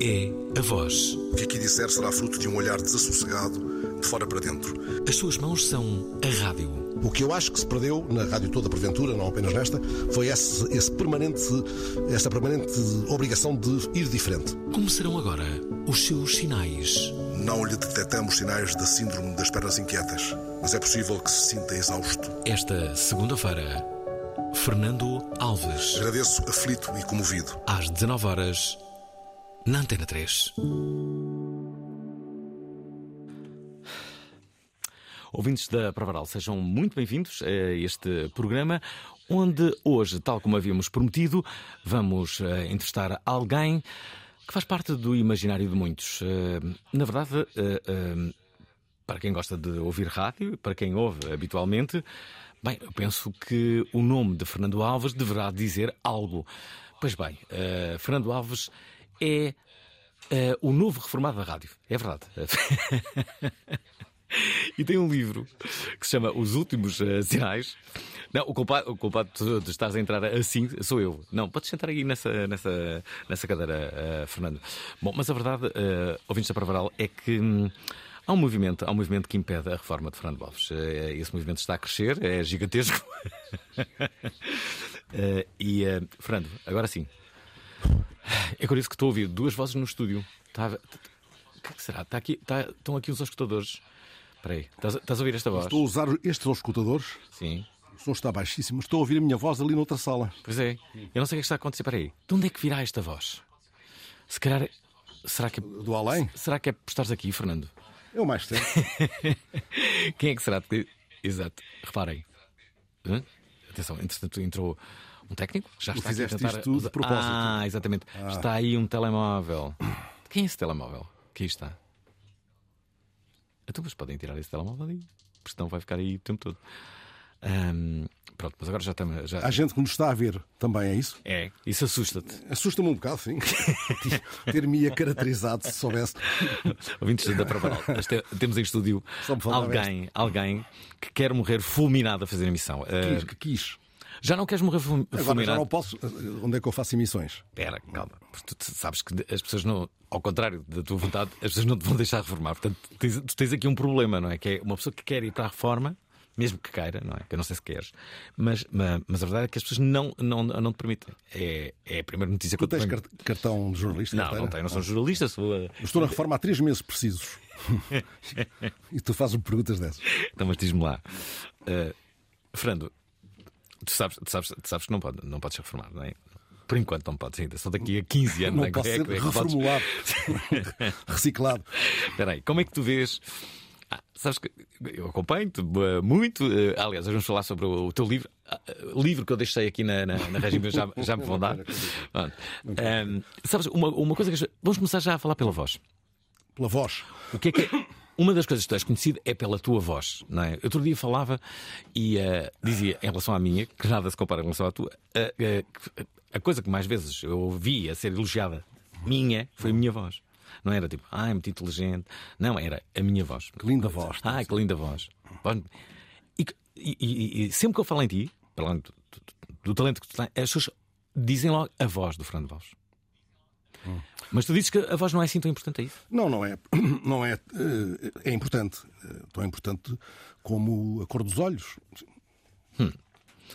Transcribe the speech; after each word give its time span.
é 0.00 0.30
a 0.58 0.62
voz. 0.62 1.14
O 1.32 1.36
que 1.36 1.44
aqui 1.44 1.58
disser 1.58 1.90
será 1.90 2.10
fruto 2.12 2.38
de 2.38 2.48
um 2.48 2.56
olhar 2.56 2.80
desassossegado, 2.80 3.58
de 4.00 4.06
fora 4.06 4.26
para 4.26 4.40
dentro. 4.40 4.74
As 5.08 5.16
suas 5.16 5.38
mãos 5.38 5.66
são 5.66 6.18
a 6.22 6.44
rádio. 6.44 6.70
O 7.02 7.10
que 7.10 7.22
eu 7.22 7.32
acho 7.32 7.52
que 7.52 7.60
se 7.60 7.66
perdeu 7.66 8.04
na 8.10 8.24
rádio 8.24 8.48
toda 8.48 8.68
porventura, 8.70 9.14
não 9.14 9.28
apenas 9.28 9.52
nesta, 9.52 9.80
foi 10.12 10.28
esse, 10.28 10.66
esse 10.74 10.90
permanente, 10.90 11.40
essa 12.10 12.30
permanente 12.30 12.72
obrigação 13.08 13.54
de 13.54 13.88
ir 13.94 14.08
diferente. 14.08 14.56
Como 14.72 14.88
serão 14.88 15.18
agora 15.18 15.44
os 15.86 16.06
seus 16.06 16.36
sinais? 16.36 17.12
Não 17.38 17.64
lhe 17.64 17.76
detectamos 17.76 18.38
sinais 18.38 18.74
da 18.74 18.86
síndrome 18.86 19.36
das 19.36 19.50
pernas 19.50 19.78
inquietas, 19.78 20.34
mas 20.62 20.72
é 20.74 20.78
possível 20.78 21.18
que 21.20 21.30
se 21.30 21.50
sinta 21.50 21.74
exausto. 21.76 22.30
Esta 22.46 22.96
segunda-feira, 22.96 23.84
Fernando 24.54 25.22
Alves, 25.38 25.96
Agradeço, 25.98 26.42
aflito 26.48 26.90
e 26.98 27.04
comovido. 27.04 27.52
às 27.66 27.90
19 27.90 28.26
horas, 28.26 28.78
na 29.66 29.80
Antena 29.80 30.06
3. 30.06 30.54
Ouvintes 35.32 35.66
da 35.66 35.92
Provaral, 35.92 36.24
sejam 36.24 36.56
muito 36.56 36.94
bem-vindos 36.94 37.42
a 37.42 37.74
este 37.74 38.30
programa, 38.32 38.80
onde 39.28 39.76
hoje, 39.84 40.20
tal 40.20 40.40
como 40.40 40.56
havíamos 40.56 40.88
prometido, 40.88 41.44
vamos 41.84 42.40
eh, 42.40 42.66
entrevistar 42.66 43.20
alguém 43.26 43.82
que 44.46 44.52
faz 44.52 44.64
parte 44.64 44.94
do 44.94 45.16
imaginário 45.16 45.68
de 45.68 45.74
muitos. 45.74 46.22
Eh, 46.22 46.60
na 46.92 47.04
verdade, 47.04 47.44
eh, 47.56 48.32
para 49.04 49.18
quem 49.18 49.32
gosta 49.32 49.58
de 49.58 49.70
ouvir 49.80 50.06
rádio, 50.06 50.56
para 50.58 50.76
quem 50.76 50.94
ouve 50.94 51.32
habitualmente, 51.32 52.04
bem, 52.62 52.78
eu 52.80 52.92
penso 52.92 53.32
que 53.32 53.84
o 53.92 54.00
nome 54.00 54.36
de 54.36 54.44
Fernando 54.44 54.80
Alves 54.80 55.12
deverá 55.12 55.50
dizer 55.50 55.92
algo. 56.04 56.46
Pois 57.00 57.14
bem, 57.14 57.38
Fernando 57.98 58.32
Alves 58.32 58.70
é 59.20 59.54
eh, 60.30 60.56
o 60.60 60.72
novo 60.72 61.00
reformado 61.00 61.38
da 61.38 61.44
rádio. 61.44 61.70
É 61.88 61.96
verdade. 61.96 62.26
E 64.76 64.84
tem 64.84 64.98
um 64.98 65.08
livro 65.08 65.46
que 65.98 66.06
se 66.06 66.10
chama 66.10 66.32
Os 66.32 66.54
Últimos 66.54 67.00
eh, 67.00 67.22
Sinais. 67.22 67.76
Não, 68.32 68.42
o 68.42 68.52
culpado, 68.52 68.90
o 68.90 68.96
culpado 68.96 69.30
de, 69.60 69.70
estares 69.70 69.94
a 69.94 70.00
entrar 70.00 70.22
assim 70.24 70.68
sou 70.82 71.00
eu. 71.00 71.24
Não, 71.30 71.48
podes 71.48 71.70
sentar 71.70 71.90
aí 71.90 72.04
nessa, 72.04 72.46
nessa, 72.46 73.04
nessa 73.28 73.46
cadeira, 73.46 73.90
eh, 73.94 74.24
Fernando. 74.26 74.60
Bom, 75.00 75.12
mas 75.14 75.30
a 75.30 75.34
verdade, 75.34 75.66
uh, 75.66 76.20
ouvintes 76.28 76.48
da 76.48 76.54
Pravaral, 76.54 76.92
é 76.98 77.08
que 77.08 77.38
hum, 77.38 77.70
há 78.26 78.32
um 78.32 78.36
movimento, 78.36 78.84
há 78.84 78.90
um 78.90 78.94
movimento 78.94 79.28
que 79.28 79.36
impede 79.36 79.68
a 79.68 79.76
reforma 79.76 80.10
de 80.10 80.18
Fernando 80.18 80.44
Alves. 80.44 80.70
Esse 80.70 81.32
movimento 81.32 81.58
está 81.58 81.74
a 81.74 81.78
crescer, 81.78 82.22
é 82.22 82.42
gigantesco. 82.42 83.06
E, 85.58 85.84
Fernando, 86.18 86.50
agora 86.66 86.88
sim. 86.88 87.06
É 88.58 88.66
curioso 88.66 88.88
que 88.88 88.94
estou 88.94 89.06
a 89.06 89.10
ouvir 89.10 89.28
duas 89.28 89.54
vozes 89.54 89.74
no 89.74 89.84
estúdio. 89.84 90.24
Está, 90.48 90.68
o 90.68 91.60
que 91.60 91.68
é 91.68 91.72
que 91.72 91.82
será? 91.82 92.02
Está 92.02 92.18
aqui, 92.18 92.38
está- 92.40 92.62
estão 92.62 92.96
aqui 92.96 93.10
os 93.10 93.20
escutadores. 93.20 93.80
Espera 94.36 94.54
aí, 94.54 94.60
estás, 94.76 94.96
a- 94.96 94.98
estás 94.98 95.20
a 95.20 95.22
ouvir 95.22 95.34
esta 95.34 95.50
voz? 95.50 95.64
Estou 95.66 95.80
a 95.80 95.84
usar 95.84 96.08
estes 96.24 96.46
escutadores, 96.46 97.06
Sim. 97.32 97.64
o 97.94 97.98
som 98.00 98.12
está 98.12 98.30
baixíssimo, 98.32 98.80
estou 98.80 98.98
a 98.98 99.00
ouvir 99.00 99.18
a 99.18 99.20
minha 99.20 99.36
voz 99.36 99.60
ali 99.60 99.74
noutra 99.74 99.96
sala. 99.96 100.32
Pois 100.42 100.58
é. 100.58 100.76
Eu 100.94 101.08
não 101.20 101.26
sei 101.26 101.36
o 101.36 101.40
que 101.40 101.40
é 101.40 101.40
está 101.40 101.54
a 101.54 101.56
acontecer. 101.56 101.82
Espera 101.82 101.96
aí. 101.96 102.12
De 102.28 102.34
onde 102.34 102.46
é 102.46 102.50
que 102.50 102.60
virá 102.60 102.80
esta 102.82 103.00
voz? 103.00 103.42
Se 104.28 104.38
calhar. 104.40 104.68
Será 105.24 105.50
que, 105.50 105.60
Do 105.60 105.94
além, 105.96 106.30
será 106.36 106.58
que 106.60 106.68
é 106.68 106.72
por 106.72 106.88
estares 106.88 107.10
aqui, 107.10 107.32
Fernando? 107.32 107.68
eu 108.14 108.24
mais 108.24 108.46
tempo. 108.46 108.64
Quem 110.18 110.30
é 110.30 110.34
que 110.36 110.42
será? 110.42 110.62
Exato. 111.22 111.62
Reparem. 111.84 112.24
Hã? 113.04 113.22
Atenção, 113.70 113.96
entretanto 114.00 114.40
entrou 114.40 114.78
um 115.30 115.34
técnico. 115.34 115.70
Já 115.78 115.92
está 115.92 116.00
aqui 116.00 116.08
a 116.08 116.10
fizeste 116.28 116.36
tentar 116.36 116.58
isto 116.58 116.70
de 116.70 116.76
usar- 116.76 116.90
propósito. 116.90 117.18
Ah, 117.30 117.62
exatamente. 117.66 118.06
Está 118.28 118.52
aí 118.52 118.76
um 118.76 118.86
telemóvel. 118.86 119.74
De 119.80 120.28
quem 120.30 120.42
é 120.42 120.46
esse 120.46 120.56
telemóvel? 120.58 121.06
Aí 121.38 121.46
está. 121.46 121.76
Então, 123.68 123.82
mas 123.82 123.94
podem 123.94 124.16
tirar 124.16 124.38
esse 124.38 124.50
telemóvel 124.50 124.86
daí. 124.86 125.00
Porque 125.42 125.56
senão 125.56 125.68
vai 125.68 125.80
ficar 125.80 125.96
aí 125.98 126.16
o 126.16 126.18
tempo 126.20 126.38
todo. 126.44 126.56
Ahm, 127.42 128.06
pronto, 128.36 128.56
mas 128.58 128.68
agora 128.68 128.82
já 128.82 128.92
estamos. 128.92 129.30
Já... 129.30 129.46
Há 129.46 129.50
gente 129.50 129.74
que 129.74 129.80
nos 129.80 129.90
está 129.90 130.10
a 130.10 130.14
ver 130.14 130.42
também, 130.58 130.88
é 130.90 130.94
isso? 130.94 131.16
É, 131.24 131.50
isso 131.66 131.84
assusta-te. 131.84 132.34
Assusta-me 132.50 132.88
um 132.88 132.94
bocado, 132.94 133.18
sim. 133.18 133.38
Ter-me 134.50 134.90
caracterizado 134.90 135.64
se 135.64 135.72
soubesse. 135.72 136.14
Ouvintes 137.00 137.26
da 137.36 137.44
este- 137.98 138.22
temos 138.38 138.56
em 138.56 138.62
estúdio 138.62 139.02
alguém, 139.52 140.08
alguém 140.14 140.64
que 141.00 141.12
quer 141.12 141.32
morrer 141.34 141.60
fulminado 141.60 142.24
a 142.24 142.26
fazer 142.26 142.46
emissão. 142.46 142.82
Quis, 142.84 143.22
Ah, 143.22 143.26
que 143.26 143.36
quis. 143.36 143.76
Já 144.22 144.36
não 144.36 144.46
queres 144.46 144.62
morrer 144.62 144.78
ful- 144.80 145.06
Agora 145.10 145.18
já 145.18 145.24
fulminado? 145.24 145.58
não 145.58 145.66
posso. 145.66 145.98
Onde 146.42 146.56
é 146.56 146.60
que 146.60 146.68
eu 146.68 146.72
faço 146.72 146.94
emissões? 146.94 147.42
Espera, 147.48 147.80
calma. 147.92 148.12
Tu 148.46 148.72
sabes 148.72 149.02
que 149.02 149.14
as 149.32 149.42
pessoas 149.42 149.64
não, 149.64 149.88
ao 150.10 150.20
contrário 150.20 150.64
da 150.68 150.82
tua 150.82 150.96
vontade, 150.96 151.30
as 151.36 151.48
pessoas 151.48 151.66
não 151.66 151.76
te 151.78 151.84
vão 151.86 151.96
deixar 151.96 152.18
reformar. 152.18 152.54
Portanto, 152.54 152.76
tu 152.90 152.96
tens, 152.98 153.20
tu 153.20 153.36
tens 153.36 153.52
aqui 153.52 153.66
um 153.68 153.74
problema, 153.74 154.20
não 154.20 154.30
é? 154.30 154.38
Que 154.38 154.48
é 154.48 154.60
uma 154.62 154.76
pessoa 154.76 154.92
que 154.92 155.02
quer 155.04 155.22
ir 155.24 155.32
para 155.32 155.44
a 155.44 155.48
reforma, 155.48 155.96
mesmo 156.36 156.58
que 156.58 156.70
queira, 156.70 157.00
não 157.02 157.14
é? 157.14 157.20
Que 157.28 157.34
eu 157.34 157.36
não 157.38 157.44
sei 157.44 157.56
se 157.56 157.62
queres, 157.62 157.92
mas, 158.36 158.64
mas, 158.70 159.00
mas 159.06 159.22
a 159.22 159.26
verdade 159.26 159.44
é 159.46 159.48
que 159.48 159.56
as 159.58 159.62
pessoas 159.64 159.78
não, 159.78 160.12
não, 160.18 160.42
não 160.42 160.70
te 160.72 160.76
permitem. 160.76 161.14
É, 161.34 161.72
é 161.86 162.00
a 162.00 162.04
primeira 162.04 162.30
notícia 162.30 162.58
que 162.58 162.66
Tu 162.66 162.74
eu 162.76 162.78
tens 162.78 162.86
tenho. 162.88 163.02
cartão 163.24 163.72
de 163.72 163.80
jornalista? 163.80 164.14
Não, 164.16 164.24
carteira? 164.24 164.44
não 164.44 164.50
tenho, 164.50 164.62
não 164.64 164.68
sou 164.68 164.82
jornalista, 164.82 165.28
sou. 165.28 165.54
Estou 165.82 166.02
na 166.02 166.08
reforma 166.08 166.36
há 166.36 166.38
três 166.38 166.60
meses 166.60 166.82
precisos. 166.82 167.38
e 168.92 169.00
tu 169.00 169.14
fazes-me 169.14 169.42
perguntas 169.42 169.80
dessas. 169.80 170.00
Então, 170.34 170.46
mas 170.46 170.56
diz-me 170.56 170.82
lá, 170.82 171.00
Uh, 171.62 171.92
Fernando, 172.54 172.92
tu 173.86 173.92
sabes, 173.92 174.16
tu 174.24 174.30
sabes, 174.30 174.48
tu 174.48 174.68
sabes 174.68 174.86
que 174.86 174.92
não, 174.92 175.00
pode, 175.00 175.18
não 175.24 175.40
podes 175.40 175.56
reformar, 175.58 175.90
não 175.92 176.02
é? 176.02 176.12
Por 176.68 176.76
enquanto 176.76 177.06
não 177.06 177.16
podes 177.16 177.38
ainda, 177.40 177.56
só 177.58 177.70
daqui 177.70 177.98
a 177.98 178.02
15 178.04 178.44
anos 178.44 178.56
Não 178.58 178.64
é 178.66 178.70
posso 178.72 178.88
é 178.88 178.96
ser 178.96 179.06
que- 179.06 179.12
é 179.12 179.16
que 179.16 179.20
podes- 179.22 179.34
reformulado. 179.54 179.84
Reciclado. 181.06 181.64
Espera 182.08 182.32
aí, 182.32 182.42
como 182.42 182.60
é 182.60 182.64
que 182.64 182.72
tu 182.72 182.82
vês? 182.82 183.20
Ah, 183.88 184.00
sabes 184.16 184.38
que 184.38 184.50
eu 184.84 185.06
acompanho-te 185.06 185.60
uh, 185.60 186.02
muito. 186.02 186.44
uh, 186.44 186.74
aliás, 186.76 187.06
vamos 187.06 187.24
falar 187.24 187.44
sobre 187.44 187.64
o, 187.64 187.92
teu 187.92 188.04
livro. 188.04 188.28
Ah, 188.48 188.60
livro 188.96 189.24
que 189.24 189.32
eu 189.32 189.36
deixei 189.36 189.68
aqui 189.68 189.84
na, 189.84 190.04
na, 190.04 190.16
na 190.28 190.38
regime, 190.40 190.70
já, 190.70 190.88
já 190.96 191.16
me 191.16 191.24
vão 191.24 191.38
dar. 191.38 191.56
Um, 192.64 193.22
sabes, 193.44 193.66
uma, 193.68 193.88
uma 193.88 194.14
coisa 194.16 194.32
que. 194.32 194.50
Vamos 194.62 194.78
começar 194.78 194.98
já 194.98 195.14
a 195.14 195.18
falar 195.18 195.36
pela 195.36 195.52
voz. 195.52 195.78
Pela 196.54 196.68
voz. 196.68 197.04
O 197.32 197.38
que 197.38 197.48
é 197.50 197.52
que 197.52 197.60
é? 197.62 197.86
Uma 198.18 198.32
das 198.32 198.46
coisas 198.46 198.64
que 198.64 198.68
tu 198.70 198.74
és 198.74 198.82
conhecido 198.84 199.20
é 199.24 199.34
pela 199.34 199.58
tua 199.58 199.78
voz, 199.78 200.24
não 200.28 200.42
é? 200.42 200.58
Outro 200.64 200.80
dia 200.82 200.96
falava 200.96 201.38
e 201.94 202.16
uh, 202.16 202.20
dizia, 202.64 202.98
em 203.02 203.06
relação 203.06 203.34
à 203.34 203.38
minha, 203.38 203.66
que 203.66 203.86
nada 203.88 204.10
se 204.10 204.16
compara 204.16 204.40
em 204.40 204.44
relação 204.44 204.66
à 204.66 204.72
tua, 204.72 204.86
uh, 204.88 206.00
uh, 206.00 206.06
a 206.32 206.40
coisa 206.40 206.62
que 206.62 206.70
mais 206.70 206.86
vezes 206.86 207.22
eu 207.22 207.38
ouvi 207.38 207.90
a 207.90 207.94
ser 207.94 208.12
elogiada 208.12 208.64
minha 209.04 209.48
foi 209.54 209.70
a 209.70 209.74
minha 209.74 209.92
voz. 209.92 210.20
Não 210.64 210.72
era 210.72 210.88
tipo, 210.88 211.04
ah, 211.12 211.28
é 211.28 211.32
muito 211.32 211.50
inteligente. 211.50 212.04
Não, 212.38 212.58
era 212.58 212.82
a 212.94 213.02
minha 213.02 213.24
voz. 213.24 213.50
Que 213.50 213.66
linda 213.66 213.88
voz. 213.88 214.18
Ah, 214.22 214.42
que 214.44 214.54
linda 214.54 214.74
voz. 214.74 215.08
E, 216.38 216.46
e- 216.78 217.44
e- 217.46 217.52
sempre 217.52 217.74
que 217.74 217.80
eu 217.80 217.84
falo 217.84 218.02
em 218.02 218.06
ti, 218.08 218.30
além 218.56 218.78
do, 218.78 218.92
do- 219.12 219.22
do 219.64 219.74
talento 219.74 220.00
que 220.00 220.08
tu 220.08 220.16
tens, 220.16 220.26
as 220.34 220.52
pessoas 220.52 220.70
dizem 221.14 221.50
logo 221.50 221.70
a 221.78 221.86
voz 221.86 222.16
do 222.16 222.24
Fernando 222.24 222.48
Mas 224.32 224.44
tu 224.44 224.52
dizes 224.54 224.70
que 224.70 224.78
a 224.78 224.96
voz 224.96 225.12
não 225.12 225.22
é 225.22 225.24
assim 225.26 225.40
tão 225.40 225.50
importante 225.50 225.80
a 225.80 225.84
isso? 225.84 225.96
Não, 226.10 226.28
não 226.28 226.44
é. 226.44 226.58
Não 227.04 227.24
é. 227.24 227.32
eh, 227.34 228.12
É 228.24 228.32
importante. 228.32 228.78
Eh, 229.04 229.22
Tão 229.32 229.44
importante 229.44 229.96
como 230.42 231.00
a 231.02 231.06
cor 231.06 231.22
dos 231.22 231.38
olhos. 231.38 231.76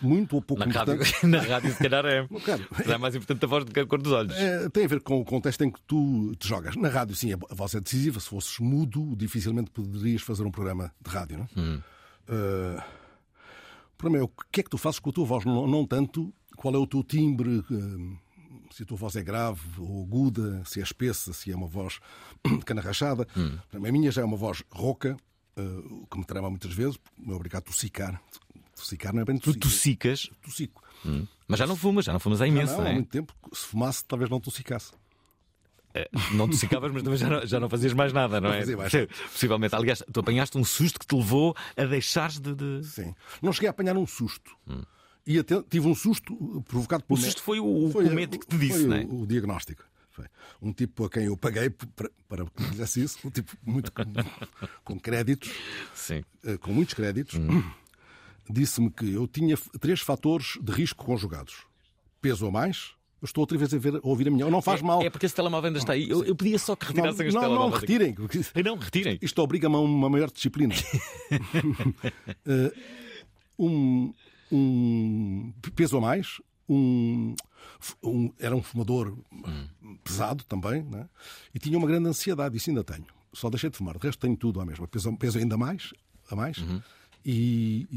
muito 0.01 0.35
ou 0.35 0.41
pouco 0.41 0.65
Na 0.65 0.71
rádio, 0.71 0.95
importante. 0.95 1.25
na 1.27 1.41
rádio, 1.41 1.73
se 1.73 1.77
calhar, 1.79 2.05
é, 2.05 2.25
Claro. 2.45 2.65
é 2.87 2.97
mais 2.97 3.13
importante 3.15 3.43
a 3.43 3.47
voz 3.47 3.65
do 3.65 3.71
que 3.73 3.79
a 3.81 3.85
cor 3.85 4.01
dos 4.01 4.11
olhos. 4.13 4.33
É, 4.35 4.69
tem 4.69 4.85
a 4.85 4.87
ver 4.87 5.01
com 5.01 5.19
o 5.19 5.25
contexto 5.25 5.63
em 5.63 5.69
que 5.71 5.81
tu 5.81 6.33
te 6.37 6.47
jogas. 6.47 6.75
Na 6.77 6.87
rádio, 6.89 7.15
sim, 7.15 7.33
a 7.33 7.37
voz 7.53 7.75
é 7.75 7.81
decisiva. 7.81 8.19
Se 8.19 8.29
fosses 8.29 8.57
mudo, 8.59 9.13
dificilmente 9.17 9.69
poderias 9.69 10.21
fazer 10.21 10.43
um 10.43 10.51
programa 10.51 10.93
de 11.05 11.09
rádio. 11.11 11.37
Não? 11.55 11.63
é? 11.63 11.79
Eh, 12.29 12.83
o 13.93 13.97
problema 13.97 14.23
é 14.23 14.25
o 14.25 14.31
que 14.51 14.61
é 14.61 14.63
que 14.63 14.69
tu 14.69 14.77
fazes 14.77 14.99
com 14.99 15.09
a 15.09 15.13
tua 15.13 15.25
voz, 15.25 15.43
não, 15.45 15.67
não 15.67 15.85
tanto 15.85 16.33
qual 16.55 16.73
é 16.73 16.77
o 16.77 16.87
teu 16.87 17.03
timbre, 17.03 17.63
eh, 17.69 18.17
se 18.71 18.83
a 18.83 18.85
tua 18.85 18.97
voz 18.97 19.15
é 19.15 19.23
grave 19.23 19.61
ou 19.79 20.03
aguda, 20.03 20.63
se 20.65 20.79
é 20.79 20.83
espessa, 20.83 21.33
se 21.33 21.51
é 21.51 21.55
uma 21.55 21.67
voz 21.67 21.99
de 22.45 22.59
cana 22.65 22.81
rachada. 22.81 23.27
A 23.73 23.79
minha 23.91 24.11
já 24.11 24.21
é 24.21 24.25
uma 24.25 24.37
voz 24.37 24.63
rouca, 24.71 25.17
eh, 25.55 25.61
o 25.61 26.07
que 26.07 26.17
me 26.17 26.25
trama 26.25 26.49
muitas 26.49 26.73
vezes, 26.73 26.97
me 27.17 27.33
obrigado 27.33 27.63
a 27.63 27.65
tossicar. 27.65 28.21
Tossicar 28.75 29.13
não 29.13 29.21
é 29.21 29.25
bem 29.25 29.37
Tu 29.37 29.53
tossicar. 29.53 29.61
tossicas, 29.69 30.29
Tossico. 30.41 30.81
mas 31.47 31.59
já 31.59 31.67
não 31.67 31.75
fumas, 31.75 32.05
já 32.05 32.13
não 32.13 32.19
fumas 32.19 32.41
há 32.41 32.47
imenso, 32.47 32.73
não, 32.73 32.79
não, 32.81 32.87
há 32.87 32.89
é? 32.91 32.93
muito 32.93 33.09
tempo, 33.09 33.33
se 33.53 33.65
fumasse, 33.67 34.03
talvez 34.05 34.29
não 34.29 34.39
tossicasse. 34.39 34.91
É, 35.93 36.09
Não 36.33 36.47
tossicavas, 36.47 36.89
mas 36.93 37.03
também 37.03 37.19
já 37.19 37.29
não, 37.29 37.45
já 37.45 37.59
não 37.59 37.69
fazias 37.69 37.91
mais 37.91 38.13
nada, 38.13 38.39
não, 38.39 38.47
Não 38.49 38.55
é? 38.55 38.75
mais. 38.77 38.93
Possivelmente. 39.33 39.75
Aliás, 39.75 40.01
tu 40.11 40.21
apanhaste 40.21 40.57
um 40.57 40.63
susto 40.63 40.97
que 40.97 41.05
te 41.05 41.13
levou 41.13 41.53
a 41.75 41.83
deixares 41.83 42.39
de. 42.39 42.55
de... 42.55 42.81
Sim. 42.85 43.13
Não 43.41 43.51
cheguei 43.51 43.67
a 43.67 43.71
apanhar 43.71 43.97
um 43.97 44.07
susto. 44.07 44.55
E 45.25 45.37
até 45.39 45.61
tive 45.63 45.87
um 45.87 45.95
susto 45.95 46.63
provocado 46.67 47.03
por 47.03 47.13
O 47.13 47.21
susto 47.21 47.41
foi 47.43 47.59
o, 47.59 47.65
o 47.65 48.13
médico 48.13 48.45
que 48.45 48.55
te 48.55 48.59
disse, 48.59 48.79
foi 48.79 48.87
não 48.87 48.95
é? 48.95 49.03
o, 49.03 49.21
o 49.21 49.27
diagnóstico. 49.27 49.83
Foi. 50.11 50.25
Um 50.61 50.73
tipo 50.73 51.05
a 51.05 51.09
quem 51.09 51.25
eu 51.25 51.37
paguei 51.37 51.69
para, 51.69 52.09
para 52.27 52.45
que 52.45 52.61
me 52.61 52.67
fizesse 52.69 53.01
isso, 53.01 53.19
um 53.25 53.29
tipo 53.29 53.55
muito 53.65 53.91
com, 53.93 54.03
com 54.83 54.99
créditos, 54.99 55.49
Sim. 55.95 56.23
eh, 56.43 56.57
com 56.57 56.73
muitos 56.73 56.93
créditos, 56.95 57.39
disse-me 58.49 58.89
que 58.91 59.13
eu 59.13 59.27
tinha 59.27 59.55
três 59.79 60.01
fatores 60.01 60.57
de 60.61 60.71
risco 60.71 61.05
conjugados. 61.05 61.65
Peso 62.21 62.45
a 62.45 62.51
mais, 62.51 62.91
eu 63.21 63.25
estou 63.25 63.41
outra 63.43 63.57
vez 63.57 63.73
a, 63.73 63.77
ver, 63.77 63.95
a 63.95 63.99
ouvir 64.03 64.27
a 64.27 64.31
minha. 64.31 64.49
Não 64.49 64.61
faz 64.61 64.81
mal. 64.81 65.01
É 65.01 65.09
porque 65.09 65.25
esse 65.27 65.35
telemóvel 65.35 65.67
ainda 65.67 65.79
está 65.79 65.93
aí. 65.93 66.09
Eu, 66.09 66.23
eu 66.25 66.35
pedia 66.35 66.59
só 66.59 66.75
que 66.75 66.85
não, 66.87 66.93
retirassem 66.95 67.27
este 67.27 67.35
não, 67.35 67.41
não 67.43 67.49
telemóvel. 67.49 67.79
retirem. 67.79 68.13
porque 68.13 68.41
Ai, 68.53 68.63
Não, 68.63 68.75
retirem. 68.75 69.19
Isto 69.21 69.41
obriga-me 69.41 69.75
a 69.75 69.79
uma 69.79 70.09
maior 70.09 70.29
disciplina. 70.31 70.73
Eh, 72.45 72.73
um, 73.59 74.13
um 74.51 75.53
peso 75.75 75.97
a 75.97 76.01
mais, 76.01 76.41
um, 76.69 77.35
um- 78.03 78.33
era 78.39 78.55
um 78.55 78.61
fumador 78.63 79.17
pesado 80.03 80.43
também, 80.45 80.83
né? 80.83 81.07
e 81.53 81.59
tinha 81.59 81.77
uma 81.77 81.87
grande 81.87 82.07
ansiedade, 82.07 82.57
isso 82.57 82.69
ainda 82.69 82.83
tenho. 82.83 83.05
Só 83.33 83.49
deixei 83.49 83.69
de 83.69 83.77
fumar, 83.77 83.97
de 83.97 84.05
resto 84.05 84.19
tenho 84.19 84.35
tudo 84.35 84.59
à 84.61 84.65
mesma. 84.65 84.87
Peso, 84.87 85.15
peso 85.17 85.37
ainda 85.37 85.57
mais, 85.57 85.93
a 86.29 86.35
mais, 86.35 86.57
e, 87.25 87.87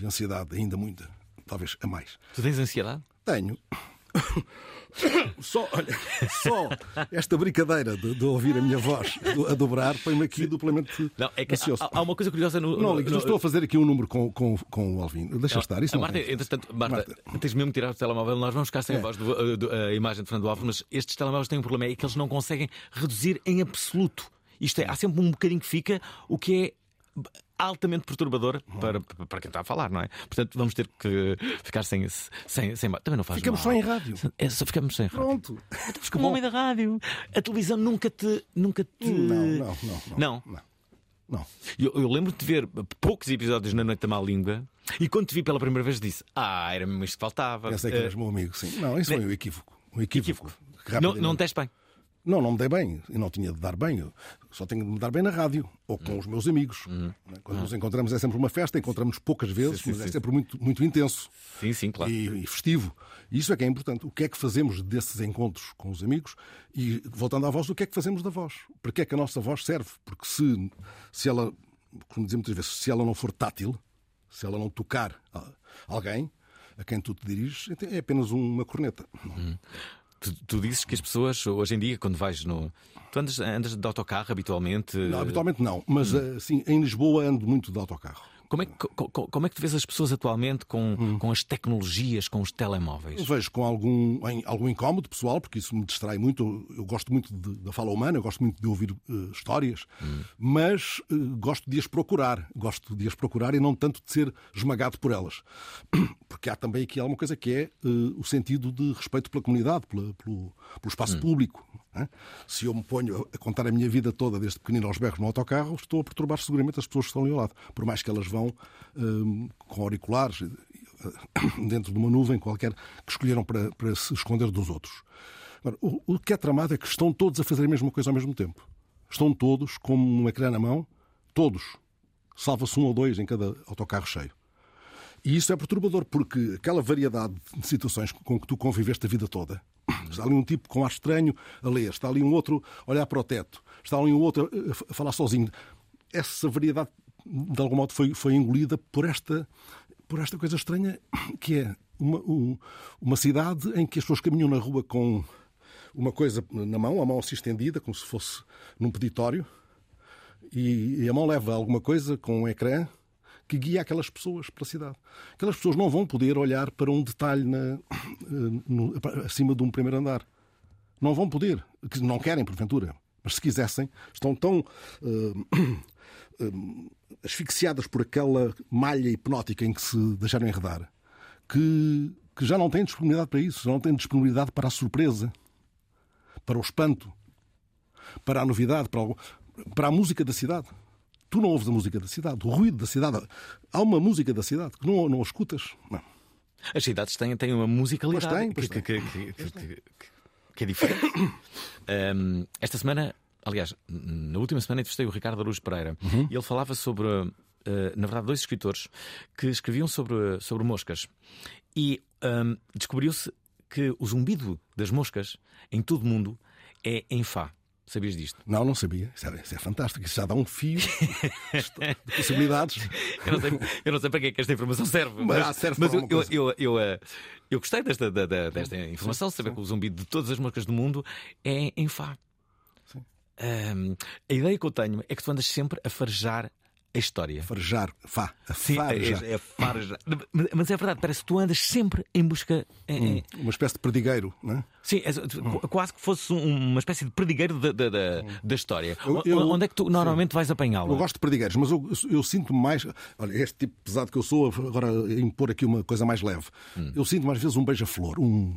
e 0.00 0.06
ansiedade 0.06 0.54
ainda 0.56 0.76
muita, 0.76 1.08
talvez 1.46 1.76
a 1.80 1.86
mais. 1.86 2.18
Tu 2.34 2.42
tens 2.42 2.58
ansiedade? 2.58 3.02
Tenho. 3.24 3.58
Só, 5.40 5.68
olha, 5.72 5.88
só 6.44 6.68
esta 7.10 7.36
brincadeira 7.36 7.96
de, 7.96 8.14
de 8.14 8.24
ouvir 8.24 8.56
a 8.56 8.62
minha 8.62 8.78
voz 8.78 9.18
a 9.50 9.54
dobrar 9.54 9.96
põe-me 9.98 10.22
aqui 10.24 10.46
duplamente 10.46 11.10
Não, 11.18 11.28
é 11.36 11.44
que 11.44 11.54
ansioso. 11.54 11.82
há, 11.82 11.90
há 11.98 12.00
uma 12.00 12.14
coisa 12.14 12.30
curiosa 12.30 12.60
no. 12.60 12.76
Não, 12.80 12.94
no- 12.94 13.00
no- 13.02 13.18
estou 13.18 13.34
a 13.34 13.40
fazer 13.40 13.64
aqui 13.64 13.76
um 13.76 13.84
número 13.84 14.06
com, 14.06 14.30
com, 14.32 14.56
com 14.70 14.96
o 14.98 15.02
Alvin. 15.02 15.26
Deixa 15.26 15.56
Não, 15.56 15.60
estar, 15.62 15.82
isso 15.82 15.96
a 15.96 15.98
não 15.98 16.02
Marta, 16.02 16.20
tem. 16.20 16.32
entretanto, 16.32 16.68
Marta, 16.72 16.96
Marta. 17.26 17.38
tens 17.40 17.54
mesmo 17.54 17.72
que 17.72 17.80
tirar 17.80 17.90
o 17.90 17.94
telemóvel. 17.94 18.36
Nós 18.36 18.54
vamos 18.54 18.68
ficar 18.68 18.82
sem 18.82 18.94
É. 18.94 18.98
a 19.00 19.02
voz 19.02 19.16
do, 19.16 19.56
do- 19.56 19.72
a 19.72 19.92
imagem 19.92 20.22
de 20.22 20.28
Fernando 20.30 20.48
Alves, 20.48 20.64
mas 20.64 20.84
estes 20.92 21.16
telemóveis 21.16 21.48
têm 21.48 21.58
um 21.58 21.62
problema, 21.62 21.90
é 21.92 21.96
que 21.96 22.04
eles 22.04 22.14
não 22.14 22.28
conseguem 22.28 22.68
reduzir 22.92 23.42
em 23.44 23.62
absoluto. 23.62 24.30
Isto 24.60 24.80
é, 24.80 24.88
há 24.88 24.94
sempre 24.94 25.20
um 25.20 25.32
bocadinho 25.32 25.58
que 25.60 25.66
fica, 25.66 26.00
o 26.28 26.38
que 26.38 26.66
é 27.16 27.20
altamente 27.58 28.04
perturbador 28.04 28.62
para, 28.80 29.00
para 29.00 29.40
quem 29.40 29.48
está 29.48 29.60
a 29.60 29.64
falar, 29.64 29.90
não 29.90 30.00
é? 30.00 30.08
Portanto, 30.08 30.56
vamos 30.58 30.74
ter 30.74 30.88
que 30.98 31.36
ficar 31.62 31.82
sem. 31.84 32.06
sem, 32.08 32.74
sem 32.76 32.90
também 33.02 33.16
não 33.16 33.24
faz 33.24 33.38
Ficamos 33.40 33.60
mal. 33.60 33.64
só 33.64 33.72
em 33.72 33.80
rádio. 33.80 34.14
É, 34.38 34.48
só 34.50 34.66
ficamos 34.66 34.96
sem 34.96 35.06
rádio. 35.06 35.18
Pronto. 35.26 35.58
Estamos 35.86 36.10
como 36.10 36.28
homem 36.28 36.42
da 36.42 36.48
rádio. 36.48 36.98
A 37.34 37.40
televisão 37.42 37.76
nunca 37.76 38.10
te. 38.10 38.44
Nunca 38.54 38.84
te... 38.84 39.08
Não, 39.10 39.46
não, 39.46 39.66
não. 39.82 40.18
Não? 40.18 40.42
Não. 40.46 40.60
não. 41.28 41.46
Eu, 41.78 41.92
eu 41.94 42.08
lembro-te 42.10 42.38
de 42.44 42.46
ver 42.46 42.66
poucos 43.00 43.28
episódios 43.28 43.72
na 43.74 43.84
Noite 43.84 44.00
da 44.00 44.08
Má 44.08 44.20
Língua 44.20 44.62
e 45.00 45.08
quando 45.08 45.26
te 45.28 45.34
vi 45.34 45.42
pela 45.42 45.58
primeira 45.58 45.82
vez 45.84 45.98
disse: 46.00 46.24
Ah, 46.34 46.74
era 46.74 46.86
mesmo 46.86 47.04
isto 47.04 47.16
que 47.16 47.20
faltava. 47.20 47.70
Pensei 47.70 47.90
que 47.90 47.96
Eh, 47.96 48.00
eras 48.00 48.14
meu 48.14 48.28
amigo, 48.28 48.56
sim. 48.56 48.78
Não, 48.80 48.98
isso 48.98 49.12
foi 49.14 49.24
um 49.24 49.30
equívoco. 49.30 49.72
Um 49.96 50.02
equívoco. 50.02 50.50
que 50.84 51.00
não, 51.00 51.14
não 51.14 51.36
tens 51.36 51.52
bem. 51.52 51.70
Não, 52.24 52.40
não 52.40 52.52
me 52.52 52.58
dei 52.58 52.68
bem. 52.68 53.02
Eu 53.10 53.18
não 53.18 53.28
tinha 53.28 53.52
de 53.52 53.60
dar 53.60 53.76
bem. 53.76 53.98
Eu 53.98 54.12
só 54.50 54.64
tenho 54.64 54.84
de 54.84 54.90
me 54.90 54.98
dar 54.98 55.10
bem 55.10 55.22
na 55.22 55.30
rádio 55.30 55.68
ou 55.86 55.98
com 55.98 56.18
os 56.18 56.26
meus 56.26 56.48
amigos. 56.48 56.86
Quando 57.42 57.60
nos 57.60 57.72
encontramos 57.72 58.12
é 58.12 58.18
sempre 58.18 58.38
uma 58.38 58.48
festa, 58.48 58.78
encontramos 58.78 59.18
poucas 59.18 59.50
vezes, 59.50 59.78
Sim, 59.78 59.84
sim, 59.84 59.90
mas 59.90 60.00
é 60.00 60.06
sim. 60.06 60.12
sempre 60.12 60.30
muito, 60.30 60.62
muito 60.62 60.82
intenso. 60.82 61.28
Sim, 61.60 61.72
sim, 61.72 61.90
claro. 61.92 62.10
e, 62.10 62.44
e 62.44 62.46
festivo. 62.46 62.96
E 63.30 63.38
isso 63.38 63.52
é 63.52 63.56
que 63.56 63.64
é 63.64 63.66
importante. 63.66 64.06
O 64.06 64.10
que 64.10 64.24
é 64.24 64.28
que 64.28 64.38
fazemos 64.38 64.80
desses 64.82 65.20
encontros 65.20 65.72
com 65.76 65.90
os 65.90 66.02
amigos? 66.02 66.34
E, 66.74 67.02
voltando 67.12 67.46
à 67.46 67.50
voz, 67.50 67.68
o 67.68 67.74
que 67.74 67.82
é 67.82 67.86
que 67.86 67.94
fazemos 67.94 68.22
da 68.22 68.30
voz? 68.30 68.54
Para 68.80 68.92
que 68.92 69.02
é 69.02 69.04
que 69.04 69.14
a 69.14 69.18
nossa 69.18 69.40
voz 69.40 69.64
serve? 69.64 69.90
Porque 70.04 70.24
se, 70.24 70.70
se 71.12 71.28
ela, 71.28 71.52
como 72.08 72.26
dizemos 72.26 72.46
muitas 72.46 72.54
vezes, 72.54 72.70
se 72.80 72.90
ela 72.90 73.04
não 73.04 73.14
for 73.14 73.32
tátil, 73.32 73.78
se 74.30 74.46
ela 74.46 74.58
não 74.58 74.70
tocar 74.70 75.20
alguém 75.86 76.30
a 76.78 76.84
quem 76.84 77.00
tu 77.00 77.14
te 77.14 77.26
diriges, 77.26 77.68
é 77.90 77.98
apenas 77.98 78.30
uma 78.30 78.64
corneta. 78.64 79.04
Tu, 80.24 80.34
tu 80.46 80.60
dizes 80.60 80.86
que 80.86 80.94
as 80.94 81.00
pessoas, 81.02 81.46
hoje 81.46 81.74
em 81.74 81.78
dia, 81.78 81.98
quando 81.98 82.16
vais 82.16 82.46
no. 82.46 82.72
Tu 83.12 83.18
andas, 83.20 83.38
andas 83.40 83.76
de 83.76 83.86
autocarro 83.86 84.32
habitualmente. 84.32 84.96
Não, 84.96 85.20
habitualmente 85.20 85.62
não, 85.62 85.84
mas 85.86 86.14
assim, 86.14 86.64
em 86.66 86.80
Lisboa 86.80 87.24
ando 87.24 87.46
muito 87.46 87.70
de 87.70 87.78
autocarro. 87.78 88.22
Como 88.54 88.62
é, 88.62 88.66
que- 88.66 88.88
co- 88.94 89.08
co- 89.10 89.28
como 89.28 89.46
é 89.46 89.48
que 89.48 89.54
tu 89.56 89.60
vês 89.60 89.74
as 89.74 89.84
pessoas 89.84 90.12
atualmente 90.12 90.64
com, 90.66 91.18
com 91.18 91.30
as 91.30 91.42
tecnologias, 91.42 92.28
com 92.28 92.40
os 92.40 92.50
telemóveis? 92.52 93.18
Eu 93.18 93.24
vejo 93.24 93.50
com 93.50 93.64
algum, 93.64 94.20
algum 94.46 94.68
incómodo 94.68 95.08
pessoal, 95.08 95.40
porque 95.40 95.58
isso 95.58 95.74
me 95.74 95.84
distrai 95.84 96.18
muito. 96.18 96.66
Eu, 96.76 96.84
gosto 96.84 97.12
muito 97.12 97.32
de- 97.34 97.56
da 97.56 97.72
fala 97.72 97.90
humana, 97.90 98.18
eu 98.18 98.22
gosto 98.22 98.42
muito 98.42 98.60
de 98.60 98.66
ouvir 98.68 98.94
eh, 99.08 99.12
histórias, 99.32 99.86
mas 100.38 101.00
eh, 101.10 101.14
gosto 101.38 101.68
de 101.68 101.78
as 101.78 101.86
procurar. 101.86 102.48
Gosto 102.54 102.94
de 102.94 103.06
as 103.08 103.14
procurar 103.14 103.54
e 103.54 103.60
não 103.60 103.74
tanto 103.74 104.00
de 104.04 104.12
ser 104.12 104.32
esmagado 104.54 104.98
por 104.98 105.12
elas. 105.12 105.42
Porque 106.28 106.50
há 106.50 106.56
também 106.56 106.82
aqui 106.82 106.98
alguma 107.00 107.16
coisa 107.16 107.36
que 107.36 107.50
é 107.52 107.60
eh, 107.62 107.70
o 108.16 108.24
sentido 108.24 108.72
de 108.72 108.92
respeito 108.92 109.30
pela 109.30 109.42
comunidade, 109.42 109.86
pela- 109.86 110.12
pelo, 110.14 110.52
pelo 110.80 110.88
espaço 110.88 111.18
público. 111.20 111.64
não 111.94 112.02
é? 112.02 112.08
Se 112.46 112.66
eu 112.66 112.74
me 112.74 112.82
ponho 112.82 113.26
a 113.32 113.38
contar 113.38 113.66
a 113.66 113.72
minha 113.72 113.88
vida 113.88 114.12
toda, 114.12 114.38
desde 114.40 114.58
pequenino 114.58 114.86
aos 114.88 114.98
berros 114.98 115.18
no 115.18 115.26
autocarro, 115.26 115.74
estou 115.74 116.00
a 116.00 116.04
perturbar 116.04 116.38
seguramente 116.38 116.78
as 116.80 116.86
pessoas 116.86 117.04
que 117.06 117.10
estão 117.10 117.22
ali 117.22 117.30
ao 117.30 117.38
lado. 117.38 117.54
Por 117.74 117.84
mais 117.84 118.02
que 118.02 118.10
elas 118.10 118.26
vão 118.26 118.43
eh, 118.48 119.48
com 119.58 119.82
auriculares 119.82 120.42
dentro 121.68 121.92
de 121.92 121.98
uma 121.98 122.10
nuvem 122.10 122.38
qualquer 122.38 122.72
que 122.72 123.12
escolheram 123.12 123.44
para, 123.44 123.70
para 123.72 123.94
se 123.94 124.14
esconder 124.14 124.50
dos 124.50 124.70
outros. 124.70 125.02
Agora, 125.60 125.76
o, 125.80 126.00
o 126.06 126.18
que 126.18 126.32
é 126.32 126.36
tramado 126.36 126.74
é 126.74 126.78
que 126.78 126.86
estão 126.86 127.12
todos 127.12 127.40
a 127.40 127.44
fazer 127.44 127.64
a 127.64 127.68
mesma 127.68 127.90
coisa 127.90 128.10
ao 128.10 128.14
mesmo 128.14 128.34
tempo. 128.34 128.66
Estão 129.10 129.32
todos 129.32 129.78
com 129.78 129.96
um 129.96 130.28
ecrã 130.28 130.50
na 130.50 130.58
mão, 130.58 130.86
todos. 131.32 131.76
Salva-se 132.36 132.78
um 132.78 132.84
ou 132.84 132.92
dois 132.92 133.18
em 133.18 133.26
cada 133.26 133.54
autocarro 133.66 134.06
cheio. 134.06 134.30
E 135.24 135.36
isso 135.36 135.52
é 135.52 135.56
perturbador, 135.56 136.04
porque 136.04 136.54
aquela 136.56 136.82
variedade 136.82 137.34
de 137.56 137.66
situações 137.66 138.12
com 138.12 138.38
que 138.38 138.46
tu 138.46 138.58
conviveste 138.58 139.06
a 139.06 139.08
vida 139.08 139.26
toda. 139.26 139.62
Está 140.10 140.22
ali 140.22 140.34
um 140.34 140.44
tipo 140.44 140.68
com 140.68 140.84
ar 140.84 140.90
estranho 140.90 141.34
a 141.62 141.68
ler, 141.68 141.90
está 141.90 142.08
ali 142.08 142.22
um 142.22 142.32
outro 142.32 142.62
a 142.86 142.90
olhar 142.90 143.06
para 143.06 143.18
o 143.18 143.24
teto, 143.24 143.62
está 143.82 143.96
ali 143.96 144.12
um 144.12 144.20
outro 144.20 144.50
a 144.90 144.94
falar 144.94 145.12
sozinho. 145.12 145.48
Essa 146.12 146.48
variedade, 146.48 146.90
de 147.24 147.60
algum 147.60 147.76
modo, 147.76 147.92
foi, 147.92 148.12
foi 148.14 148.34
engolida 148.34 148.76
por 148.78 149.04
esta, 149.04 149.48
por 150.08 150.18
esta 150.20 150.36
coisa 150.38 150.56
estranha 150.56 150.98
que 151.40 151.60
é 151.60 151.76
uma, 151.98 152.18
um- 152.18 152.58
uma 153.00 153.16
cidade 153.16 153.68
em 153.78 153.86
que 153.86 153.98
as 153.98 154.04
pessoas 154.04 154.20
caminham 154.20 154.48
na 154.48 154.58
rua 154.58 154.82
com 154.82 155.24
uma 155.94 156.10
coisa 156.12 156.44
na 156.50 156.78
mão, 156.78 157.00
a 157.00 157.06
mão 157.06 157.22
se 157.22 157.34
estendida, 157.34 157.80
como 157.80 157.94
se 157.94 158.04
fosse 158.04 158.42
num 158.78 158.90
peditório, 158.90 159.46
e, 160.52 161.02
e 161.04 161.08
a 161.08 161.12
mão 161.12 161.24
leva 161.26 161.54
alguma 161.54 161.80
coisa 161.80 162.16
com 162.16 162.42
um 162.42 162.48
ecrã 162.48 162.86
que 163.46 163.58
guia 163.58 163.80
aquelas 163.82 164.08
pessoas 164.10 164.48
pela 164.50 164.66
cidade. 164.68 164.96
Aquelas 165.34 165.56
pessoas 165.56 165.76
não 165.76 165.88
vão 165.90 166.06
poder 166.06 166.36
olhar 166.38 166.70
para 166.70 166.90
um 166.90 167.02
detalhe 167.02 167.44
na- 167.44 167.78
no- 168.66 168.94
acima 169.24 169.54
de 169.54 169.62
um 169.62 169.70
primeiro 169.70 169.98
andar. 169.98 170.26
Não 171.00 171.14
vão 171.14 171.28
poder. 171.28 171.64
Não 172.00 172.18
querem, 172.18 172.44
porventura. 172.44 172.94
Mas 173.22 173.34
se 173.34 173.40
quisessem, 173.40 173.88
estão 174.12 174.34
tão 174.34 174.64
eh, 175.02 175.34
eh, 176.40 176.50
asfixiadas 177.22 177.86
por 177.86 178.02
aquela 178.02 178.54
malha 178.70 179.08
hipnótica 179.10 179.64
em 179.64 179.72
que 179.72 179.82
se 179.82 179.96
deixaram 180.16 180.46
enredar 180.48 180.90
que, 181.48 182.12
que 182.34 182.44
já 182.46 182.56
não 182.56 182.70
têm 182.70 182.84
disponibilidade 182.84 183.28
para 183.28 183.40
isso, 183.40 183.64
já 183.64 183.70
não 183.70 183.80
têm 183.80 183.94
disponibilidade 183.94 184.50
para 184.52 184.68
a 184.68 184.70
surpresa, 184.70 185.32
para 186.46 186.58
o 186.58 186.60
espanto, 186.60 187.12
para 188.24 188.40
a 188.42 188.46
novidade, 188.46 188.88
para, 188.88 189.00
o- 189.02 189.16
para 189.74 189.88
a 189.88 189.90
música 189.90 190.24
da 190.24 190.32
cidade. 190.32 190.66
Tu 191.30 191.40
não 191.40 191.48
ouves 191.50 191.66
a 191.68 191.70
música 191.72 191.98
da 192.00 192.06
cidade, 192.06 192.46
o 192.46 192.50
ruído 192.50 192.76
da 192.78 192.86
cidade. 192.86 193.26
Há 193.72 193.80
uma 193.82 193.98
música 194.00 194.32
da 194.32 194.42
cidade 194.42 194.76
que 194.78 194.86
não, 194.86 195.08
não 195.08 195.18
a 195.18 195.22
escutas. 195.22 195.72
Não. 195.90 196.00
As 196.74 196.82
cidades 196.84 197.16
têm, 197.16 197.36
têm 197.36 197.52
uma 197.52 197.66
musicalidade 197.66 198.26
Pois 198.26 198.38
têm, 198.40 198.52
pois 198.52 198.68
que, 198.68 198.82
que- 198.82 199.32
que- 199.32 199.82
que- 200.54 200.64
é 200.64 200.66
diferente. 200.66 201.00
Ahm, 201.88 202.44
esta 202.60 202.78
semana, 202.78 203.14
aliás, 203.44 203.74
na 203.88 204.38
última 204.38 204.60
semana 204.60 204.80
entrevistei 204.80 205.06
o 205.06 205.10
Ricardo 205.10 205.40
Aruz 205.40 205.58
Pereira 205.58 205.96
Uhum. 206.02 206.26
e 206.30 206.34
ele 206.34 206.42
falava 206.42 206.74
sobre 206.74 207.06
eh, 207.66 207.92
na 207.96 208.06
verdade, 208.06 208.26
dois 208.26 208.40
escritores 208.40 208.88
que 209.36 209.46
escreviam 209.48 209.86
sobre, 209.88 210.40
sobre 210.40 210.64
moscas. 210.64 211.06
E 211.76 212.02
ahm, 212.22 212.56
descobriu-se 212.74 213.32
que 213.70 213.94
o 213.98 214.06
zumbido 214.06 214.60
das 214.76 214.90
moscas 214.90 215.36
em 215.72 215.80
todo 215.82 216.02
o 216.02 216.06
mundo 216.06 216.38
é 216.84 217.04
em 217.10 217.22
Fá. 217.22 217.52
Sabias 217.86 218.16
disto? 218.16 218.38
Não, 218.46 218.64
não 218.64 218.74
sabia. 218.74 219.12
Isso 219.14 219.26
é, 219.28 219.40
isso 219.42 219.54
é 219.54 219.58
fantástico. 219.58 220.04
Isso 220.06 220.14
já 220.16 220.24
dá 220.24 220.34
um 220.34 220.44
fio 220.44 220.78
de 220.78 222.14
possibilidades. 222.16 222.88
Eu 223.26 223.32
não, 223.34 223.40
sei, 223.40 223.50
eu 223.84 223.92
não 223.92 224.00
sei 224.00 224.10
para 224.10 224.20
que 224.20 224.26
é 224.28 224.32
que 224.32 224.40
esta 224.40 224.52
informação 224.52 224.86
serve, 224.86 225.22
Mas 225.24 225.38
mas, 225.46 225.56
serve 225.56 225.80
mas 225.80 225.92
eu, 225.94 226.06
eu, 226.10 226.22
eu, 226.30 226.54
eu, 226.56 226.78
eh, 226.80 226.98
eu 227.50 227.58
gostei 227.60 227.82
desta, 227.82 228.10
da- 228.10 228.26
desta 228.50 228.76
informação, 228.76 229.30
saber 229.30 229.52
que 229.52 229.60
o 229.60 229.64
zumbido 229.64 229.96
de 229.96 230.06
todas 230.08 230.30
as 230.30 230.38
moscas 230.38 230.64
do 230.64 230.72
mundo 230.72 231.04
é 231.44 231.72
em 231.76 231.86
Fá. 231.88 232.16
Ahm, 233.38 233.94
a 234.28 234.32
ideia 234.32 234.58
que 234.58 234.66
eu 234.66 234.70
tenho 234.70 235.02
é 235.08 235.14
que 235.14 235.22
tu 235.22 235.30
andas 235.30 235.46
sempre 235.46 235.80
a 235.84 235.90
farejar 235.90 236.50
a 236.94 236.98
história. 236.98 237.42
Farejar. 237.42 237.90
Fá. 238.04 238.32
A 238.48 238.54
Sim, 238.54 238.76
farejar. 238.76 239.24
é, 239.24 239.32
é 239.34 239.38
farejar. 239.38 239.98
Mas- 240.32 240.48
Mas 240.54 240.70
é 240.70 240.76
verdade, 240.76 241.00
parece 241.00 241.20
que 241.20 241.26
tu 241.26 241.38
andas 241.38 241.58
sempre 241.58 242.04
em 242.14 242.22
busca. 242.24 242.66
em- 242.88 243.22
Uma 243.38 243.50
espécie 243.50 243.74
de 243.74 243.80
perdigueiro, 243.80 244.32
não 244.42 244.58
é? 244.58 244.64
Sim, 244.82 245.02
é- 245.04 245.12
qu- 245.12 245.68
quase 245.68 245.92
que 245.94 246.00
fosse 246.00 246.32
um- 246.32 246.70
uma 246.70 246.78
espécie 246.78 247.04
de 247.04 247.10
perdigueiro 247.10 247.58
da, 247.58 247.72
da, 247.72 247.88
da, 247.88 248.22
da 248.42 248.54
história. 248.54 248.96
Eu- 249.06 249.22
eu- 249.24 249.38
Onde 249.48 249.64
é 249.64 249.68
que 249.68 249.74
tu 249.74 249.88
normalmente 249.90 250.32
vais 250.34 250.50
apanhá-lo? 250.50 250.92
Eu 250.92 250.96
gosto 250.96 251.14
de 251.14 251.20
perdigueiros, 251.20 251.56
mas 251.56 251.70
eu, 251.70 251.90
eu 252.10 252.22
sinto 252.22 252.52
mais. 252.54 252.86
Olha, 253.18 253.32
este 253.32 253.54
tipo 253.60 253.74
pesado 253.82 254.12
que 254.12 254.18
eu 254.18 254.22
sou, 254.22 254.46
agora 254.48 254.88
impor 255.18 255.50
aqui 255.50 255.64
uma 255.64 255.82
coisa 255.82 256.04
mais 256.06 256.20
leve. 256.22 256.44
Hum. 256.76 256.92
Eu 256.94 257.04
sinto 257.04 257.26
mais 257.26 257.40
vezes 257.40 257.56
um 257.56 257.64
beija-flor, 257.64 258.18
um 258.20 258.56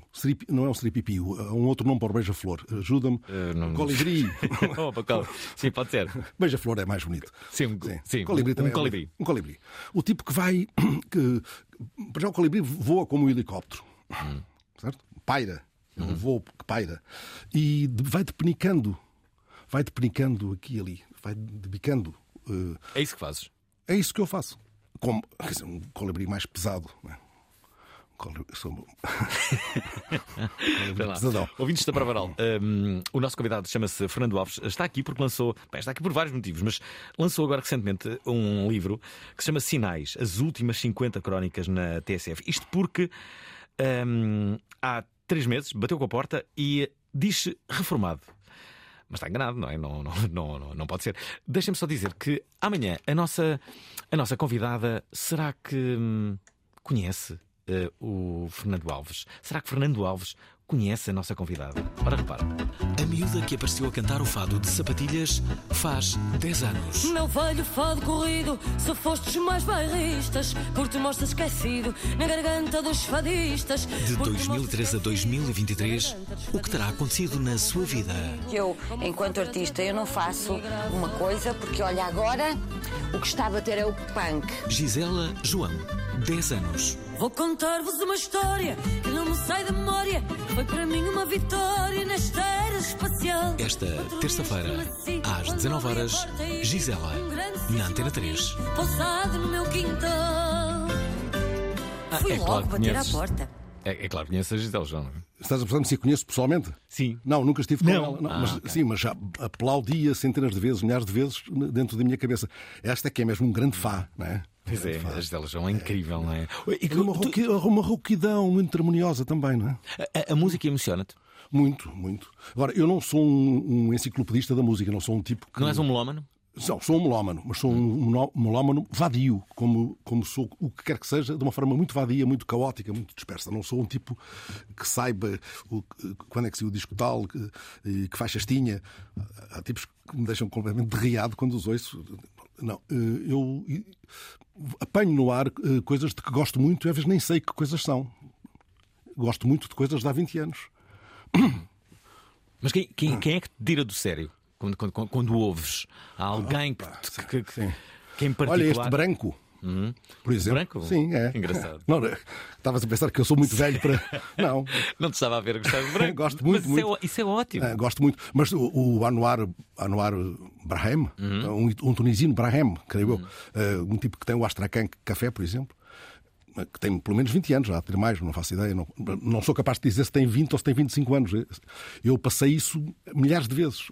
não 0.49 0.65
é 0.65 0.69
um 0.69 0.73
siripipi, 0.73 1.17
há 1.17 1.21
um 1.53 1.65
outro 1.65 1.87
nome 1.87 1.99
para 1.99 2.09
o 2.11 2.13
beija-flor. 2.13 2.63
Ajuda-me. 2.71 3.19
Eh, 3.29 3.53
não- 3.55 3.73
Colibri. 3.73 4.29
Opa. 4.77 5.27
Sim, 5.55 5.71
pode 5.71 5.89
ser. 5.91 6.09
beija-flor 6.37 6.79
é 6.79 6.85
mais 6.85 7.03
bonito. 7.03 7.31
Sim, 7.51 7.67
um- 7.67 7.79
sim, 8.03 8.25
colibri 8.27 8.51
um- 8.51 8.55
também 8.55 8.69
um 8.71 8.73
é 8.73 8.75
colibri. 8.75 9.11
Um 9.19 9.23
colibri. 9.25 9.59
O 9.93 10.01
tipo 10.01 10.23
que 10.23 10.33
vai. 10.33 10.67
Que, 11.09 11.41
para 12.11 12.21
já 12.23 12.29
o 12.29 12.33
colibri 12.33 12.59
voa 12.61 13.05
como 13.05 13.25
um 13.25 13.29
helicóptero. 13.29 13.83
Hum. 14.11 14.41
Certo? 14.79 15.03
Paira. 15.25 15.61
É 15.95 16.01
Uhum. 16.01 16.11
um 16.11 16.15
voo 16.15 16.41
que 16.41 16.63
paira. 16.65 17.01
E 17.53 17.87
de- 17.87 18.03
vai 18.03 18.23
depenicando. 18.23 18.97
Vai 19.69 19.83
depenicando 19.83 20.51
aqui 20.53 20.77
e 20.77 20.79
ali. 20.79 21.03
Vai 21.23 21.33
debicando. 21.35 22.13
eh, 22.49 22.77
É 22.95 23.01
isso 23.01 23.13
que 23.15 23.19
fazes. 23.19 23.49
é 23.87 23.95
isso 23.95 24.13
que 24.13 24.21
eu 24.21 24.25
faço. 24.27 24.59
Como 24.99 25.21
quer 25.39 25.49
dizer, 25.51 25.63
um 25.65 25.79
colibri 25.93 26.25
mais 26.27 26.45
pesado. 26.45 26.89
Não 27.03 27.11
é? 27.11 27.19
Eu 28.19 28.55
sou. 28.55 28.87
Ouvintes 31.59 31.85
da 31.85 31.93
Pravaral, 31.93 32.35
um, 32.61 33.01
o 33.13 33.19
nosso 33.19 33.37
convidado 33.37 33.67
chama-se 33.67 34.07
Fernando 34.07 34.39
Alves. 34.39 34.59
Está 34.63 34.85
aqui 34.85 35.03
porque 35.03 35.21
lançou, 35.21 35.55
bem, 35.71 35.79
está 35.79 35.91
aqui 35.91 36.01
por 36.01 36.11
vários 36.11 36.33
motivos, 36.33 36.63
mas 36.63 36.81
lançou 37.17 37.45
agora 37.45 37.61
recentemente 37.61 38.19
um 38.25 38.67
livro 38.69 38.99
que 39.35 39.43
se 39.43 39.47
chama 39.47 39.59
Sinais, 39.59 40.17
as 40.19 40.39
últimas 40.39 40.77
50 40.77 41.21
crónicas 41.21 41.67
na 41.67 42.01
TSF. 42.01 42.41
Isto 42.47 42.65
porque 42.71 43.11
um, 43.79 44.57
há 44.81 45.03
três 45.27 45.45
meses 45.45 45.71
bateu 45.71 45.99
com 45.99 46.05
a 46.05 46.09
porta 46.09 46.43
e 46.57 46.91
diz-se 47.13 47.55
reformado. 47.69 48.21
Mas 49.09 49.19
está 49.19 49.29
enganado, 49.29 49.59
não 49.59 49.69
é? 49.69 49.77
Não, 49.77 50.01
não, 50.01 50.13
não, 50.31 50.59
não, 50.59 50.73
não 50.73 50.87
pode 50.87 51.03
ser. 51.03 51.15
Deixem-me 51.47 51.77
só 51.77 51.85
dizer 51.85 52.15
que 52.15 52.43
amanhã 52.59 52.97
a 53.05 53.13
nossa, 53.13 53.61
a 54.11 54.17
nossa 54.17 54.35
convidada 54.35 55.03
será 55.11 55.53
que 55.53 55.75
hum, 55.75 56.37
conhece 56.81 57.39
eh, 57.67 57.91
o 57.99 58.47
Fernando 58.49 58.91
Alves? 58.91 59.25
Será 59.41 59.61
que 59.61 59.69
Fernando 59.69 60.05
Alves 60.05 60.35
conhece 60.67 61.09
a 61.09 61.13
nossa 61.13 61.33
convidada? 61.33 61.81
Ora, 62.05 62.17
repara. 62.17 62.43
A 63.01 63.05
miúda 63.05 63.41
que 63.41 63.55
apareceu 63.55 63.87
a 63.87 63.91
cantar 63.91 64.21
o 64.21 64.25
fado 64.25 64.59
de 64.59 64.67
sapatilhas 64.67 65.41
faz 65.69 66.15
10 66.39 66.63
anos. 66.63 67.05
Meu 67.05 67.27
velho 67.27 67.63
fado 67.63 68.01
corrido, 68.01 68.59
se 68.77 68.93
fostes 68.93 69.35
mais 69.37 69.63
bairristas, 69.63 70.53
por 70.75 70.87
te 70.87 70.97
mostras 70.97 71.29
esquecido 71.29 71.95
na 72.17 72.27
garganta 72.27 72.81
dos 72.81 73.03
fadistas. 73.05 73.85
De 73.85 74.15
2013 74.17 74.97
a 74.97 74.99
2023, 74.99 76.15
o 76.53 76.59
que 76.59 76.69
terá 76.69 76.89
acontecido 76.89 77.39
na 77.39 77.57
sua 77.57 77.85
vida? 77.85 78.13
Eu, 78.51 78.75
enquanto 79.01 79.39
artista, 79.39 79.81
eu 79.81 79.93
não 79.93 80.05
faço 80.05 80.59
uma 80.91 81.09
coisa 81.09 81.53
porque, 81.53 81.81
olha, 81.81 82.05
agora 82.05 82.57
o 83.13 83.19
que 83.19 83.27
está 83.27 83.47
a 83.47 83.49
bater 83.49 83.77
é 83.77 83.85
o 83.85 83.93
punk. 83.93 84.47
Gisela 84.69 85.33
João, 85.43 85.71
10 86.25 86.51
anos. 86.51 87.06
Vou 87.19 87.29
contar-vos 87.31 87.95
uma 87.95 88.15
história 88.15 88.75
que 89.03 89.09
não 89.09 89.25
me 89.25 89.35
sai 89.35 89.63
da 89.65 89.71
memória. 89.71 90.21
Foi 90.53 90.63
para 90.63 90.85
mim 90.85 91.03
uma 91.09 91.25
vitória 91.25 92.05
nesta 92.05 92.41
era 92.41 92.77
espacial. 92.77 93.55
Esta 93.57 93.87
terça-feira, 94.21 94.87
às 95.23 95.51
19 95.53 95.87
horas, 95.87 96.27
Gisela, 96.61 97.11
na 97.75 97.87
Antena 97.87 98.11
3. 98.11 98.51
Pousado 98.75 99.39
no 99.39 99.47
meu 99.47 99.63
quintal. 99.69 100.87
Fui 102.21 102.31
é 102.33 102.35
logo 102.37 102.45
claro 102.45 102.63
que 102.65 102.69
bater 102.71 102.95
à 102.95 103.05
porta. 103.05 103.49
É, 103.83 104.05
é 104.05 104.09
claro 104.09 104.25
que 104.25 104.31
conhece 104.33 104.53
a 104.53 104.57
Gisele 104.57 104.85
João. 104.85 105.03
não 105.03 105.09
é? 105.11 105.13
Estás 105.39 105.61
a 105.61 105.65
pensar 105.65 105.85
se 105.85 105.95
a 105.95 105.97
conheço 105.97 106.25
pessoalmente? 106.25 106.71
Sim. 106.89 107.19
Não, 107.23 107.45
nunca 107.45 107.61
estive 107.61 107.83
com 107.83 107.89
Não? 107.89 108.03
ela. 108.05 108.21
Não, 108.21 108.31
Ah, 108.31 108.39
mas, 108.39 108.55
ok. 108.57 108.69
Sim, 108.69 108.83
mas 108.83 108.99
já 108.99 109.15
aplaudia 109.39 110.13
centenas 110.13 110.51
de 110.51 110.59
vezes, 110.59 110.81
milhares 110.81 111.05
de 111.05 111.11
vezes 111.13 111.43
dentro 111.71 111.95
da 111.97 112.03
minha 112.03 112.17
cabeça. 112.17 112.49
Esta 112.83 113.07
é 113.07 113.11
que 113.11 113.21
é 113.21 113.25
mesmo 113.25 113.47
um 113.47 113.51
grande 113.51 113.77
fá, 113.77 114.07
não 114.17 114.25
é? 114.25 114.43
Pois 114.67 114.85
é, 114.85 114.97
a 114.97 115.21
Gisele 115.21 115.47
João 115.47 115.67
é 115.69 115.71
incrível, 115.71 116.21
não 116.21 116.33
é? 116.33 116.47
E 116.81 116.85
E 116.85 116.93
uma, 116.95 117.13
tu- 117.17 117.67
uma 117.67 117.81
rouquidão 117.81 118.51
muito 118.51 118.75
harmoniosa 118.77 119.23
também, 119.25 119.55
não 119.57 119.69
é? 119.69 119.77
a, 120.29 120.33
a 120.33 120.35
música 120.35 120.67
emociona-te? 120.67 121.15
Muito, 121.51 121.89
muito. 121.95 122.29
Agora, 122.53 122.73
eu 122.73 122.85
não 122.85 122.99
sou 122.99 123.23
um, 123.23 123.87
um 123.87 123.93
enciclopedista 123.93 124.53
da 124.53 124.61
música, 124.61 124.91
não 124.91 124.99
sou 124.99 125.15
um 125.15 125.21
tipo 125.21 125.47
que. 125.51 125.59
Não 125.61 125.67
és 125.69 125.79
um 125.79 125.83
melómano? 125.85 126.25
Não, 126.67 126.81
sou 126.81 126.97
um 126.97 127.03
melómano, 127.03 127.43
mas 127.45 127.59
sou 127.59 127.71
um 127.71 128.27
melómano 128.35 128.83
vadio, 128.89 129.43
como, 129.55 129.95
como 130.03 130.25
sou 130.25 130.49
o 130.59 130.71
que 130.71 130.83
quer 130.85 130.97
que 130.97 131.05
seja, 131.05 131.37
de 131.37 131.43
uma 131.43 131.51
forma 131.51 131.75
muito 131.77 131.93
vadia, 131.93 132.25
muito 132.25 132.47
caótica, 132.47 132.91
muito 132.91 133.13
dispersa. 133.15 133.51
Não 133.51 133.61
sou 133.61 133.79
um 133.79 133.85
tipo 133.85 134.17
que 134.75 134.87
saiba 134.87 135.39
o- 135.69 135.83
quando 136.27 136.47
é 136.47 136.51
que 136.51 136.57
saiu 136.57 136.69
o 136.69 136.71
disco 136.71 136.95
tal, 136.95 137.27
que, 137.27 137.39
que 138.09 138.17
faixas 138.17 138.43
tinha. 138.43 138.81
Há 139.51 139.61
tipos 139.61 139.85
que 139.85 140.17
me 140.17 140.25
deixam 140.25 140.49
completamente 140.49 140.89
derriado 140.89 141.35
quando 141.37 141.53
os 141.53 141.67
ouço. 141.67 142.03
Não, 142.61 142.81
eh, 142.89 143.31
eu 143.31 143.65
apanho 144.79 145.13
no 145.13 145.31
ar 145.31 145.47
eh, 145.47 145.81
coisas 145.85 146.13
de 146.13 146.21
que 146.21 146.31
gosto 146.31 146.59
muito 146.59 146.87
e 146.87 146.89
às 146.89 146.95
vezes 146.95 147.07
nem 147.07 147.19
sei 147.19 147.39
que 147.39 147.53
coisas 147.53 147.81
são. 147.81 148.09
Gosto 149.15 149.47
muito 149.47 149.67
de 149.67 149.75
coisas 149.75 150.01
de 150.01 150.07
há 150.07 150.11
20 150.11 150.39
anos. 150.39 150.59
Mas 152.61 152.71
quem, 152.71 152.87
quem, 152.95 153.19
quem 153.19 153.35
é 153.35 153.39
que 153.39 153.49
te 153.49 153.55
tira 153.63 153.85
do 153.85 153.93
sério 153.93 154.31
quando, 154.57 154.75
quando, 154.75 154.91
quando, 154.91 155.35
ouves? 155.35 155.85
Há 156.17 156.25
alguém 156.25 156.73
que, 156.73 156.85
que, 157.27 157.43
que, 157.43 157.53
sim. 157.53 157.73
que 158.17 158.25
em 158.25 158.33
particular. 158.33 158.59
Olha 158.59 158.71
este 158.71 158.89
branco. 158.89 159.39
Por 160.23 160.33
exemplo. 160.33 160.53
Branco? 160.55 160.81
Sim, 160.83 161.13
é. 161.13 161.31
Que 161.31 161.37
engraçado. 161.37 161.81
Não, 161.87 162.01
estavas 162.57 162.83
a 162.83 162.87
pensar 162.87 163.11
que 163.11 163.21
eu 163.21 163.25
sou 163.25 163.37
muito 163.37 163.55
velho 163.55 163.79
para. 163.79 164.01
Não. 164.37 164.65
Não 164.99 165.09
te 165.11 165.13
estava 165.15 165.37
a 165.37 165.41
ver 165.41 165.57
gostar 165.59 165.81
de 165.83 165.91
branco. 165.91 166.15
Gosto 166.17 166.45
muito, 166.45 166.67
Mas 166.67 166.71
isso, 166.71 166.79
É, 166.79 166.83
muito. 166.89 167.05
isso 167.05 167.21
é 167.21 167.25
ótimo. 167.25 167.65
Ah, 167.65 167.75
gosto 167.75 168.01
muito. 168.01 168.17
Mas 168.33 168.51
o, 168.51 168.71
o 168.73 169.05
Anwar, 169.05 169.39
Anwar 169.79 170.13
Brahim, 170.65 171.07
Uhum. 171.19 171.67
um, 171.67 171.89
um 171.89 171.93
tunisino 171.93 172.33
Brahim, 172.33 172.75
creio 172.89 173.11
eu, 173.11 173.21
ah, 173.55 173.83
um 173.87 173.97
tipo 173.97 174.17
que 174.17 174.25
tem 174.25 174.35
o 174.35 174.43
Astrakhan 174.43 174.87
Café, 175.05 175.29
por 175.31 175.43
exemplo, 175.43 175.76
que 176.65 176.79
tem 176.79 176.97
pelo 176.99 177.17
menos 177.17 177.31
20 177.31 177.53
anos, 177.53 177.67
já 177.67 177.81
ter 177.81 177.95
mais, 177.97 178.19
não 178.21 178.33
faço 178.33 178.53
ideia. 178.53 178.73
Não, 178.73 178.87
não 179.21 179.41
sou 179.41 179.53
capaz 179.53 179.79
de 179.79 179.89
dizer 179.89 180.05
se 180.05 180.11
tem 180.11 180.25
20 180.25 180.53
ou 180.53 180.57
se 180.57 180.63
tem 180.63 180.73
25 180.73 181.15
anos. 181.15 181.31
Eu 182.03 182.17
passei 182.17 182.53
isso 182.53 182.83
milhares 183.15 183.47
de 183.47 183.55
vezes. 183.55 183.87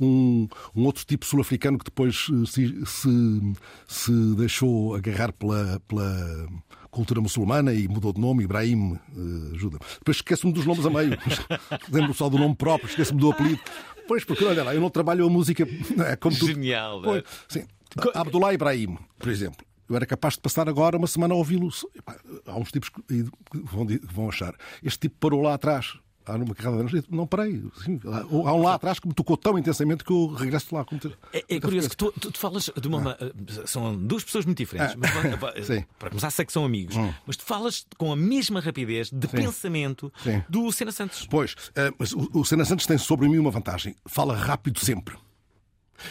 Um, 0.00 0.48
um 0.74 0.84
outro 0.84 1.04
tipo 1.04 1.26
sul-africano 1.26 1.78
que 1.78 1.84
depois 1.84 2.28
eh, 2.30 2.46
se, 2.46 2.86
se, 2.86 3.52
se 3.86 4.34
deixou 4.36 4.94
agarrar 4.94 5.32
pela, 5.32 5.80
pela 5.88 6.48
cultura 6.90 7.20
muçulmana 7.20 7.72
e 7.72 7.88
mudou 7.88 8.12
de 8.12 8.20
nome, 8.20 8.44
Ibrahim, 8.44 8.94
eh, 8.94 9.54
ajuda. 9.54 9.78
Depois 9.98 10.18
esqueço-me 10.18 10.52
dos 10.52 10.66
nomes 10.66 10.86
a 10.86 10.90
meio. 10.90 11.18
Lembro 11.90 12.14
só 12.14 12.28
do 12.28 12.38
nome 12.38 12.54
próprio, 12.54 12.88
esqueço-me 12.88 13.20
do 13.20 13.30
apelido. 13.30 13.60
Pois, 14.06 14.24
porque 14.24 14.44
olha 14.44 14.62
lá, 14.62 14.74
eu 14.74 14.80
não 14.80 14.90
trabalho 14.90 15.26
a 15.26 15.30
música 15.30 15.66
é, 16.06 16.16
como 16.16 16.36
tu. 16.36 16.46
Genial, 16.46 17.00
não 17.00 17.14
é? 17.14 17.22
Pois, 17.22 17.24
sim. 17.48 17.64
Abdullah 18.14 18.54
Ibrahim, 18.54 18.98
por 19.18 19.28
exemplo. 19.28 19.64
Eu 19.88 19.96
era 19.96 20.06
capaz 20.06 20.34
de 20.34 20.40
passar 20.40 20.68
agora 20.68 20.96
uma 20.96 21.06
semana 21.06 21.34
a 21.34 21.36
ouvi-lo. 21.36 21.68
Há 22.46 22.56
uns 22.56 22.70
tipos 22.72 22.88
que 22.88 23.02
vão, 23.52 23.86
vão 24.12 24.28
achar. 24.28 24.54
Este 24.82 25.00
tipo 25.00 25.16
parou 25.18 25.42
lá 25.42 25.54
atrás. 25.54 25.94
Há 26.24 26.38
numa 26.38 26.54
carrada 26.54 26.76
de 26.84 26.96
anos. 26.96 27.08
Não 27.10 27.26
parei. 27.26 27.60
Sim, 27.84 27.98
há 28.04 28.24
um 28.54 28.62
lá 28.62 28.74
atrás 28.74 29.00
que 29.00 29.08
me 29.08 29.12
tocou 29.12 29.36
tão 29.36 29.58
intensamente 29.58 30.04
que 30.04 30.12
eu 30.12 30.28
regresso 30.28 30.72
lá. 30.72 30.84
Como 30.84 31.00
ter- 31.00 31.18
É, 31.32 31.44
é 31.56 31.60
curioso 31.60 31.90
que 31.90 31.96
tu, 31.96 32.12
tu, 32.12 32.30
tu 32.30 32.38
falas 32.38 32.70
de 32.80 32.86
uma. 32.86 33.00
ma- 33.00 33.16
São 33.66 33.96
duas 33.98 34.22
pessoas 34.22 34.44
muito 34.46 34.58
diferentes. 34.58 34.94
Ah. 34.94 34.98
Mas, 35.40 35.66
Sim. 35.66 35.78
Hum. 35.78 35.84
para 35.98 36.10
começar, 36.10 36.30
sei 36.30 36.44
que 36.46 36.52
são 36.52 36.64
amigos. 36.64 36.94
Mas 37.26 37.36
tu 37.36 37.42
falas 37.44 37.84
com 37.98 38.12
a 38.12 38.16
mesma 38.16 38.60
rapidez 38.60 39.10
de 39.10 39.26
pensamento 39.26 40.12
Sim. 40.22 40.44
do 40.48 40.70
Sena 40.70 40.92
Santos. 40.92 41.26
Pois, 41.28 41.56
eh, 41.74 41.90
mas 41.98 42.12
o, 42.12 42.30
o 42.34 42.44
Sena 42.44 42.64
Santos 42.64 42.86
tem 42.86 42.96
sobre 42.98 43.28
mim 43.28 43.38
uma 43.38 43.50
vantagem. 43.50 43.96
Fala 44.06 44.36
rápido 44.36 44.78
sempre. 44.78 45.16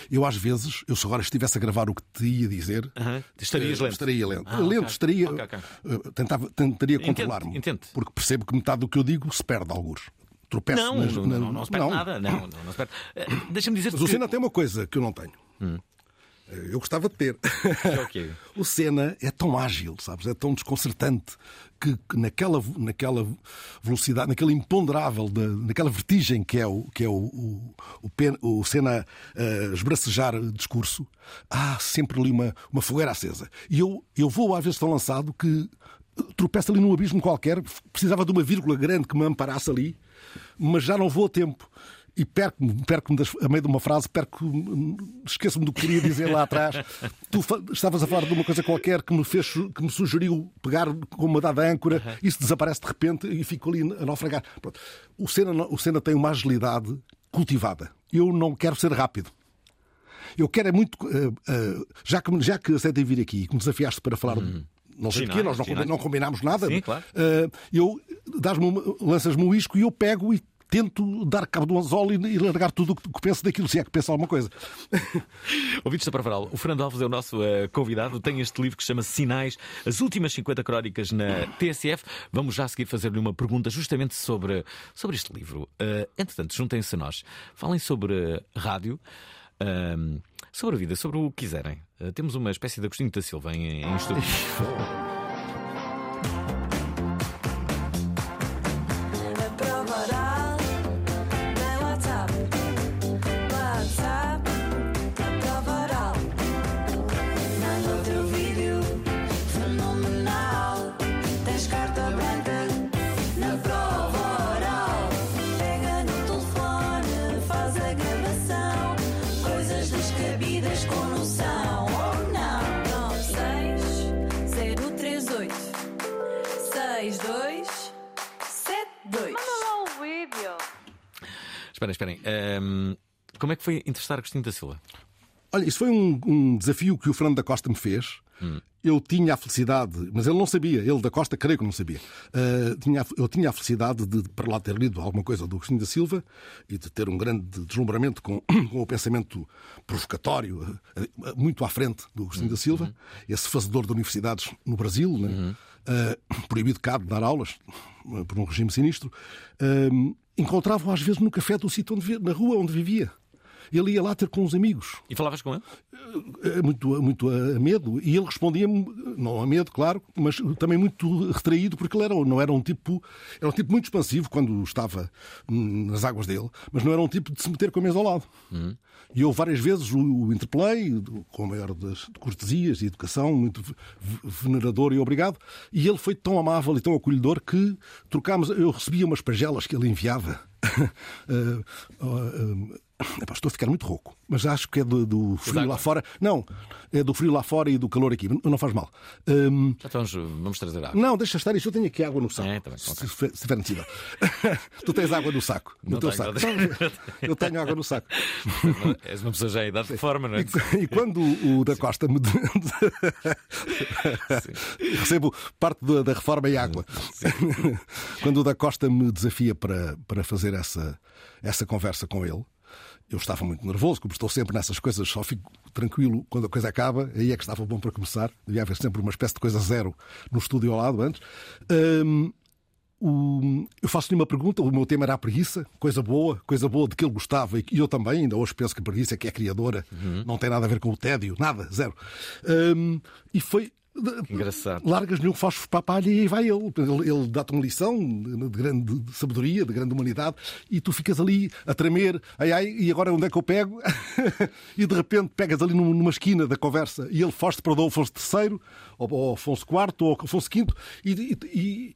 Eu, 0.10 0.26
às 0.26 0.36
vezes, 0.36 0.84
eu 0.88 0.96
se 0.96 1.06
agora 1.06 1.22
estivesse 1.22 1.58
a 1.58 1.62
gravar 1.62 1.90
o 1.90 1.96
que 1.96 2.02
te 2.14 2.26
ia 2.26 2.48
dizer, 2.48 2.92
Aham. 2.98 3.24
Estarias 3.40 3.80
lento. 3.80 3.92
Estaria 3.94 4.28
lento. 4.28 4.44
Ah, 4.48 4.58
lento, 4.60 4.80
ok. 4.80 4.88
estaria. 4.90 5.30
Ok, 5.30 5.44
ok. 5.46 5.60
eh, 5.86 6.12
tentava, 6.14 6.50
tentaria 6.52 7.00
controlar-me. 7.00 7.60
Porque 7.94 8.12
percebo 8.14 8.46
que 8.46 8.54
metade 8.56 8.80
do 8.82 8.88
que 8.88 8.98
eu 8.98 9.04
digo 9.04 9.34
se 9.34 9.44
perde 9.44 9.72
alguns. 9.72 10.10
Tropeço 10.50 10.82
Não, 10.84 10.98
nas- 11.00 11.14
não, 11.16 11.26
na- 11.26 11.40
não, 11.40 11.54
não 11.54 11.66
se 11.66 11.72
perde 11.72 11.90
nada. 11.90 12.20
Não, 12.20 12.32
não, 12.42 12.64
não 12.66 12.72
se 12.72 12.78
perde. 12.78 12.92
Eh, 13.16 13.26
Deixa-me 13.52 13.78
dizer 13.78 13.92
Mas 13.94 14.02
o 14.02 14.08
Senna 14.08 14.28
tem 14.28 14.38
uma 14.38 14.50
coisa 14.50 14.86
que 14.86 14.98
eu 14.98 15.02
não 15.02 15.14
tenho. 15.14 15.32
Hum. 15.62 15.78
Eu 16.52 16.80
gostava 16.80 17.08
de 17.08 17.16
ter. 17.16 17.38
Okay. 18.06 18.32
o 18.56 18.66
Senna 18.66 19.16
é 19.22 19.32
tão 19.32 19.58
ágil, 19.58 19.96
sabes? 20.00 20.28
É 20.28 20.34
tão 20.34 20.54
desconcertante 20.54 21.38
que, 21.80 21.98
que 22.10 22.18
naquela, 22.18 22.62
naquela 22.78 23.26
velocidade, 23.82 24.28
naquele 24.28 24.54
imponderável, 24.54 25.30
da, 25.30 25.48
naquela 25.48 25.90
vertigem 25.90 26.44
que 26.44 26.60
é 26.60 26.68
o, 26.68 26.84
que 26.94 27.04
é 27.06 27.08
o, 27.10 27.14
o, 27.14 27.76
o, 28.04 28.60
o 28.60 28.64
Senna 28.66 29.06
uh, 29.36 29.74
esbracejar 29.74 30.40
discurso, 30.52 31.08
há 31.50 31.78
sempre 31.80 32.20
ali 32.20 32.32
uma, 32.32 32.54
uma 32.72 32.82
fogueira 32.82 33.12
acesa. 33.12 33.50
E 33.70 33.80
eu, 33.80 34.04
eu 34.16 34.30
vou 34.30 34.56
às 34.56 34.64
vezes 34.64 34.80
tão 34.80 34.92
lançado 34.92 35.34
que 35.34 35.70
tropeço 36.36 36.72
ali 36.72 36.82
num 36.82 36.94
abismo 36.94 37.22
qualquer, 37.22 37.62
precisava 37.92 38.26
de 38.26 38.32
uma 38.32 38.44
vírgula 38.44 38.76
grande 38.76 39.08
que 39.08 39.18
me 39.18 39.26
amparasse 39.26 39.70
ali, 39.70 39.98
mas 40.58 40.84
já 40.84 40.98
não 40.98 41.10
vou 41.10 41.26
a 41.26 41.30
tempo 41.30 41.70
e 42.16 42.26
perco-me, 42.26 42.74
perco-me 42.86 43.20
a 43.42 43.48
meio 43.48 43.62
de 43.62 43.68
uma 43.68 43.80
frase, 43.80 44.10
perco 44.10 44.46
esqueço-me 45.26 45.66
do 45.66 45.72
que 45.72 45.82
queria 45.82 46.02
dizer 46.02 46.30
lá 46.30 46.44
atrás. 46.44 46.76
tu 47.32 47.40
estavas 47.72 48.04
a 48.04 48.08
falar 48.08 48.26
de 48.26 48.34
uma 48.34 48.44
coisa 48.44 48.62
qualquer 48.62 49.02
que 49.02 49.14
me 49.14 49.24
fez, 49.24 49.54
que 49.54 49.82
me 49.82 49.90
sugeriu 49.90 50.52
pegar 50.62 50.88
com 51.10 51.26
uma 51.26 51.40
dada 51.40 51.64
âncora, 51.64 52.02
uhum. 52.06 52.18
isso 52.22 52.40
desaparece 52.40 52.82
de 52.82 52.88
repente 52.88 53.28
e 53.28 53.44
fico 53.44 53.70
ali 53.70 53.82
a 53.82 54.06
naufragar. 54.06 54.44
Pronto. 54.62 54.80
O 55.18 55.28
Senna, 55.28 55.52
o 55.68 55.78
Senna 55.78 56.02
tem 56.02 56.14
uma 56.14 56.30
agilidade 56.30 56.98
cultivada. 57.32 57.92
Eu 58.12 58.34
não 58.34 58.56
quero 58.56 58.76
ser 58.76 58.92
rápido. 58.92 59.32
Eu 60.38 60.50
quero 60.50 60.70
é 60.70 60.72
muito. 60.72 60.96
Uh, 61.06 61.30
uh, 61.30 61.88
já, 62.04 62.22
que, 62.22 62.42
já 62.42 62.58
que 62.58 62.74
aceitei 62.74 63.04
vir 63.04 63.22
aqui 63.22 63.44
e 63.44 63.48
que 63.48 63.54
me 63.54 63.60
desafiaste 63.60 64.02
para 64.02 64.18
falar. 64.18 64.38
Uhum. 64.38 64.64
Não 64.98 65.10
sei 65.10 65.26
porquê, 65.26 65.42
nós 65.42 65.58
não, 65.58 65.66
não 65.86 65.98
combinámos 65.98 66.42
nada. 66.42 66.68
Sim, 66.68 66.82
claro. 66.82 67.04
Uh, 67.16 67.52
eu 67.74 68.00
lanças-me 69.02 69.44
um 69.44 69.56
isco 69.56 69.78
e 69.78 69.82
eu 69.82 69.92
pego 69.92 70.34
e 70.34 70.42
tento 70.72 71.26
dar 71.26 71.46
cabo 71.46 71.66
do 71.66 71.78
anzol 71.78 72.14
e 72.14 72.40
largar 72.40 72.72
tudo 72.72 72.94
o 72.94 72.96
que 72.96 73.22
penso 73.22 73.44
daquilo, 73.44 73.68
se 73.68 73.78
é 73.78 73.84
que 73.84 73.92
penso 73.92 74.10
alguma 74.10 74.28
coisa. 74.28 74.50
Ouvintes 75.84 76.06
da 76.06 76.12
Pravaral, 76.14 76.48
o 76.50 76.56
Fernando 76.56 76.82
Alves 76.82 77.02
é 77.02 77.06
o 77.06 77.10
nosso 77.10 77.42
uh, 77.42 77.70
convidado, 77.74 78.22
tem 78.22 78.40
este 78.40 78.62
livro 78.62 78.78
que 78.78 78.84
se 78.84 78.88
chama 78.88 79.04
Sinais, 79.04 79.58
as 79.86 80.00
últimas 80.00 80.32
50 80.32 80.64
crónicas 80.64 81.12
na 81.12 81.46
TSF. 81.60 82.06
Vamos 82.32 82.56
já 82.56 82.64
a 82.64 82.68
seguir 82.70 82.86
fazer-lhe 82.86 83.20
uma 83.20 83.34
pergunta 83.34 83.70
justamente 83.70 84.16
sobre, 84.16 84.64
sobre 84.96 85.18
este 85.18 85.34
livro. 85.34 85.64
Uh, 85.74 86.10
entretanto, 86.18 86.56
juntem-se 86.56 86.96
a 86.96 86.98
nós, 86.98 87.26
falem 87.54 87.78
sobre 87.78 88.42
rádio. 88.56 88.98
Uh, 89.62 90.22
sobre 90.54 90.76
a 90.76 90.80
vida, 90.80 90.96
sobre 90.96 91.18
o 91.18 91.30
que 91.32 91.46
quiserem. 91.46 91.82
Uh, 92.00 92.12
temos 92.14 92.34
uma 92.34 92.50
espécie 92.50 92.80
de 92.80 92.88
Agostinho 92.88 93.12
da 93.12 93.22
Silva 93.22 93.54
em, 93.54 93.84
em 93.84 93.96
estúdio. 93.96 94.24
Esperem, 131.82 131.92
esperem. 131.92 132.20
Um, 132.62 132.96
como 133.40 133.54
é 133.54 133.56
que 133.56 133.64
foi 133.64 133.78
entrevistar 133.78 134.20
Agostinho 134.20 134.44
da 134.44 134.52
Silva? 134.52 134.80
Olha, 135.52 135.66
isso 135.66 135.80
foi 135.80 135.90
um, 135.90 136.20
um, 136.26 136.58
desafio 136.58 136.98
que 136.98 137.10
o 137.10 137.14
Fernando 137.14 137.38
da 137.38 137.44
Costa 137.44 137.70
me 137.70 137.76
fez. 137.76 138.20
Hum. 138.42 138.62
Eu 138.84 139.00
tinha 139.00 139.34
a 139.34 139.38
felicidade, 139.38 140.10
mas 140.12 140.26
ele 140.26 140.38
não 140.38 140.48
sabia, 140.48 140.80
ele 140.80 141.02
da 141.02 141.12
Costa, 141.12 141.38
creio 141.38 141.58
que 141.58 141.64
não 141.64 141.72
sabia. 141.72 142.00
Uh, 142.34 142.76
tinha, 142.80 143.06
eu 143.16 143.28
tinha 143.28 143.50
a 143.50 143.52
felicidade 143.52 144.08
de, 144.08 144.24
para 144.30 144.50
lá, 144.50 144.60
ter 144.60 144.76
lido 144.76 145.00
alguma 145.00 145.24
coisa 145.24 145.46
do 145.46 145.56
Agostinho 145.56 145.80
da 145.80 145.86
Silva 145.86 146.24
e 146.68 146.80
de 146.80 146.90
ter 146.90 147.08
um 147.08 147.18
grande 147.18 147.46
deslumbramento 147.66 148.24
com, 148.24 148.42
com 148.72 148.82
o 148.82 148.86
pensamento 148.88 149.48
provocatório, 149.86 150.62
uh, 150.62 151.36
muito 151.36 151.64
à 151.64 151.70
frente 151.70 152.06
do 152.16 152.24
Agostinho 152.24 152.50
da 152.50 152.58
Silva, 152.58 152.86
uhum. 152.86 152.94
esse 153.30 153.48
fazedor 153.48 153.86
de 153.86 153.92
universidades 153.92 154.52
no 154.66 154.76
Brasil, 154.76 155.16
né? 155.16 155.28
uhum. 155.28 155.56
Uh, 155.88 156.48
proibido 156.48 156.80
cá 156.80 156.98
de 156.98 157.06
dar 157.06 157.24
aulas 157.24 157.58
por 158.28 158.40
um 158.40 158.46
regime 158.46 158.72
sinistro 158.72 159.12
encontrava-o 160.38 160.92
às 160.92 161.02
vezes 161.02 161.22
no 161.22 161.30
café 161.30 161.58
do 161.58 161.70
sítio 161.70 161.96
onde 161.96 162.20
na 162.20 162.34
rua 162.34 162.58
onde 162.58 162.74
vivia. 162.74 163.12
Ele 163.72 163.92
ia 163.92 164.04
lá 164.04 164.14
ter 164.16 164.28
com 164.28 164.44
os 164.44 164.54
amigos. 164.54 164.98
E 165.10 165.16
falavas 165.16 165.42
com 165.42 165.54
ele? 165.54 165.64
Eh, 166.44 166.62
muito, 166.62 167.02
muito 167.02 167.30
a 167.30 167.60
medo. 167.60 168.00
E 168.02 168.16
ele 168.16 168.26
respondia-me, 168.26 168.86
não 169.18 169.42
a 169.42 169.48
medo, 169.48 169.72
claro, 169.72 170.02
mas 170.16 170.38
também 170.58 170.78
muito 170.78 171.32
retraído, 171.32 171.78
porque 171.78 171.96
ele 171.96 172.06
era, 172.06 172.16
não 172.16 172.42
era 172.42 172.52
um 172.52 172.62
tipo. 172.62 173.02
Era 173.40 173.50
um 173.50 173.52
tipo 173.52 173.72
muito 173.72 173.86
expansivo 173.86 174.30
quando 174.30 174.62
estava 174.64 175.10
nas 175.50 176.04
águas 176.04 176.28
dele, 176.28 176.50
mas 176.72 176.84
não 176.84 176.92
era 176.92 177.02
um 177.02 177.08
tipo 177.08 177.32
de 177.32 177.42
se 177.42 177.50
meter 177.50 177.72
com 177.72 177.80
a 177.80 177.84
mesa 177.84 177.98
ao 177.98 178.04
lado. 178.04 178.24
Uhum. 178.52 178.76
E 179.14 179.22
eu 179.22 179.32
várias 179.32 179.60
vezes 179.60 179.92
o, 179.92 180.00
o 180.00 180.34
interpelei, 180.34 181.02
com 181.32 181.44
a 181.44 181.48
maior 181.48 181.74
das 181.74 182.06
cortesias 182.20 182.82
e 182.82 182.86
educação, 182.86 183.34
muito 183.34 183.62
venerador 184.24 184.94
e 184.94 185.00
obrigado. 185.00 185.38
E 185.72 185.88
ele 185.88 185.98
foi 185.98 186.16
tão 186.16 186.40
amável 186.40 186.76
e 186.78 186.82
tão 186.82 186.94
acolhedor 186.94 187.42
que 187.42 187.78
trocámos. 188.10 188.50
Eu 188.50 188.72
recebia 188.72 189.06
umas 189.06 189.22
pagelas 189.22 189.68
que 189.68 189.76
ele 189.76 189.90
enviava. 189.90 190.40
uh, 191.30 192.06
uh, 192.06 192.74
uh, 192.76 192.80
Epá, 193.22 193.34
estou 193.34 193.50
a 193.50 193.52
ficar 193.52 193.68
muito 193.68 193.86
rouco, 193.86 194.16
mas 194.28 194.46
acho 194.46 194.70
que 194.70 194.80
é 194.80 194.84
do, 194.84 195.06
do 195.06 195.38
frio 195.38 195.66
lá 195.68 195.78
fora. 195.78 196.04
Não, 196.20 196.46
é 196.94 197.04
do 197.04 197.14
frio 197.14 197.32
lá 197.32 197.42
fora 197.44 197.70
e 197.70 197.78
do 197.78 197.88
calor 197.88 198.12
aqui. 198.12 198.28
Não 198.44 198.58
faz 198.58 198.74
mal. 198.74 198.90
Um... 199.28 199.76
Então 199.84 200.04
vamos 200.06 200.60
trazer 200.60 200.84
água. 200.84 201.00
Não, 201.00 201.16
deixa 201.18 201.38
estar 201.38 201.56
isso. 201.56 201.70
Eu 201.70 201.72
tenho 201.72 201.86
aqui 201.86 202.04
água 202.04 202.22
no 202.22 202.30
saco. 202.30 202.50
É, 202.50 202.60
tá 202.60 202.70
bem, 202.70 202.80
okay. 202.80 203.08
se, 203.08 203.36
se 203.36 203.42
tiver 203.42 203.58
necessidade. 203.58 203.88
tu 204.86 204.94
tens 204.94 205.12
água 205.12 205.32
no 205.32 205.42
saco. 205.42 205.78
No 205.84 205.92
não 205.92 206.00
teu 206.00 206.12
tenho, 206.12 206.40
saco. 206.40 206.40
Não. 206.48 206.92
Eu 207.30 207.36
tenho 207.36 207.62
água 207.62 207.76
no 207.76 207.84
saco. 207.84 208.08
És 209.06 209.22
uma 209.22 209.32
pessoa 209.32 209.50
já 209.50 209.64
em 209.64 209.70
idade 209.70 209.88
de 209.88 209.98
forma, 209.98 210.28
não 210.28 210.36
é? 210.36 210.42
E, 210.42 210.84
e 210.84 210.88
quando 210.88 211.22
o 211.22 211.64
da 211.64 211.76
Costa 211.76 212.08
me. 212.08 212.20
Recebo 215.00 215.34
parte 215.60 215.84
da, 215.86 216.04
da 216.04 216.14
reforma 216.14 216.50
e 216.50 216.58
água. 216.58 216.86
quando 218.22 218.42
o 218.42 218.44
da 218.44 218.56
Costa 218.56 218.90
me 218.90 219.12
desafia 219.12 219.56
para, 219.56 219.98
para 220.08 220.24
fazer 220.24 220.54
essa, 220.54 221.00
essa 221.42 221.66
conversa 221.66 222.08
com 222.08 222.26
ele. 222.26 222.44
Eu 223.12 223.18
estava 223.18 223.44
muito 223.44 223.66
nervoso, 223.66 224.00
como 224.00 224.14
estou 224.14 224.30
sempre 224.30 224.56
nessas 224.56 224.80
coisas, 224.80 225.08
só 225.08 225.22
fico 225.22 225.52
tranquilo 225.74 226.26
quando 226.30 226.46
a 226.46 226.50
coisa 226.50 226.70
acaba, 226.70 227.12
aí 227.14 227.32
é 227.32 227.38
que 227.38 227.44
estava 227.44 227.66
bom 227.66 227.80
para 227.80 227.92
começar. 227.92 228.32
Devia 228.48 228.62
haver 228.62 228.78
sempre 228.78 229.02
uma 229.02 229.12
espécie 229.12 229.34
de 229.34 229.40
coisa 229.42 229.60
zero 229.60 229.94
no 230.32 230.40
estúdio 230.40 230.72
ao 230.72 230.80
lado 230.80 231.02
antes. 231.02 231.22
Um, 231.70 232.32
eu 233.82 233.90
faço-lhe 233.90 234.16
uma 234.16 234.28
pergunta, 234.28 234.62
o 234.62 234.72
meu 234.72 234.86
tema 234.86 235.06
era 235.06 235.16
a 235.16 235.18
preguiça, 235.18 235.66
coisa 235.80 236.04
boa, 236.04 236.40
coisa 236.46 236.70
boa 236.70 236.88
de 236.88 236.96
que 236.96 237.04
ele 237.04 237.12
gostava 237.12 237.60
e 237.60 237.66
eu 237.72 237.88
também, 237.88 238.22
ainda 238.22 238.38
hoje 238.38 238.54
penso 238.54 238.76
que 238.76 238.82
a 238.82 238.84
preguiça 238.84 239.16
é 239.16 239.18
que 239.18 239.28
é 239.28 239.32
criadora, 239.32 239.84
uhum. 239.92 240.24
não 240.26 240.38
tem 240.38 240.52
nada 240.52 240.68
a 240.68 240.70
ver 240.70 240.80
com 240.80 240.92
o 240.92 240.98
tédio, 240.98 241.36
nada, 241.40 241.68
zero. 241.72 241.96
Um, 242.48 243.02
e 243.34 243.42
foi 243.42 243.72
Engraçado. 244.30 244.88
Largas-lhe 244.88 245.28
um 245.28 245.34
fósforo 245.34 245.70
para 245.70 245.80
a 245.80 245.84
palha 245.84 246.10
e 246.10 246.22
aí 246.22 246.28
vai 246.28 246.48
ele. 246.48 246.74
Ele, 246.78 247.10
ele 247.10 247.28
dá-te 247.28 247.52
uma 247.52 247.62
lição 247.62 247.98
de 247.98 248.50
grande 248.50 249.02
sabedoria, 249.14 249.66
de 249.66 249.74
grande 249.74 249.94
humanidade, 249.94 250.38
e 250.70 250.80
tu 250.80 250.92
ficas 250.94 251.20
ali 251.20 251.52
a 251.66 251.74
tremer, 251.74 252.22
ai 252.38 252.52
ai, 252.52 252.66
e 252.68 252.90
agora 252.90 253.14
onde 253.14 253.26
é 253.26 253.30
que 253.30 253.38
eu 253.38 253.44
pego? 253.44 253.82
e 254.78 254.86
de 254.86 254.96
repente 254.96 255.32
pegas 255.36 255.62
ali 255.62 255.74
numa 255.74 256.10
esquina 256.10 256.48
da 256.48 256.56
conversa 256.56 257.08
e 257.12 257.22
ele 257.22 257.32
foste 257.32 257.62
para 257.62 257.74
o 257.74 257.88
Afonso 257.88 258.12
III, 258.14 258.58
ou 258.98 259.34
Afonso 259.34 259.66
IV, 259.70 259.94
ou 260.02 260.18
Afonso 260.20 260.50
V, 260.52 260.68
e, 261.04 261.12
e, 261.12 261.38
e 261.54 261.96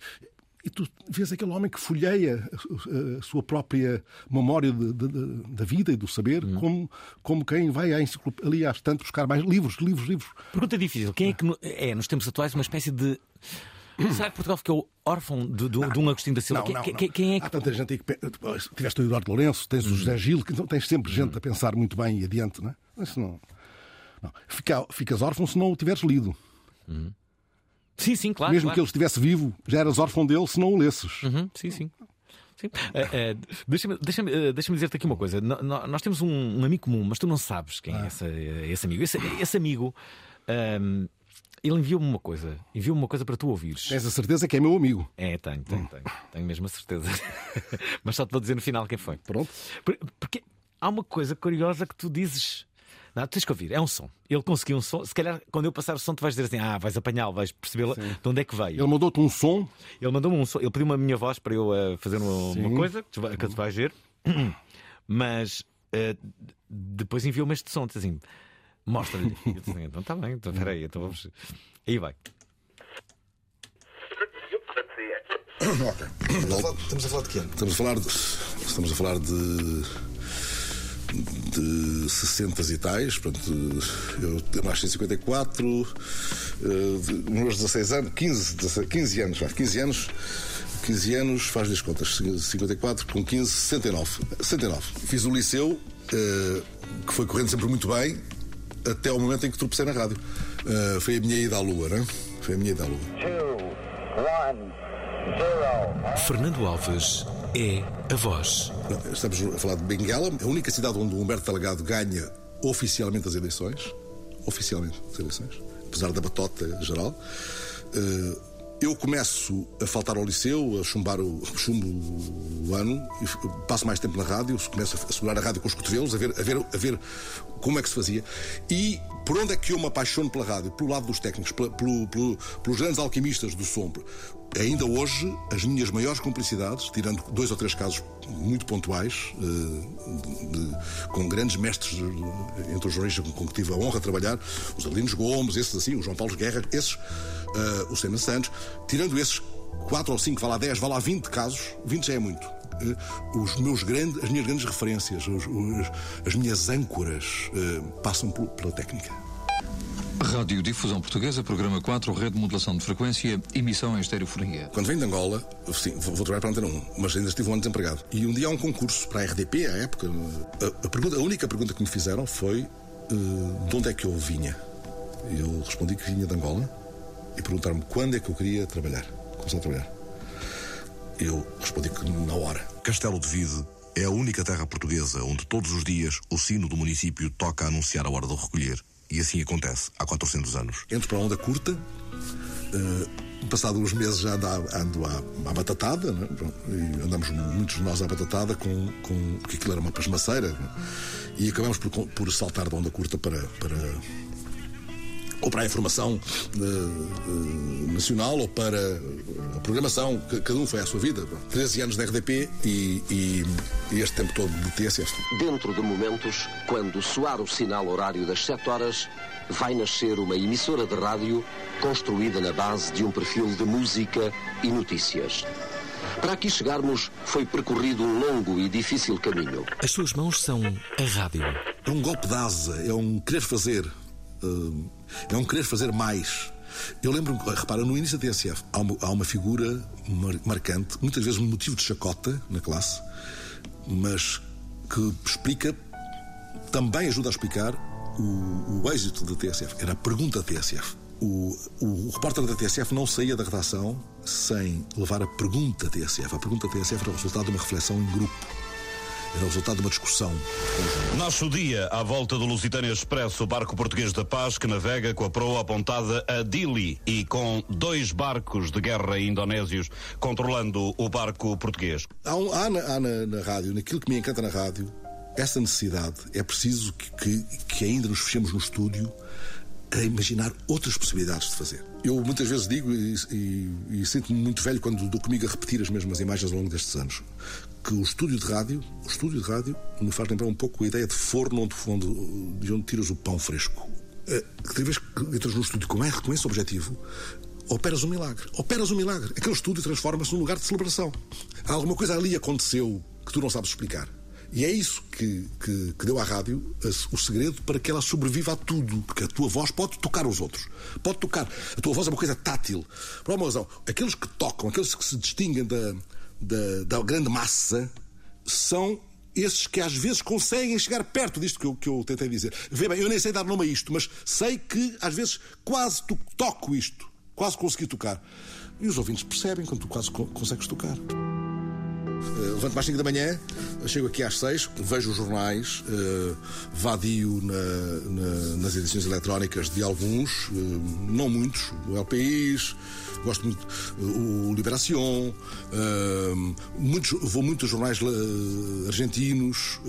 tu 0.70 0.88
vês 1.10 1.32
aquele 1.32 1.52
homem 1.52 1.70
que 1.70 1.80
folheia 1.80 2.48
a 3.18 3.22
sua 3.22 3.44
própria 3.44 4.04
memória 4.30 4.72
de, 4.72 4.94
de, 4.94 5.08
de, 5.08 5.54
da 5.54 5.66
vida 5.66 5.92
e 5.92 5.96
do 5.96 6.08
saber, 6.08 6.44
hum. 6.44 6.56
como, 6.56 6.92
como 7.22 7.46
quem 7.46 7.70
vai 7.70 7.94
à 7.94 8.02
enciclopédia, 8.02 8.48
ali 8.48 8.66
às 8.66 8.82
tantas 8.82 9.06
buscar 9.06 9.28
mais 9.28 9.44
livros, 9.44 9.78
livros, 9.80 10.08
livros. 10.08 10.30
Pergunta 10.52 10.78
difícil. 10.78 11.14
Quem 11.14 11.30
é 11.30 11.34
que 11.34 11.46
é, 11.62 11.94
nos 11.94 12.08
tempos 12.08 12.28
atuais, 12.28 12.54
uma 12.54 12.62
espécie 12.62 12.92
de. 12.92 13.20
Será 14.12 14.30
que 14.30 14.36
Portugal 14.36 14.58
ficou 14.58 14.90
órfão 15.06 15.46
de, 15.48 15.70
de, 15.70 15.80
de 15.90 16.00
um 16.00 16.10
Agostinho 16.10 16.36
da 16.36 16.42
Silva? 16.42 16.64
Não, 16.66 16.74
não, 16.74 16.82
quem, 16.82 17.10
quem, 17.10 17.36
é 17.36 17.40
que... 17.40 17.46
Há 17.46 17.50
tanta 17.50 17.72
gente 17.72 17.94
aí 17.94 18.00
que. 18.00 18.76
Tiveste 18.76 19.02
o 19.02 19.06
Eduardo 19.06 19.32
Lourenço, 19.32 19.70
tens 19.70 19.86
o 19.86 19.90
hum. 19.90 19.96
José 19.96 20.18
Gil, 20.18 20.44
que 20.44 20.52
então 20.52 20.68
tens 20.68 20.88
sempre 20.88 21.12
gente 21.12 21.38
a 21.38 21.40
pensar 21.40 21.76
muito 21.76 21.96
bem 21.96 22.20
e 22.20 22.26
adiante, 22.26 22.62
não 22.62 22.72
é? 22.72 23.04
Isso 23.04 23.20
não. 23.20 23.40
não. 24.22 24.34
Fica, 24.48 24.86
ficas 24.92 25.22
órfão 25.22 25.48
se 25.48 25.58
não 25.58 25.72
o 25.72 25.76
tiveres 25.76 26.04
lido. 26.04 26.36
Uhum. 26.88 27.12
Sim, 27.98 28.16
sim, 28.16 28.34
claro. 28.34 28.54
Mesmo 28.54 28.68
claro. 28.68 28.76
que 28.76 28.80
ele 28.82 28.88
estivesse 28.88 29.20
vivo, 29.20 29.54
já 29.68 29.80
eras 29.80 30.00
órfão 30.00 30.26
dele 30.26 30.46
se 30.48 30.60
não 30.60 30.74
o 30.74 30.78
lesses. 30.78 31.24
Uhum, 31.24 31.50
sim, 31.54 31.70
sim. 31.70 31.92
Sim. 32.58 32.68
Uh, 32.68 32.70
uh, 32.70 33.56
Deixa-me 33.68 33.98
deixa 33.98 34.22
uh, 34.22 34.54
deixa 34.54 34.74
dizer-te 34.74 34.98
aqui 34.98 35.06
uma 35.06 35.18
coisa. 35.18 35.42
No, 35.42 35.62
no, 35.62 35.88
nós 35.88 36.02
temos 36.02 36.22
um, 36.22 36.30
um, 36.60 36.64
amigo 36.64 36.84
comum, 36.84 37.04
mas 37.04 37.20
tu 37.20 37.28
não 37.28 37.38
sabes 37.38 37.80
quem 37.80 37.94
é 37.94 37.98
ah. 37.98 38.04
é 38.04 38.08
esse, 38.08 38.26
esse, 38.72 38.86
amigo. 38.86 39.04
Esse, 39.04 39.18
esse 39.40 39.58
amigo. 39.58 39.94
Um, 40.48 41.08
ele 41.64 41.80
enviou-me 41.80 42.06
uma 42.06 42.20
coisa, 42.20 42.58
enviou-me 42.76 43.02
uma 43.02 43.08
coisa 43.08 43.26
para 43.26 43.36
tu 43.36 43.48
ouvires. 43.48 43.88
Tens 43.88 44.06
a 44.06 44.12
certeza 44.12 44.48
que 44.48 44.56
é 44.56 44.60
meu 44.60 44.76
amigo? 44.76 45.10
É, 45.18 45.36
tenho, 45.38 45.64
tenho, 45.64 45.82
hum. 45.82 45.88
tenho, 45.88 46.04
tenho 46.32 46.46
mesmo 46.46 46.68
a 46.68 46.70
certeza. 46.70 47.10
Mas 48.04 48.16
só 48.16 48.26
te 48.26 48.32
vou 48.32 48.40
dizer 48.40 48.54
no 48.54 48.62
final 48.62 48.86
quem 48.86 49.00
foi. 49.00 49.18
Pronto. 49.18 49.50
Porque 50.20 50.44
há 50.80 50.90
uma 50.90 51.04
coisa 51.04 51.36
curiosa 51.36 51.88
que 51.88 51.96
tu 51.96 52.08
dizes 52.08 52.68
Não, 53.16 53.26
tens 53.26 53.46
que 53.46 53.52
ouvir, 53.52 53.72
é 53.72 53.80
um 53.80 53.88
som. 53.88 54.10
Ele 54.30 54.44
conseguiu 54.44 54.76
um 54.76 54.82
som. 54.82 55.06
Se 55.06 55.14
calhar, 55.14 55.42
quando 55.50 55.66
eu 55.66 55.72
passar 55.72 55.96
o 55.96 56.00
som, 56.00 56.14
tu 56.14 56.22
vais 56.22 56.36
dizer 56.36 56.48
assim: 56.48 56.60
ah, 56.60 56.78
vais 56.78 56.98
apanhá-lo, 56.98 57.32
vais 57.32 57.50
perceber 57.50 57.88
de 57.96 58.28
onde 58.28 58.42
é 58.42 58.44
que 58.44 58.54
veio. 58.54 58.82
Ele 58.82 58.88
mandou-te 58.88 59.22
um 59.22 59.30
som. 59.30 59.66
Ele 60.02 60.12
mandou-me 60.12 60.38
um 60.38 60.46
som. 60.46 60.60
Ele 60.60 60.70
pediu-me 60.70 60.94
a 60.94 60.98
minha 60.98 61.16
voz 61.16 61.40
para 61.40 61.54
eu 61.54 61.70
uh, 61.70 61.98
fazer 61.98 62.18
uma, 62.18 62.68
uma, 62.68 62.76
coisa 62.76 63.02
que 63.02 63.10
tu, 63.10 63.22
que 63.22 63.48
tu 63.48 63.56
vais 63.56 63.74
ver. 63.74 63.94
Mas 65.08 65.62
uh, 65.94 66.18
depois 66.70 67.26
enviou-me 67.26 67.54
este 67.54 67.72
som, 67.72 67.88
diz 67.88 67.96
assim: 67.96 68.20
mostra-lhe. 68.86 69.34
Assim, 69.66 69.84
então 69.84 70.02
está 70.02 70.14
bem, 70.14 70.34
então 70.34 70.52
peraí, 70.52 70.84
então 70.84 71.02
vamos. 71.02 71.30
Aí 71.88 71.98
vai. 71.98 72.14
Ok. 75.66 76.08
Estamos 76.78 77.06
a 77.06 77.10
falar 77.10 77.24
de 77.24 77.30
quê? 77.30 77.40
Estamos 77.40 77.74
a 77.74 77.78
falar 77.78 77.96
de. 77.96 78.08
Estamos 78.08 78.92
a 78.92 78.96
falar 78.96 79.20
de. 79.20 80.15
De 81.16 82.10
60 82.10 82.62
e 82.62 82.78
tais. 82.78 83.18
Portanto, 83.18 83.52
eu 84.54 84.64
nasci 84.64 84.86
em 84.86 84.90
54, 84.90 85.66
uh, 85.66 85.86
meus 87.30 87.56
16 87.58 87.92
anos, 87.92 88.12
15, 88.16 88.56
16, 88.56 88.88
15 88.88 89.22
anos, 89.22 89.40
15 89.54 89.80
anos. 89.80 90.10
15 90.86 91.16
anos, 91.16 91.48
faz 91.48 91.72
as 91.72 91.82
contas, 91.82 92.18
54 92.18 93.08
com 93.08 93.24
15, 93.24 93.50
69. 93.50 94.22
69. 94.40 94.82
Fiz 95.08 95.26
o 95.26 95.32
liceu, 95.32 95.72
uh, 95.72 96.64
que 97.08 97.14
foi 97.14 97.26
correndo 97.26 97.50
sempre 97.50 97.66
muito 97.66 97.88
bem, 97.88 98.20
até 98.88 99.12
o 99.12 99.20
momento 99.20 99.48
em 99.48 99.52
que 99.52 99.58
tropecei 99.58 99.84
na 99.84 99.92
rádio. 99.94 100.18
Uh, 100.64 101.02
foi 101.02 101.18
a 101.18 101.20
minha 101.20 101.38
ida 101.38 101.56
à 101.56 101.60
lua, 101.60 101.90
não 101.90 101.98
é? 101.98 102.06
Foi 102.42 102.54
a 102.54 102.58
minha 102.58 102.72
ida 102.72 102.84
à 102.84 102.88
lua. 102.88 103.00
Two, 103.20 103.56
one. 104.44 104.86
Fernando 106.28 106.66
Alves 106.66 107.26
é 107.56 107.82
a 108.12 108.16
voz. 108.16 108.72
Estamos 109.14 109.42
a 109.42 109.58
falar 109.58 109.76
de 109.76 109.84
Benguela, 109.86 110.30
a 110.42 110.46
única 110.46 110.70
cidade 110.70 110.98
onde 110.98 111.16
o 111.16 111.22
Humberto 111.22 111.50
Delgado 111.52 111.84
ganha 111.84 112.30
oficialmente 112.62 113.28
as 113.28 113.36
eleições. 113.36 113.94
Oficialmente 114.46 115.02
as 115.12 115.20
eleições, 115.20 115.62
apesar 115.88 116.12
da 116.12 116.20
batota 116.20 116.68
geral. 116.84 117.18
Eu 118.82 118.94
começo 118.94 119.66
a 119.82 119.88
faltar 119.88 120.18
ao 120.18 120.26
liceu, 120.26 120.80
a 120.82 120.84
chumbar 120.84 121.22
o, 121.22 121.42
chumbo 121.56 121.88
o 122.68 122.76
ano, 122.76 123.02
passo 123.68 123.88
mais 123.88 124.00
tempo 124.00 124.18
na 124.18 124.24
rádio, 124.24 124.60
começo 124.70 124.98
a 124.98 125.14
segurar 125.14 125.38
a 125.38 125.42
rádio 125.42 125.62
com 125.62 125.68
os 125.68 125.74
cotovelos, 125.74 126.14
a 126.14 126.18
ver, 126.18 126.34
a 126.38 126.44
ver, 126.44 126.58
a 126.58 126.78
ver 126.78 127.00
como 127.62 127.80
é 127.80 127.82
que 127.82 127.88
se 127.88 127.96
fazia. 127.96 128.24
E 128.70 129.00
por 129.26 129.38
onde 129.38 129.54
é 129.54 129.56
que 129.56 129.72
eu 129.72 129.80
me 129.80 129.88
apaixono 129.88 130.30
pela 130.30 130.44
rádio? 130.44 130.72
Pelo 130.72 130.90
lado 130.90 131.08
dos 131.08 131.20
técnicos, 131.20 131.52
pelo, 131.52 131.72
pelo, 132.08 132.38
pelos 132.62 132.80
grandes 132.80 133.00
alquimistas 133.00 133.56
do 133.56 133.64
som. 133.64 133.92
Ainda 134.58 134.86
hoje, 134.86 135.38
as 135.52 135.66
minhas 135.66 135.92
maiores 135.92 136.20
cumplicidades, 136.20 136.90
tirando 136.90 137.22
dois 137.32 137.52
ou 137.52 137.58
três 137.58 137.74
casos 137.74 138.02
muito 138.30 138.66
pontuais, 138.66 139.34
eh, 139.38 140.48
de, 140.48 141.08
com 141.10 141.28
grandes 141.28 141.58
mestres 141.58 142.00
entre 142.74 142.88
os 142.88 142.94
jornalistas 142.94 143.30
com 143.34 143.46
que 143.46 143.54
tive 143.54 143.74
a 143.74 143.76
honra 143.76 144.00
de 144.00 144.04
trabalhar, 144.04 144.40
os 144.78 144.86
Alinos 144.86 145.14
Gomes, 145.14 145.58
esses 145.58 145.76
assim, 145.76 145.96
o 145.96 146.02
João 146.02 146.16
Paulo 146.16 146.36
Guerra, 146.38 146.62
esses, 146.72 146.94
uh, 146.94 147.92
o 147.92 147.98
Sena 147.98 148.18
Santos, 148.18 148.50
tirando 148.88 149.20
esses 149.20 149.42
quatro 149.90 150.14
ou 150.14 150.20
cinco, 150.20 150.40
vá 150.40 150.48
lá 150.48 150.58
10, 150.58 150.80
vá 150.80 150.88
lá 150.88 151.00
20 151.00 151.30
casos, 151.30 151.76
20 151.86 152.08
já 152.08 152.14
é 152.14 152.20
muito. 152.20 152.48
Os 153.36 153.56
meus 153.58 153.84
grandes, 153.84 154.24
as 154.24 154.30
minhas 154.30 154.46
grandes 154.46 154.66
referências, 154.66 155.28
os, 155.28 155.46
os, 155.48 155.92
as 156.26 156.36
minhas 156.36 156.70
âncoras 156.70 157.50
uh, 157.54 158.02
passam 158.02 158.32
pela 158.32 158.72
técnica. 158.72 159.25
Rádio 160.24 160.62
Difusão 160.62 161.02
Portuguesa, 161.02 161.44
programa 161.44 161.82
4, 161.82 162.14
rede 162.14 162.32
de 162.32 162.40
modulação 162.40 162.78
de 162.78 162.84
frequência, 162.84 163.42
emissão 163.54 163.98
em 163.98 164.02
estereofonia. 164.02 164.70
Quando 164.74 164.86
venho 164.86 165.00
de 165.00 165.06
Angola, 165.06 165.44
sim, 165.74 165.92
vou, 165.92 166.16
vou 166.16 166.26
trabalhar 166.26 166.42
para 166.42 166.50
a 166.50 166.52
Antena 166.52 166.68
1, 166.68 166.86
mas 166.98 167.16
ainda 167.16 167.30
estive 167.30 167.50
um 167.50 167.54
ano 167.54 167.62
desempregado. 167.62 168.04
E 168.12 168.26
um 168.26 168.34
dia 168.34 168.48
há 168.48 168.50
um 168.50 168.58
concurso 168.58 169.08
para 169.08 169.22
a 169.22 169.26
RDP, 169.26 169.66
à 169.68 169.78
época. 169.78 170.10
A, 170.62 170.86
a, 170.86 170.90
pergunta, 170.90 171.16
a 171.18 171.20
única 171.20 171.48
pergunta 171.48 171.74
que 171.74 171.82
me 171.82 171.88
fizeram 171.88 172.26
foi 172.26 172.62
uh, 172.62 173.68
de 173.70 173.76
onde 173.76 173.90
é 173.90 173.94
que 173.94 174.06
eu 174.06 174.18
vinha. 174.18 174.56
Eu 175.38 175.62
respondi 175.66 175.96
que 175.96 176.04
vinha 176.04 176.26
de 176.26 176.34
Angola 176.34 176.70
e 177.38 177.42
perguntaram-me 177.42 177.84
quando 177.90 178.16
é 178.16 178.20
que 178.20 178.30
eu 178.30 178.36
queria 178.36 178.66
trabalhar, 178.66 179.06
começar 179.38 179.58
a 179.58 179.60
trabalhar. 179.60 179.92
Eu 181.20 181.46
respondi 181.60 181.90
que 181.90 182.10
na 182.10 182.34
hora. 182.34 182.60
Castelo 182.84 183.20
de 183.20 183.28
Vide 183.28 183.66
é 183.96 184.04
a 184.04 184.10
única 184.10 184.44
terra 184.44 184.66
portuguesa 184.68 185.24
onde 185.24 185.46
todos 185.46 185.72
os 185.72 185.84
dias 185.84 186.20
o 186.30 186.38
sino 186.38 186.68
do 186.68 186.76
município 186.76 187.30
toca 187.30 187.66
a 187.66 187.68
anunciar 187.68 188.06
a 188.06 188.10
hora 188.10 188.28
do 188.28 188.36
recolher. 188.36 188.84
E 189.10 189.20
assim 189.20 189.42
acontece 189.42 189.92
há 190.00 190.06
400 190.06 190.56
anos. 190.56 190.86
Entro 190.92 191.08
para 191.08 191.18
a 191.18 191.22
onda 191.22 191.38
curta, 191.38 191.72
uh, 191.72 193.48
passado 193.48 193.80
uns 193.80 193.94
meses 193.94 194.20
já 194.20 194.34
ando, 194.34 195.06
à, 195.06 195.50
à 195.50 195.54
batatada, 195.54 196.12
né? 196.12 196.28
e 196.68 197.02
andamos 197.02 197.30
muitos 197.30 197.76
de 197.76 197.84
nós 197.84 198.02
à 198.02 198.08
batatada, 198.08 198.56
com, 198.56 198.88
com, 199.04 199.38
porque 199.42 199.58
aquilo 199.58 199.74
era 199.74 199.82
uma 199.82 199.92
pasmaceira, 199.92 200.50
né? 200.50 200.76
e 201.38 201.50
acabamos 201.50 201.78
por, 201.78 202.08
por 202.08 202.32
saltar 202.32 202.70
da 202.70 202.78
onda 202.78 202.90
curta 202.90 203.18
para, 203.18 203.40
para 203.60 203.76
ou 205.42 205.50
para 205.50 205.62
a 205.62 205.66
informação 205.66 206.20
uh, 206.58 206.62
uh, 206.62 207.92
nacional 207.92 208.38
ou 208.40 208.48
para 208.48 208.78
a 209.56 209.60
programação, 209.60 210.22
cada 210.44 210.60
um 210.60 210.66
foi 210.66 210.80
à 210.80 210.86
sua 210.86 211.00
vida. 211.00 211.26
13 211.50 211.82
anos 211.82 211.98
de 211.98 212.04
RDP 212.04 212.50
e, 212.64 213.04
e, 213.10 213.46
e, 213.92 214.02
este 214.02 214.16
tempo 214.18 214.34
todo 214.34 214.50
de 214.50 214.72
TSF. 214.72 215.14
Dentro 215.40 215.74
de 215.74 215.82
momentos, 215.82 216.48
quando 216.68 217.02
soar 217.02 217.42
o 217.42 217.48
sinal 217.48 217.88
horário 217.88 218.26
das 218.26 218.46
7 218.46 218.70
horas, 218.70 219.08
vai 219.50 219.76
nascer 219.76 220.20
uma 220.20 220.36
emissora 220.36 220.86
de 220.86 220.96
rádio 220.96 221.44
construída 221.82 222.40
na 222.42 222.52
base 222.52 222.92
de 222.92 223.04
um 223.04 223.12
perfil 223.12 223.48
de 223.56 223.64
música 223.64 224.32
e 224.64 224.68
notícias. 224.68 225.46
Para 226.22 226.34
aqui 226.34 226.50
chegarmos, 226.50 227.12
foi 227.26 227.46
percorrido 227.46 228.04
um 228.04 228.20
longo 228.20 228.60
e 228.60 228.70
difícil 228.70 229.20
caminho. 229.20 229.66
As 229.84 229.92
suas 229.92 230.14
mãos 230.14 230.42
são 230.42 230.62
a 230.98 231.04
rádio. 231.04 231.44
É 231.86 231.90
um 231.90 232.02
golpe 232.02 232.28
de 232.28 232.34
asa, 232.34 232.84
é 232.86 232.94
um 232.94 233.20
querer 233.20 233.42
fazer. 233.42 233.86
Uh, 234.44 234.90
é 235.30 235.38
um 235.38 235.44
querer 235.44 235.64
fazer 235.64 235.92
mais. 235.92 236.52
Eu 237.02 237.12
lembro, 237.12 237.38
repara, 237.38 237.84
no 237.86 237.98
início 237.98 238.18
da 238.18 238.28
TSF 238.28 238.64
há 238.74 238.80
uma, 238.80 238.98
há 239.02 239.10
uma 239.10 239.26
figura 239.26 239.84
mar, 240.08 240.36
marcante, 240.46 240.98
muitas 241.02 241.24
vezes 241.24 241.40
motivo 241.40 241.76
de 241.76 241.84
chacota 241.84 242.42
na 242.50 242.60
classe, 242.60 243.02
mas 243.88 244.42
que 244.90 245.14
explica, 245.26 245.76
também 246.72 247.08
ajuda 247.08 247.30
a 247.30 247.32
explicar 247.32 247.74
o, 248.20 248.84
o 248.84 248.92
êxito 248.92 249.26
da 249.26 249.36
TSF. 249.36 249.76
Era 249.80 249.94
a 249.94 249.96
pergunta 249.96 250.40
da 250.40 250.46
TSF. 250.46 250.96
O, 251.22 251.58
o, 251.80 252.08
o, 252.08 252.10
repórter 252.12 252.46
da 252.46 252.56
TSF 252.56 252.94
não 252.94 253.08
saía 253.08 253.38
da 253.38 253.44
redação 253.44 253.98
sem 254.26 254.86
levar 254.98 255.24
a 255.24 255.28
pergunta 255.28 255.86
da 255.86 255.92
TSF. 255.92 256.36
A 256.36 256.40
pergunta 256.40 256.68
da 256.68 256.74
TSF 256.74 257.02
era 257.02 257.10
o 257.10 257.14
resultado 257.14 257.46
de 257.46 257.52
uma 257.52 257.60
reflexão 257.60 257.98
em 257.98 258.12
grupo 258.12 258.34
era 259.36 259.44
o 259.44 259.48
resultado 259.48 259.76
de 259.76 259.82
uma 259.82 259.90
discussão. 259.90 260.32
Nasce 261.18 261.44
o 261.44 261.50
dia 261.50 261.88
à 261.88 262.02
volta 262.04 262.38
do 262.38 262.46
Lusitânia 262.46 262.92
Expresso, 262.92 263.44
o 263.44 263.48
barco 263.48 263.76
português 263.76 264.14
da 264.14 264.24
paz 264.24 264.58
que 264.58 264.66
navega 264.66 265.14
com 265.14 265.26
a 265.26 265.30
proa 265.30 265.62
apontada 265.62 266.24
a 266.28 266.42
Dili 266.42 267.00
e 267.06 267.26
com 267.26 267.64
dois 267.70 268.12
barcos 268.12 268.72
de 268.72 268.80
guerra 268.80 269.20
indonésios 269.20 269.90
controlando 270.20 270.94
o 270.98 271.10
barco 271.10 271.58
português. 271.58 272.06
Há, 272.24 272.36
um, 272.36 272.54
há, 272.54 272.70
na, 272.70 272.80
há 272.80 273.00
na, 273.00 273.26
na 273.26 273.42
rádio, 273.42 273.74
naquilo 273.74 274.00
que 274.00 274.10
me 274.10 274.18
encanta 274.18 274.42
na 274.42 274.50
rádio, 274.50 274.92
essa 275.38 275.60
necessidade. 275.60 276.16
É 276.34 276.42
preciso 276.42 276.94
que, 276.94 277.12
que, 277.12 277.44
que 277.68 277.86
ainda 277.86 278.08
nos 278.08 278.20
fechemos 278.20 278.54
no 278.54 278.60
estúdio 278.60 279.12
a 279.92 280.02
imaginar 280.02 280.52
outras 280.68 280.98
possibilidades 280.98 281.50
de 281.50 281.56
fazer. 281.58 281.84
Eu 282.04 282.22
muitas 282.22 282.48
vezes 282.48 282.68
digo 282.68 282.92
e, 282.92 283.16
e, 283.32 284.02
e 284.02 284.06
sinto-me 284.06 284.40
muito 284.40 284.62
velho 284.62 284.80
quando 284.80 285.10
dou 285.10 285.20
comigo 285.20 285.46
a 285.46 285.50
repetir 285.50 285.82
as 285.82 285.90
mesmas 285.90 286.20
imagens 286.20 286.52
ao 286.52 286.58
longo 286.58 286.70
destes 286.70 286.96
anos 286.96 287.22
que 287.86 287.94
o 287.94 288.02
estúdio 288.02 288.40
de 288.40 288.46
rádio, 288.46 288.84
o 289.04 289.08
estúdio 289.08 289.40
de 289.40 289.48
rádio 289.48 289.76
me 290.02 290.12
faz 290.12 290.28
lembrar 290.28 290.48
um 290.48 290.54
pouco 290.56 290.84
a 290.84 290.88
ideia 290.88 291.06
de 291.06 291.14
forno 291.14 291.62
onde, 291.62 291.76
onde, 291.88 292.60
de 292.60 292.74
onde 292.74 292.84
tiras 292.84 293.12
o 293.12 293.16
pão 293.16 293.38
fresco. 293.38 293.88
Eh, 294.28 294.44
cada 294.64 294.84
vez 294.84 294.98
que 294.98 295.22
entras 295.36 295.54
no 295.54 295.62
estúdio 295.62 295.88
com, 295.88 296.00
com 296.00 296.34
esse 296.34 296.48
objetivo, 296.48 296.98
operas 297.70 298.04
um 298.04 298.08
milagre. 298.08 298.44
Operas 298.58 298.90
um 298.90 298.96
milagre. 298.96 299.32
Aquele 299.38 299.54
estúdio 299.54 299.84
transforma-se 299.84 300.34
num 300.34 300.40
lugar 300.40 300.58
de 300.58 300.64
celebração. 300.64 301.12
Alguma 301.68 301.96
coisa 301.96 302.16
ali 302.16 302.36
aconteceu 302.36 303.04
que 303.24 303.32
tu 303.32 303.40
não 303.40 303.52
sabes 303.52 303.70
explicar. 303.70 304.10
E 304.52 304.66
é 304.66 304.72
isso 304.72 305.04
que, 305.12 305.48
que, 305.60 305.94
que, 305.98 306.06
deu 306.06 306.18
à 306.18 306.24
rádio 306.24 306.76
o 307.12 307.18
segredo 307.18 307.62
para 307.64 307.80
que 307.80 307.92
ela 307.92 308.02
sobreviva 308.02 308.54
a 308.54 308.56
tudo. 308.56 309.02
Porque 309.04 309.26
a 309.26 309.28
tua 309.28 309.48
voz 309.48 309.70
pode 309.70 310.00
tocar 310.00 310.26
os 310.26 310.42
outros. 310.42 310.68
Pode 311.04 311.20
tocar. 311.20 311.48
A 311.78 311.82
tua 311.82 311.94
voz 311.94 312.08
é 312.08 312.10
uma 312.10 312.18
coisa 312.18 312.36
tátil. 312.36 312.84
Por 313.24 313.36
uma 313.36 313.46
razão, 313.46 313.68
aqueles 313.88 314.16
que 314.16 314.28
tocam, 314.28 314.70
aqueles 314.70 314.96
que 314.96 315.04
se 315.04 315.18
distinguem 315.18 315.66
da, 315.66 315.94
da, 316.46 316.84
da 316.86 317.04
grande 317.04 317.30
massa 317.30 317.92
são 318.46 319.00
esses 319.36 319.68
que 319.68 319.82
às 319.82 319.94
vezes 319.94 320.22
conseguem 320.22 320.78
chegar 320.80 321.04
perto 321.04 321.40
disto 321.40 321.60
que 321.60 321.66
eu, 321.66 321.76
que 321.76 321.90
eu 321.90 322.04
tentei 322.06 322.30
dizer. 322.30 322.54
Vê 322.72 322.88
bem, 322.88 323.00
eu 323.00 323.10
nem 323.10 323.20
sei 323.20 323.32
dar 323.32 323.44
nome 323.44 323.64
a 323.64 323.68
isto, 323.68 323.92
mas 323.92 324.10
sei 324.24 324.58
que 324.58 324.96
às 325.02 325.14
vezes 325.14 325.40
quase 325.64 326.04
to 326.04 326.18
toco 326.38 326.76
isto, 326.76 327.10
quase 327.36 327.58
consegui 327.58 327.88
tocar. 327.88 328.24
E 328.80 328.88
os 328.88 328.98
ouvintes 328.98 329.24
percebem 329.24 329.66
quando 329.66 329.82
tu 329.82 329.88
quase 329.88 330.10
co 330.10 330.26
consegues 330.28 330.68
tocar. 330.68 330.96
Uh, 332.38 332.56
levanto 332.56 332.74
mais 332.74 332.86
5 332.86 332.98
da 332.98 333.04
manhã, 333.04 333.40
chego 333.88 334.08
aqui 334.08 334.24
às 334.24 334.40
6, 334.40 334.70
vejo 334.78 335.12
os 335.12 335.18
jornais, 335.18 335.84
uh, 335.88 336.36
vadio 336.74 337.40
na, 337.44 337.54
na, 337.54 338.58
nas 338.58 338.76
edições 338.76 339.06
eletrónicas 339.06 339.70
de 339.70 339.84
alguns, 339.84 340.50
uh, 340.50 340.54
não 341.08 341.30
muitos, 341.30 341.72
o 341.88 341.96
LPIs, 341.96 342.76
gosto 343.24 343.46
muito 343.46 343.66
o 344.00 344.54
Liberación, 344.54 345.34
muitos, 346.78 347.12
vou 347.24 347.42
muito 347.42 347.66
aos 347.66 347.72
jornais 347.72 348.00
argentinos, 348.88 349.80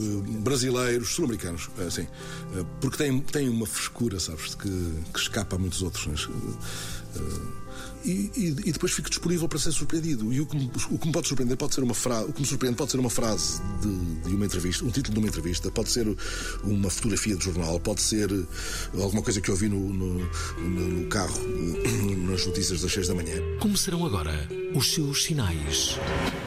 brasileiros, 0.40 1.10
sul-americanos, 1.10 1.68
assim, 1.86 2.06
porque 2.80 2.96
tem, 2.96 3.20
tem 3.20 3.48
uma 3.50 3.66
frescura, 3.66 4.18
sabes, 4.18 4.54
que, 4.54 4.70
que 5.12 5.18
escapa 5.18 5.56
a 5.56 5.58
muitos 5.58 5.82
outros. 5.82 6.06
Né? 6.06 6.14
E, 8.06 8.30
e, 8.36 8.46
e, 8.66 8.72
depois 8.72 8.92
fico 8.92 9.10
disponível 9.10 9.48
para 9.48 9.58
ser 9.58 9.72
surpreendido. 9.72 10.32
E 10.32 10.40
o 10.40 10.46
que, 10.46 10.56
me, 10.56 10.70
o 10.90 10.98
que 10.98 11.06
me 11.08 11.12
pode 11.12 11.26
surpreender 11.26 11.56
pode 11.56 11.74
ser 11.74 11.82
uma 11.82 11.94
frase, 11.94 12.30
o 12.30 12.32
que 12.32 12.40
me 12.40 12.46
surpreende 12.46 12.76
pode 12.76 12.92
ser 12.92 13.00
uma 13.00 13.10
frase 13.10 13.60
de, 13.80 14.28
de, 14.28 14.34
uma 14.34 14.46
entrevista, 14.46 14.84
um 14.84 14.90
título 14.90 15.14
de 15.14 15.18
uma 15.18 15.28
entrevista, 15.28 15.70
pode 15.72 15.88
ser 15.88 16.16
uma 16.62 16.88
fotografia 16.88 17.34
de 17.34 17.44
jornal, 17.44 17.80
pode 17.80 18.00
ser 18.00 18.30
alguma 18.96 19.22
coisa 19.22 19.40
que 19.40 19.50
eu 19.50 19.54
ouvi 19.54 19.68
no, 19.68 19.92
no, 19.92 20.30
no 20.60 21.06
carro, 21.08 21.40
nas 22.30 22.46
notícias 22.46 22.80
das 22.80 22.92
6 22.92 23.08
da 23.08 23.14
manhã. 23.14 23.42
Como 23.58 23.76
serão 23.76 24.06
agora 24.06 24.48
os 24.72 24.94
seus 24.94 25.24
sinais? 25.24 25.98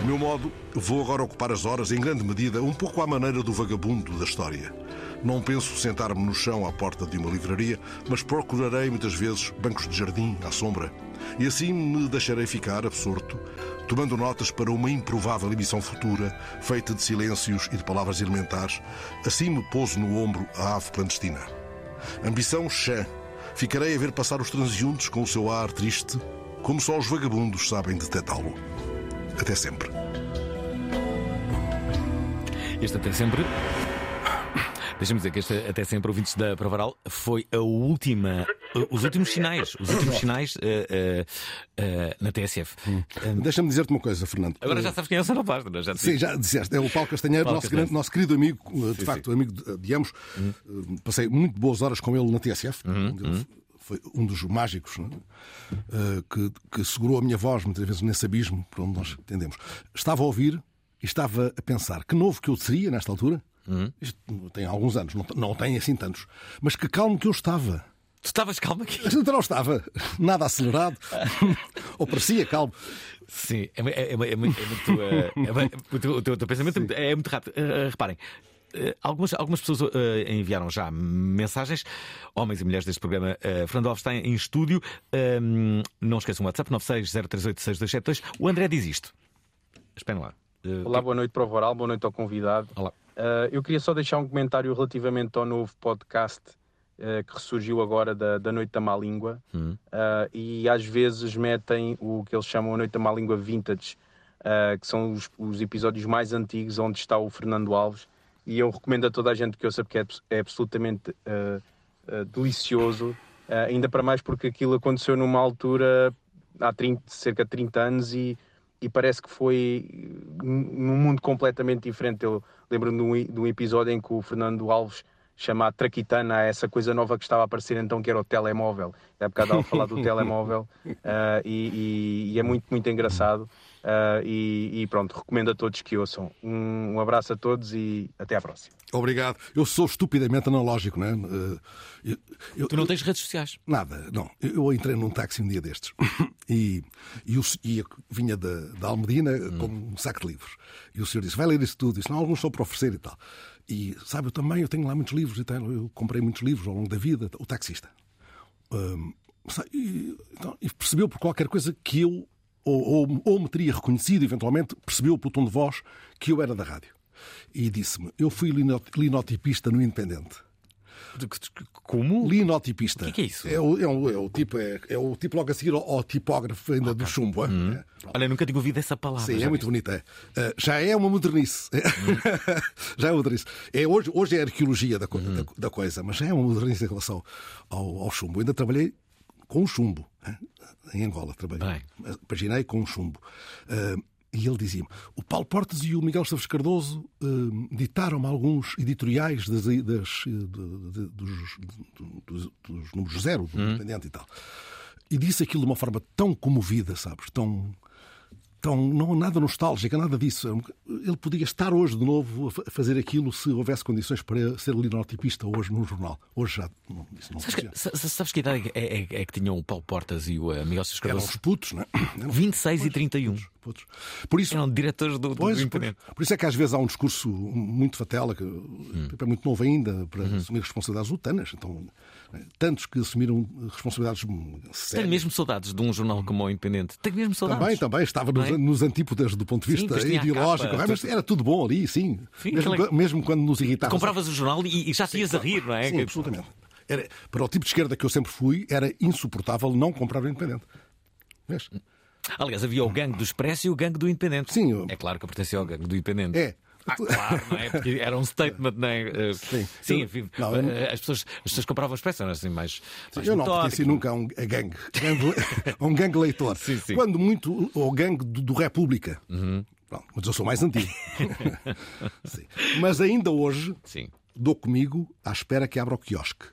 O 0.02 0.06
meu 0.06 0.18
modo, 0.18 0.50
vou 0.74 1.02
agora 1.02 1.24
ocupar 1.24 1.52
as 1.52 1.66
horas, 1.66 1.92
em 1.92 2.00
grande 2.00 2.24
medida, 2.24 2.64
um 2.64 2.74
pouco 2.74 3.02
à 3.02 3.08
maneira 3.08 3.44
do 3.44 3.52
vagabundo 3.52 4.18
da 4.18 4.24
história. 4.24 4.74
Não 5.22 5.42
penso 5.42 5.78
sentar-me 5.78 6.24
no 6.24 6.34
chão 6.34 6.66
à 6.66 6.72
porta 6.72 7.06
de 7.06 7.18
uma 7.18 7.30
livraria, 7.30 7.78
mas 8.10 8.24
procurarei 8.24 8.90
muitas 8.90 9.14
vezes 9.14 9.52
bancos 9.62 9.90
de 9.90 9.98
jardim 9.98 10.38
à 10.46 10.52
sombra 10.52 10.90
e 11.38 11.46
assim 11.46 11.74
me 11.74 12.08
deixarei 12.08 12.48
ficar 12.48 12.86
absorto, 12.86 13.40
tomando 13.88 14.18
notas 14.18 14.52
para 14.52 14.72
uma 14.72 14.90
improvável 14.90 15.52
emissão 15.52 15.82
futura, 15.82 16.38
feita 16.62 16.94
de 16.94 17.02
silêncios 17.02 17.70
e 17.72 17.78
de 17.78 17.84
palavras 17.84 18.22
elementares. 18.22 18.82
Assim 19.26 19.50
me 19.50 19.64
pouso 19.70 20.00
no 20.00 20.18
ombro 20.18 20.48
a 20.56 20.76
ave 20.76 20.92
clandestina. 20.92 21.42
Ambição 22.24 22.70
chã. 22.70 23.06
Ficarei 23.56 23.96
a 23.96 24.00
ver 24.00 24.12
passar 24.12 24.40
os 24.40 24.50
transeuntes 24.50 25.10
com 25.10 25.22
o 25.22 25.28
seu 25.28 25.52
ar 25.52 25.72
triste, 25.72 26.18
como 26.64 26.80
só 26.80 26.98
os 26.98 27.08
vagabundos 27.08 27.68
sabem 27.68 27.98
detectá-lo. 27.98 28.54
Até 29.40 29.56
sempre. 29.56 29.90
Este 32.82 32.96
até 32.96 33.12
sempre 33.12 33.44
Deixa-me 35.00 35.20
dizer 35.20 35.32
que 35.32 35.40
este 35.40 35.54
até 35.70 35.86
sempre 35.86 36.12
ouvintes 36.12 36.36
da 36.36 36.58
Provaral 36.58 36.98
foi 37.08 37.48
a 37.54 37.60
última, 37.60 38.46
os 38.90 39.04
últimos 39.04 39.30
sinais, 39.30 39.76
os 39.80 39.90
últimos 39.90 40.18
sinais 40.18 40.56
uh, 40.56 40.60
uh, 40.60 41.22
uh, 41.82 42.16
na 42.24 42.32
TSF. 42.32 42.76
Hum. 42.88 43.04
Deixa-me 43.42 43.70
dizer-te 43.70 43.92
uma 43.92 44.00
coisa, 44.00 44.26
Fernando. 44.26 44.58
Agora 44.62 44.82
já 44.82 44.94
sabes 44.94 45.08
quem 45.08 45.18
é 45.18 45.22
o 45.22 45.24
Sr. 45.24 45.44
Pastor, 45.44 45.72
não 45.72 45.80
é? 45.80 45.84
já 45.84 45.96
Sim, 45.96 46.18
já 46.18 46.36
disseste. 46.36 46.76
É 46.76 46.80
o 46.80 46.90
Paulo 46.90 47.10
Castanheiro, 47.10 47.46
Paulo 47.46 47.58
nosso, 47.58 47.70
grande, 47.70 47.92
nosso 47.92 48.12
querido 48.12 48.34
amigo, 48.34 48.60
de 48.94 49.00
sim, 49.00 49.06
facto, 49.06 49.32
sim. 49.32 49.34
amigo 49.34 49.52
de, 49.52 49.78
de 49.78 49.94
ambos. 49.94 50.12
Uhum. 50.38 50.98
Passei 51.04 51.28
muito 51.28 51.60
boas 51.60 51.82
horas 51.82 52.00
com 52.00 52.16
ele 52.16 52.32
na 52.32 52.40
TSF. 52.40 52.88
Uhum. 52.88 53.18
Uhum. 53.22 53.46
Foi 53.78 54.00
um 54.14 54.26
dos 54.26 54.44
mágicos 54.44 54.98
é? 55.00 56.24
que, 56.30 56.52
que 56.72 56.86
segurou 56.86 57.18
a 57.18 57.22
minha 57.22 57.38
voz 57.38 57.66
muitas 57.66 57.84
vezes 57.84 58.02
nesse 58.04 58.26
abismo 58.26 58.66
por 58.70 58.84
onde 58.84 58.98
nós 58.98 59.16
entendemos. 59.20 59.58
Estava 59.96 60.22
a 60.22 60.26
ouvir 60.26 60.62
e 61.02 61.06
estava 61.06 61.52
a 61.58 61.62
pensar 61.62 62.04
que 62.04 62.14
novo 62.14 62.40
que 62.40 62.50
eu 62.50 62.56
seria 62.56 62.92
nesta 62.92 63.12
altura 63.12 63.42
Uhum. 63.70 63.94
Isto 64.02 64.18
tem 64.52 64.66
alguns 64.66 64.98
anos, 64.98 65.14
não, 65.14 65.26
não 65.36 65.54
tem 65.54 65.78
assim 65.78 65.96
tantos. 65.96 66.26
Mas 66.60 66.76
que 66.76 66.90
calmo 66.90 67.20
que 67.20 67.28
eu 67.28 67.32
estava. 67.32 67.86
Tu 68.22 68.26
estavas 68.26 68.60
calmo 68.60 68.84
aqui? 68.84 69.00
Não 69.26 69.40
estava. 69.40 69.84
Nada 70.18 70.46
acelerado. 70.46 70.98
Ou 71.98 72.06
parecia 72.06 72.46
calmo. 72.46 72.74
Sim, 73.28 73.70
é, 73.76 73.82
é, 73.82 74.14
é, 74.14 74.32
é 74.32 74.36
muito. 74.36 74.60
É, 75.02 75.32
o, 75.96 76.00
teu, 76.00 76.12
o 76.34 76.38
teu 76.38 76.48
pensamento 76.48 76.86
é 76.94 77.16
muito 77.16 77.28
rápido. 77.30 77.54
Uh, 77.54 77.90
reparem. 77.90 78.18
Uh, 78.76 78.94
algumas, 79.02 79.34
algumas 79.34 79.62
pessoas 79.62 79.82
uh, 79.82 79.92
enviaram 80.28 80.70
já 80.70 80.92
mensagens, 80.92 81.84
homens 82.36 82.62
e 82.62 82.66
mulheres 82.66 82.86
deste 82.86 83.00
programa. 83.00 83.38
Uh, 83.40 83.68
Fernando 83.68 83.88
Alves 83.88 84.02
está 84.02 84.14
em 84.14 84.34
estúdio. 84.34 84.82
não 86.02 86.18
esqueçam 86.18 86.44
o 86.44 86.48
WhatsApp 86.48 86.70
960386272. 86.72 88.22
O 88.38 88.48
André 88.48 88.68
diz 88.68 88.86
isto. 88.86 89.14
Esperem 89.96 90.22
lá. 90.22 90.34
Olá, 90.84 91.02
boa 91.02 91.16
noite 91.16 91.32
para 91.32 91.44
o 91.44 91.48
Voral, 91.48 91.74
boa 91.74 91.88
noite 91.88 92.06
ao 92.06 92.12
convidado. 92.12 92.68
Olá. 92.76 92.92
Uh, 93.20 93.50
eu 93.52 93.64
queria 93.64 93.80
só 93.80 93.94
deixar 93.94 94.18
um 94.18 94.28
comentário 94.28 94.74
relativamente 94.74 95.38
ao 95.38 95.46
novo 95.46 95.74
podcast 95.80 96.42
uh, 97.00 97.24
que 97.24 97.34
ressurgiu 97.34 97.82
agora 97.82 98.14
da, 98.14 98.38
da 98.38 98.52
Noite 98.52 98.72
da 98.72 98.80
Má 98.80 98.96
Língua 98.96 99.42
uh, 99.54 100.30
e 100.34 100.68
às 100.70 100.86
vezes 100.86 101.36
metem 101.36 101.98
o 102.00 102.24
que 102.24 102.36
eles 102.36 102.46
chamam 102.46 102.74
a 102.74 102.78
Noite 102.78 102.92
da 102.92 103.00
Má 103.00 103.12
Língua 103.12 103.36
Vintage, 103.36 103.98
que 104.80 104.88
são 104.88 105.12
os, 105.12 105.30
os, 105.38 105.60
episódios 105.60 106.06
mais 106.06 106.32
antigos 106.32 106.80
onde 106.80 106.98
está 106.98 107.18
o 107.18 107.30
Fernando 107.30 107.74
Alves 107.74 108.08
e 108.48 108.58
eu 108.58 108.70
recomendo 108.70 109.06
a 109.06 109.12
toda 109.12 109.32
a 109.32 109.34
gente 109.34 109.58
que 109.58 109.66
eu 109.66 109.72
sei 109.72 109.84
porque 109.84 110.00
é, 110.00 110.06
é 110.30 110.40
absolutamente 110.40 111.14
delicioso, 112.32 113.16
ainda 113.68 113.90
para 113.90 114.02
mais 114.02 114.22
porque 114.22 114.48
aquilo 114.48 114.76
aconteceu 114.76 115.18
numa 115.18 115.40
altura 115.40 116.14
há 116.58 116.72
30, 116.72 117.02
cerca 117.08 117.44
de 117.44 117.50
30 117.50 117.80
anos 117.82 118.14
e 118.14 118.38
e 118.82 118.88
parece 118.88 119.22
que 119.22 119.30
foi 119.30 119.86
num 120.42 120.96
mundo 120.96 121.22
completamente 121.22 121.84
diferente. 121.84 122.24
Eu 122.24 122.44
lembro-me 122.70 123.26
de 123.26 123.40
um 123.40 123.48
episódio 123.48 123.92
em 123.92 124.00
que 124.00 124.14
o 124.14 124.22
Fernando 124.22 124.72
Alves 124.72 125.04
chama 125.40 125.68
a 125.68 125.72
Traquitana 125.72 126.36
a 126.36 126.42
essa 126.44 126.68
coisa 126.68 126.94
nova 126.94 127.18
que 127.18 127.24
estava 127.24 127.44
a 127.44 127.46
aparecer 127.46 127.78
então, 127.78 128.02
que 128.02 128.10
era 128.10 128.20
o 128.20 128.24
telemóvel. 128.24 128.94
É 129.20 129.28
bocado 129.28 129.54
ao 129.54 129.64
falar 129.64 129.86
do 129.86 130.00
telemóvel 130.04 130.68
uh, 130.86 130.96
e, 131.46 131.70
e, 131.74 132.34
e, 132.34 132.40
é 132.40 132.44
muito, 132.44 132.66
muito 132.70 132.90
engraçado. 132.90 133.50
Uh, 133.82 134.22
e, 134.26 134.82
e, 134.82 134.88
pronto, 134.88 135.16
recomendo 135.16 135.52
a 135.52 135.56
todos 135.56 135.82
que 135.82 135.98
ouçam. 135.98 136.30
Um, 136.44 136.96
um, 136.96 137.00
abraço 137.00 137.32
a 137.32 137.38
todos 137.38 137.74
e 137.74 138.10
até 138.20 138.36
à 138.36 138.42
próxima. 138.42 138.76
Obrigado. 138.92 139.38
Eu 139.56 139.66
sou 139.66 139.86
estupidamente 139.86 140.50
analógico, 140.50 141.00
não 141.00 141.08
é? 141.08 141.14
Uh, 141.14 141.60
eu, 142.04 142.18
eu, 142.58 142.68
tu 142.68 142.76
não 142.76 142.86
tens 142.86 143.02
redes 143.02 143.22
sociais? 143.22 143.58
Nada, 143.66 144.10
não. 144.12 144.30
Eu, 144.42 144.74
entrei 144.74 144.96
num 144.96 145.10
táxi 145.10 145.42
um 145.42 145.48
dia 145.48 145.62
destes 145.62 145.94
e, 146.50 146.84
e, 147.26 147.38
o, 147.38 147.42
e 147.64 147.82
vinha 148.10 148.36
da, 148.36 148.60
da 148.80 148.90
Almedina 148.90 149.32
hum. 149.32 149.58
com 149.58 149.66
um 149.94 149.98
saco 149.98 150.20
de 150.20 150.28
livros. 150.28 150.58
E 150.94 151.02
o 151.02 151.06
senhor 151.06 151.22
disse: 151.22 151.38
Vai 151.38 151.48
ler 151.48 151.62
isso 151.62 151.78
tudo. 151.78 151.96
Disse: 151.96 152.10
Não, 152.10 152.18
alguns 152.18 152.42
são 152.42 152.52
para 152.52 152.62
oferecer 152.62 152.94
e 152.94 153.00
tal. 153.00 153.18
E 153.70 153.96
sabe, 154.04 154.28
eu 154.28 154.32
também 154.32 154.62
eu 154.62 154.68
tenho 154.68 154.88
lá 154.88 154.96
muitos 154.96 155.14
livros 155.14 155.38
e 155.38 155.44
tal. 155.44 155.72
Eu 155.72 155.90
comprei 155.94 156.22
muitos 156.22 156.42
livros 156.42 156.68
ao 156.68 156.74
longo 156.74 156.90
da 156.90 156.98
vida. 156.98 157.30
O 157.40 157.46
taxista. 157.46 157.90
Um, 158.72 159.14
e, 159.72 160.18
então, 160.32 160.58
e 160.60 160.70
percebeu 160.70 161.08
por 161.08 161.20
qualquer 161.20 161.48
coisa 161.48 161.76
que 161.84 162.02
eu 162.02 162.28
ou, 162.64 162.84
ou, 162.84 163.22
ou 163.26 163.40
me 163.40 163.48
teria 163.48 163.74
reconhecido, 163.74 164.24
eventualmente, 164.24 164.76
percebeu 164.86 165.18
pelo 165.18 165.32
tom 165.32 165.46
de 165.46 165.52
voz 165.52 165.82
que 166.20 166.32
eu 166.32 166.42
era 166.42 166.54
da 166.56 166.64
rádio. 166.64 166.94
E 167.54 167.70
disse-me: 167.70 168.12
Eu 168.18 168.30
fui 168.30 168.52
linotipista 168.96 169.72
no 169.72 169.82
Independente. 169.82 170.38
Como? 171.84 172.28
Linotipista. 172.28 173.04
O 173.04 173.06
que 173.06 173.10
é, 173.10 173.14
que 173.14 173.22
é 173.22 173.26
isso? 173.26 173.48
É 173.48 173.60
o, 173.60 173.80
é 173.80 173.88
o, 173.88 174.10
é 174.10 174.18
o, 174.18 174.30
tipo, 174.30 174.58
é, 174.58 174.80
é, 174.90 174.98
o 174.98 175.16
tipo 175.16 175.38
logo 175.38 175.52
a 175.52 175.54
seguir 175.54 175.74
ao, 175.74 175.82
ao 175.82 176.04
tipógrafo 176.04 176.74
ainda 176.74 176.92
okay. 176.92 177.06
do 177.06 177.10
chumbo. 177.10 177.46
Hum. 177.46 177.74
É? 177.74 177.84
Olha, 178.14 178.30
nunca 178.30 178.46
tinha 178.46 178.56
ouvido 178.56 178.78
essa 178.78 178.96
palavra. 178.96 179.26
Sim, 179.26 179.44
é 179.44 179.50
muito 179.50 179.66
bonita. 179.66 180.04
É. 180.36 180.50
Uh, 180.50 180.54
já 180.58 180.80
é 180.80 180.96
uma 180.96 181.10
modernice. 181.10 181.70
Hum. 181.74 181.80
já 182.98 183.08
é 183.08 183.12
uma 183.12 183.18
modernice. 183.18 183.46
É, 183.74 183.88
hoje, 183.88 184.12
hoje 184.14 184.38
é 184.38 184.42
a 184.42 184.44
arqueologia 184.44 185.00
da, 185.00 185.08
hum. 185.14 185.36
da, 185.36 185.46
da, 185.58 185.70
coisa, 185.70 186.04
mas 186.04 186.18
já 186.18 186.28
é 186.28 186.34
uma 186.34 186.44
modernice 186.44 186.86
em 186.86 186.88
relação 186.88 187.24
ao, 187.70 188.04
ao 188.04 188.12
chumbo. 188.12 188.38
Eu 188.38 188.42
ainda 188.42 188.54
trabalhei 188.54 188.94
com 189.48 189.66
chumbo 189.66 190.08
em 190.94 191.04
Angola, 191.04 191.34
trabalhei. 191.34 191.82
Paginei 192.28 192.64
com 192.64 192.82
um 192.82 192.86
chumbo. 192.86 193.20
Uh, 193.68 194.02
e 194.32 194.48
ele 194.48 194.58
dizia-me: 194.58 194.88
o 195.16 195.24
Paulo 195.24 195.46
Portas 195.46 195.84
e 195.84 195.96
o 195.96 196.02
Miguel 196.02 196.22
Esteves 196.22 196.46
Cardoso 196.46 197.06
uh, 197.22 197.76
ditaram-me 197.76 198.28
alguns 198.28 198.76
editoriais 198.78 199.48
das, 199.48 199.64
das, 199.64 200.24
de, 200.26 200.48
de, 200.48 201.08
dos, 201.08 201.58
dos, 202.26 202.52
dos, 202.68 202.94
números 202.94 203.22
zero 203.22 203.48
do 203.48 203.60
hum. 203.60 203.70
Independente 203.70 204.08
e 204.08 204.10
tal. 204.10 204.26
E 205.10 205.18
disse 205.18 205.44
aquilo 205.44 205.62
de 205.62 205.66
uma 205.66 205.76
forma 205.76 206.02
tão 206.16 206.36
comovida, 206.36 206.96
sabes? 206.96 207.30
Tão 207.32 207.72
tão, 208.62 208.76
não 208.76 209.16
nada 209.16 209.40
nostálgica, 209.40 209.98
nada 209.98 210.18
disso. 210.18 210.62
Ele 210.88 211.18
podia 211.18 211.44
estar 211.44 211.74
hoje 211.74 211.98
de 211.98 212.06
novo 212.06 212.54
a 212.66 212.72
fazer 212.72 212.98
aquilo 212.98 213.32
se 213.32 213.50
houvesse 213.50 213.84
condições 213.84 214.22
para 214.22 214.58
ser 214.58 214.76
linotipista 214.76 215.48
hoje 215.48 215.72
num 215.72 215.86
jornal. 215.86 216.20
Hoje 216.36 216.58
já 216.58 216.70
não, 216.90 217.08
isso 217.18 217.34
não 217.34 217.40
sabes, 217.40 217.56
que, 217.56 218.10
sabes 218.10 218.32
que 218.32 218.40
idade 218.40 218.72
é, 218.74 219.00
é, 219.00 219.08
é, 219.22 219.26
que 219.26 219.40
tinham 219.40 219.58
o 219.58 219.64
Paulo 219.64 219.84
Portas 219.86 220.28
e 220.28 220.40
o 220.40 220.52
uh, 220.52 220.66
Miguel 220.66 220.84
Cardoso? 221.02 221.08
Eram 221.08 221.18
os 221.20 221.36
putos, 221.38 221.74
não 221.74 221.82
é? 221.82 221.86
Eram 222.20 222.32
26 222.32 222.82
putos, 222.82 222.90
e 222.90 222.94
31. 222.94 223.32
Putos, 223.34 223.50
putos. 223.62 223.86
Por 224.30 224.42
isso, 224.42 224.54
Eram 224.56 224.70
diretores 224.70 225.20
do, 225.20 225.36
pois, 225.36 225.60
do 225.60 225.70
por, 225.70 225.82
por, 226.16 226.24
isso 226.24 226.34
é 226.34 226.38
que 226.38 226.46
às 226.46 226.56
vezes 226.56 226.74
há 226.74 226.78
um 226.78 226.86
discurso 226.86 227.30
muito 227.30 227.98
fatela, 227.98 228.36
que 228.36 228.44
hum. 228.44 229.08
é 229.18 229.26
muito 229.26 229.48
novo 229.48 229.64
ainda, 229.64 230.08
para 230.08 230.24
uhum. 230.24 230.36
assumir 230.38 230.60
responsabilidades 230.60 231.12
utanas. 231.12 231.52
Então, 231.54 231.88
tantos 232.58 232.86
que 232.86 233.00
assumiram 233.00 233.48
responsabilidades 233.72 234.22
sérias. 234.22 234.90
Tenho 234.92 235.08
mesmo 235.08 235.32
saudades 235.32 235.74
de 235.74 235.82
um 235.82 235.92
jornal 235.92 236.24
como 236.24 236.44
o 236.44 236.50
Independente. 236.50 236.98
Tenho 237.00 237.16
mesmo 237.16 237.36
saudades. 237.36 237.64
Também, 237.64 237.78
também. 237.78 238.04
Estava 238.04 238.32
nos, 238.32 238.48
é? 238.48 238.58
nos 238.58 238.82
antípodas 238.82 239.36
do 239.36 239.46
ponto 239.46 239.68
de 239.68 239.76
vista 239.76 240.00
sim, 240.00 240.16
ideológico. 240.16 240.72
Capa, 240.72 240.86
mas 240.88 241.04
era 241.04 241.24
tudo 241.24 241.44
bom 241.44 241.66
ali, 241.66 241.88
sim. 241.88 242.20
sim 242.42 242.52
mesmo, 242.52 242.74
aquela... 242.74 242.92
mesmo, 242.92 243.24
quando 243.24 243.42
nos 243.42 243.62
irritava. 243.62 243.92
Compravas 243.92 244.28
o 244.28 244.32
jornal 244.34 244.66
e, 244.66 244.90
e 244.90 244.94
já 244.94 245.08
te 245.08 245.18
ias 245.20 245.34
a 245.34 245.40
rir, 245.40 245.66
não 245.66 245.74
é? 245.74 245.90
Sim, 245.90 246.02
absolutamente. 246.02 246.48
Era, 246.88 247.08
para 247.30 247.44
o 247.44 247.48
tipo 247.48 247.66
de 247.66 247.70
esquerda 247.70 247.96
que 247.96 248.06
eu 248.06 248.10
sempre 248.10 248.32
fui, 248.32 248.66
era 248.70 248.94
insuportável 249.00 249.72
não 249.74 249.94
comprar 249.94 250.24
o 250.24 250.28
Independente. 250.28 250.64
Vês? 251.48 251.70
Aliás, 252.38 252.64
havia 252.64 252.84
o 252.84 252.90
gangue 252.90 253.18
do 253.18 253.24
Expresso 253.24 253.68
e 253.68 253.70
o 253.70 253.76
gangue 253.76 253.98
do 253.98 254.08
Independente. 254.08 254.54
Sim. 254.54 254.72
Eu... 254.72 254.88
É 254.90 254.96
claro 254.96 255.18
que 255.18 255.26
eu 255.26 255.28
pertencia 255.28 255.58
ao 255.58 255.66
gangue 255.66 255.88
do 255.88 255.96
Independente. 255.96 256.38
É. 256.38 256.56
Ah, 256.90 256.96
claro, 256.96 257.42
não 257.50 257.58
é? 257.58 257.70
Porque 257.70 257.98
era 258.02 258.18
um 258.18 258.26
statement, 258.26 258.74
não 258.76 258.88
é? 258.88 259.34
Sim, 259.34 259.68
Sim 259.82 260.02
enfim. 260.02 260.30
Não, 260.38 260.56
eu 260.56 260.64
não... 260.64 260.72
As, 260.72 261.00
pessoas, 261.00 261.26
as 261.38 261.44
pessoas 261.44 261.66
compravam 261.66 261.96
expresso, 261.96 262.24
eram 262.24 262.32
assim 262.32 262.50
mais. 262.50 262.82
mais 263.16 263.28
eu 263.28 263.36
não 263.36 263.46
pertenci 263.46 263.86
nunca 263.86 264.10
a 264.10 264.14
um 264.14 264.28
a 264.38 264.46
gangue, 264.46 264.76
a 265.80 265.86
um 265.86 265.94
gangue 265.94 266.18
leitor. 266.18 266.58
Sim, 266.58 266.80
sim. 266.80 266.96
Quando 266.96 267.20
muito 267.20 267.72
ao 267.76 267.92
gangue 267.92 268.26
do, 268.26 268.42
do 268.42 268.54
República. 268.54 269.22
Uhum. 269.30 269.66
Pronto, 269.88 270.06
mas 270.16 270.26
eu 270.26 270.34
sou 270.34 270.46
mais 270.46 270.62
antigo. 270.62 270.92
mas 272.80 273.02
ainda 273.02 273.32
hoje 273.32 273.76
sim. 273.84 274.08
dou 274.36 274.56
comigo 274.56 275.10
à 275.26 275.32
espera 275.32 275.68
que 275.68 275.80
abra 275.80 275.96
o 275.96 275.98
quiosque. 275.98 276.46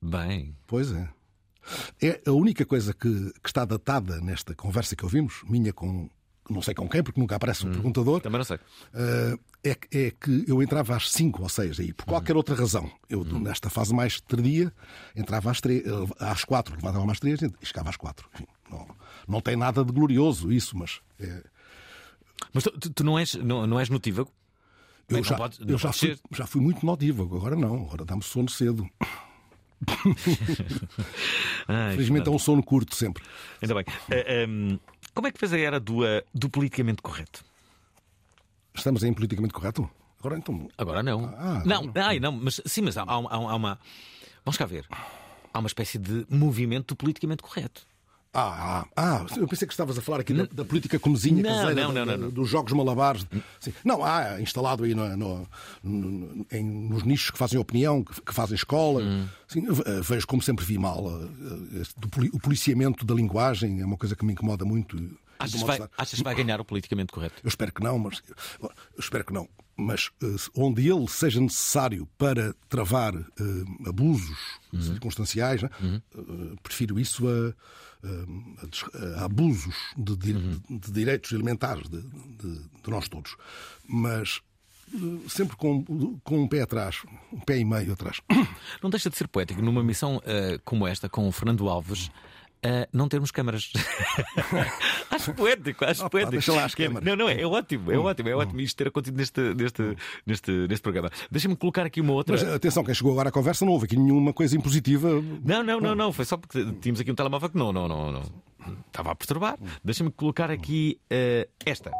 Bem. 0.00 0.54
Pois 0.66 0.92
é. 0.92 1.08
É 2.00 2.20
a 2.26 2.32
única 2.32 2.64
coisa 2.64 2.92
que, 2.92 3.32
que, 3.42 3.48
está 3.48 3.64
datada 3.64 4.20
nesta 4.20 4.54
conversa 4.54 4.94
que 4.94 5.04
ouvimos, 5.04 5.42
minha 5.48 5.72
com 5.72 6.08
não 6.48 6.62
sei 6.62 6.74
com 6.74 6.88
quem, 6.88 7.02
porque 7.02 7.20
nunca 7.20 7.36
aparece 7.36 7.66
um 7.66 7.70
hum, 7.70 7.72
perguntador. 7.72 8.20
Também 8.20 8.38
não 8.38 8.44
sei. 8.44 8.56
Uh, 8.56 9.38
é, 9.64 9.76
é, 9.92 10.10
que 10.10 10.44
eu 10.46 10.62
entrava 10.62 10.96
às 10.96 11.10
5 11.10 11.42
ou 11.42 11.48
6 11.48 11.80
aí, 11.80 11.92
por 11.92 12.06
qualquer 12.06 12.34
hum. 12.34 12.38
outra 12.38 12.54
razão. 12.54 12.90
Eu, 13.08 13.20
hum. 13.20 13.40
nesta 13.40 13.68
fase 13.68 13.94
mais 13.94 14.20
tardia, 14.20 14.72
entrava 15.14 15.50
às, 15.50 15.60
3, 15.60 15.84
às 16.18 16.44
4, 16.44 16.76
levantava 16.76 17.10
às 17.10 17.20
3 17.20 17.42
e 17.42 17.52
chegava 17.62 17.90
às 17.90 17.96
4. 17.96 18.28
Enfim, 18.34 18.46
não, 18.70 18.86
não 19.28 19.40
tem 19.40 19.56
nada 19.56 19.84
de 19.84 19.92
glorioso 19.92 20.52
isso, 20.52 20.76
mas. 20.76 21.00
É... 21.18 21.42
Mas 22.52 22.64
tu, 22.64 22.70
tu, 22.70 23.04
não, 23.04 23.18
és, 23.18 23.34
não, 23.34 23.66
não 23.66 23.80
és 23.80 23.88
notívago? 23.88 24.30
Eu, 25.08 25.22
já, 25.22 25.36
pode, 25.36 25.58
eu 25.66 25.78
já, 25.78 25.92
fui, 25.92 26.18
já 26.32 26.46
fui 26.46 26.60
muito 26.60 26.84
notívago, 26.84 27.36
agora 27.36 27.54
não, 27.54 27.84
agora 27.84 28.04
dá-me 28.04 28.22
sono 28.22 28.48
cedo. 28.48 28.88
Ai, 31.68 31.92
Felizmente 31.92 32.28
é 32.28 32.32
um 32.32 32.38
sono 32.38 32.62
curto 32.62 32.94
sempre. 32.94 33.22
Ainda 33.60 33.74
bem. 33.74 33.84
Uh, 33.84 34.12
eh, 34.12 34.46
um, 34.46 34.70
ehm, 34.70 34.78
como 35.14 35.26
é 35.26 35.32
que 35.32 35.38
fez 35.38 35.52
a 35.52 35.58
era 35.58 35.80
do, 35.80 36.04
uh, 36.04 36.22
do 36.34 36.48
politicamente 36.48 37.02
correto? 37.02 37.44
Estamos 38.74 39.02
em 39.02 39.12
politicamente 39.12 39.54
correto? 39.54 39.88
Agora 40.18 40.38
então. 40.38 40.68
Agora 40.76 41.02
não. 41.02 41.24
Ah, 41.36 41.62
não, 41.64 41.82
não, 41.82 41.92
ai, 42.02 42.18
não, 42.20 42.32
mas 42.32 42.60
sim, 42.66 42.82
mas 42.82 42.96
há, 42.96 43.02
há, 43.02 43.14
há 43.14 43.56
uma. 43.56 43.78
Vamos 44.44 44.56
cá 44.56 44.66
ver. 44.66 44.86
Há 45.52 45.58
uma 45.58 45.68
espécie 45.68 45.98
de 45.98 46.26
movimento 46.28 46.88
do 46.88 46.96
politicamente 46.96 47.42
correto. 47.42 47.86
Ah, 48.38 48.84
ah, 48.84 48.86
ah, 48.94 49.26
eu 49.38 49.48
pensei 49.48 49.66
que 49.66 49.72
estavas 49.72 49.96
a 49.96 50.02
falar 50.02 50.20
aqui 50.20 50.34
da, 50.34 50.44
da 50.44 50.62
política 50.62 50.98
comezinha 50.98 51.42
não, 51.42 51.50
caseira, 51.50 51.74
não, 51.74 51.92
não, 51.92 52.06
da, 52.06 52.16
não, 52.18 52.30
dos 52.30 52.46
jogos 52.50 52.70
malabares. 52.74 53.26
Sim. 53.58 53.72
Não, 53.82 54.04
há 54.04 54.38
instalado 54.42 54.84
aí 54.84 54.94
no, 54.94 55.16
no, 55.16 55.48
no, 55.82 56.46
em, 56.52 56.62
nos 56.62 57.02
nichos 57.02 57.30
que 57.30 57.38
fazem 57.38 57.58
opinião, 57.58 58.04
que, 58.04 58.20
que 58.20 58.34
fazem 58.34 58.54
escola. 58.54 59.02
Hum. 59.02 59.26
Sim, 59.48 59.66
vejo 60.02 60.26
como 60.26 60.42
sempre 60.42 60.66
vi 60.66 60.76
mal. 60.76 61.02
o 62.30 62.38
policiamento 62.38 63.06
da 63.06 63.14
linguagem 63.14 63.80
é 63.80 63.86
uma 63.86 63.96
coisa 63.96 64.14
que 64.14 64.22
me 64.22 64.34
incomoda 64.34 64.66
muito. 64.66 64.98
Achas 65.38 65.62
que, 65.62 65.66
vai, 65.66 65.88
achas 65.96 66.20
vai 66.20 66.34
ganhar 66.34 66.60
o 66.60 66.64
politicamente 66.64 67.14
correto? 67.14 67.36
Eu 67.42 67.48
espero 67.48 67.72
que 67.72 67.82
não, 67.82 67.98
mas 67.98 68.22
eu 68.60 68.70
espero 68.98 69.24
que 69.24 69.32
não. 69.32 69.48
Mas 69.76 70.06
uh, 70.22 70.36
onde 70.54 70.88
ele 70.88 71.06
seja 71.06 71.40
necessário 71.40 72.08
para 72.16 72.54
travar 72.68 73.14
uh, 73.14 73.88
abusos 73.88 74.38
uhum. 74.72 74.80
circunstanciais, 74.80 75.62
né? 75.62 75.70
uhum. 75.80 76.00
uh, 76.14 76.56
prefiro 76.62 76.98
isso 76.98 77.26
a, 77.28 77.54
a, 78.02 79.20
a 79.20 79.24
abusos 79.26 79.76
de, 79.96 80.16
de, 80.16 80.32
uhum. 80.32 80.60
de, 80.70 80.92
direitos 80.92 81.32
elementares 81.32 81.88
de, 81.88 82.00
de, 82.00 82.60
nós 82.88 83.08
todos. 83.08 83.36
Mas 83.86 84.40
sempre 85.28 85.56
com, 85.56 85.84
com 86.22 86.38
um 86.38 86.48
pé 86.48 86.62
atrás, 86.62 87.02
um 87.32 87.40
pé 87.40 87.58
e 87.58 87.64
meio 87.64 87.92
atrás. 87.92 88.20
Não 88.82 88.88
deixa 88.88 89.10
de 89.10 89.16
ser 89.16 89.28
poético 89.28 89.60
numa 89.60 89.82
missão 89.82 90.22
como 90.64 90.86
esta, 90.86 91.08
com 91.08 91.26
o 91.26 91.32
Fernando 91.32 91.68
Alves 91.68 92.08
uh, 92.66 92.88
não 92.92 93.08
termos 93.08 93.30
câmaras. 93.30 93.72
acho 95.10 95.32
poético, 95.34 95.84
acho 95.84 96.00
Opa, 96.00 96.10
poético. 96.10 96.32
Deixa 96.32 96.52
lá 96.52 96.64
as 96.64 96.74
câmaras. 96.74 97.06
Não, 97.06 97.16
não, 97.16 97.28
é, 97.28 97.40
é 97.40 97.46
ótimo, 97.46 97.92
é 97.92 97.98
hum. 97.98 98.04
ótimo, 98.04 98.28
é 98.28 98.34
ótimo 98.34 98.60
isto 98.60 98.76
ter 98.76 98.88
acontecido 98.88 99.16
neste, 99.16 99.40
neste, 99.54 99.96
neste, 100.26 100.50
neste 100.50 100.82
programa. 100.82 101.10
Deixa-me 101.30 101.56
colocar 101.56 101.86
aqui 101.86 102.00
uma 102.00 102.12
outra. 102.12 102.34
Mas 102.36 102.44
atenção, 102.44 102.84
quem 102.84 102.94
chegou 102.94 103.12
agora 103.12 103.28
à 103.28 103.32
conversa 103.32 103.64
não 103.64 103.72
houve 103.72 103.86
aqui 103.86 103.96
nenhuma 103.96 104.32
coisa 104.32 104.56
impositiva. 104.56 105.08
Não, 105.44 105.62
não, 105.62 105.80
não, 105.80 105.94
não. 105.94 106.12
Foi 106.12 106.24
só 106.24 106.36
porque 106.36 106.64
tínhamos 106.80 107.00
aqui 107.00 107.10
um 107.10 107.14
telemóvel 107.14 107.48
que 107.48 107.56
não, 107.56 107.72
não, 107.72 107.86
não, 107.86 108.12
não. 108.12 108.22
Estava 108.88 109.12
a 109.12 109.14
perturbar. 109.14 109.56
Deixa-me 109.84 110.10
colocar 110.10 110.50
aqui 110.50 110.98
uh, 111.04 111.48
esta. 111.64 111.90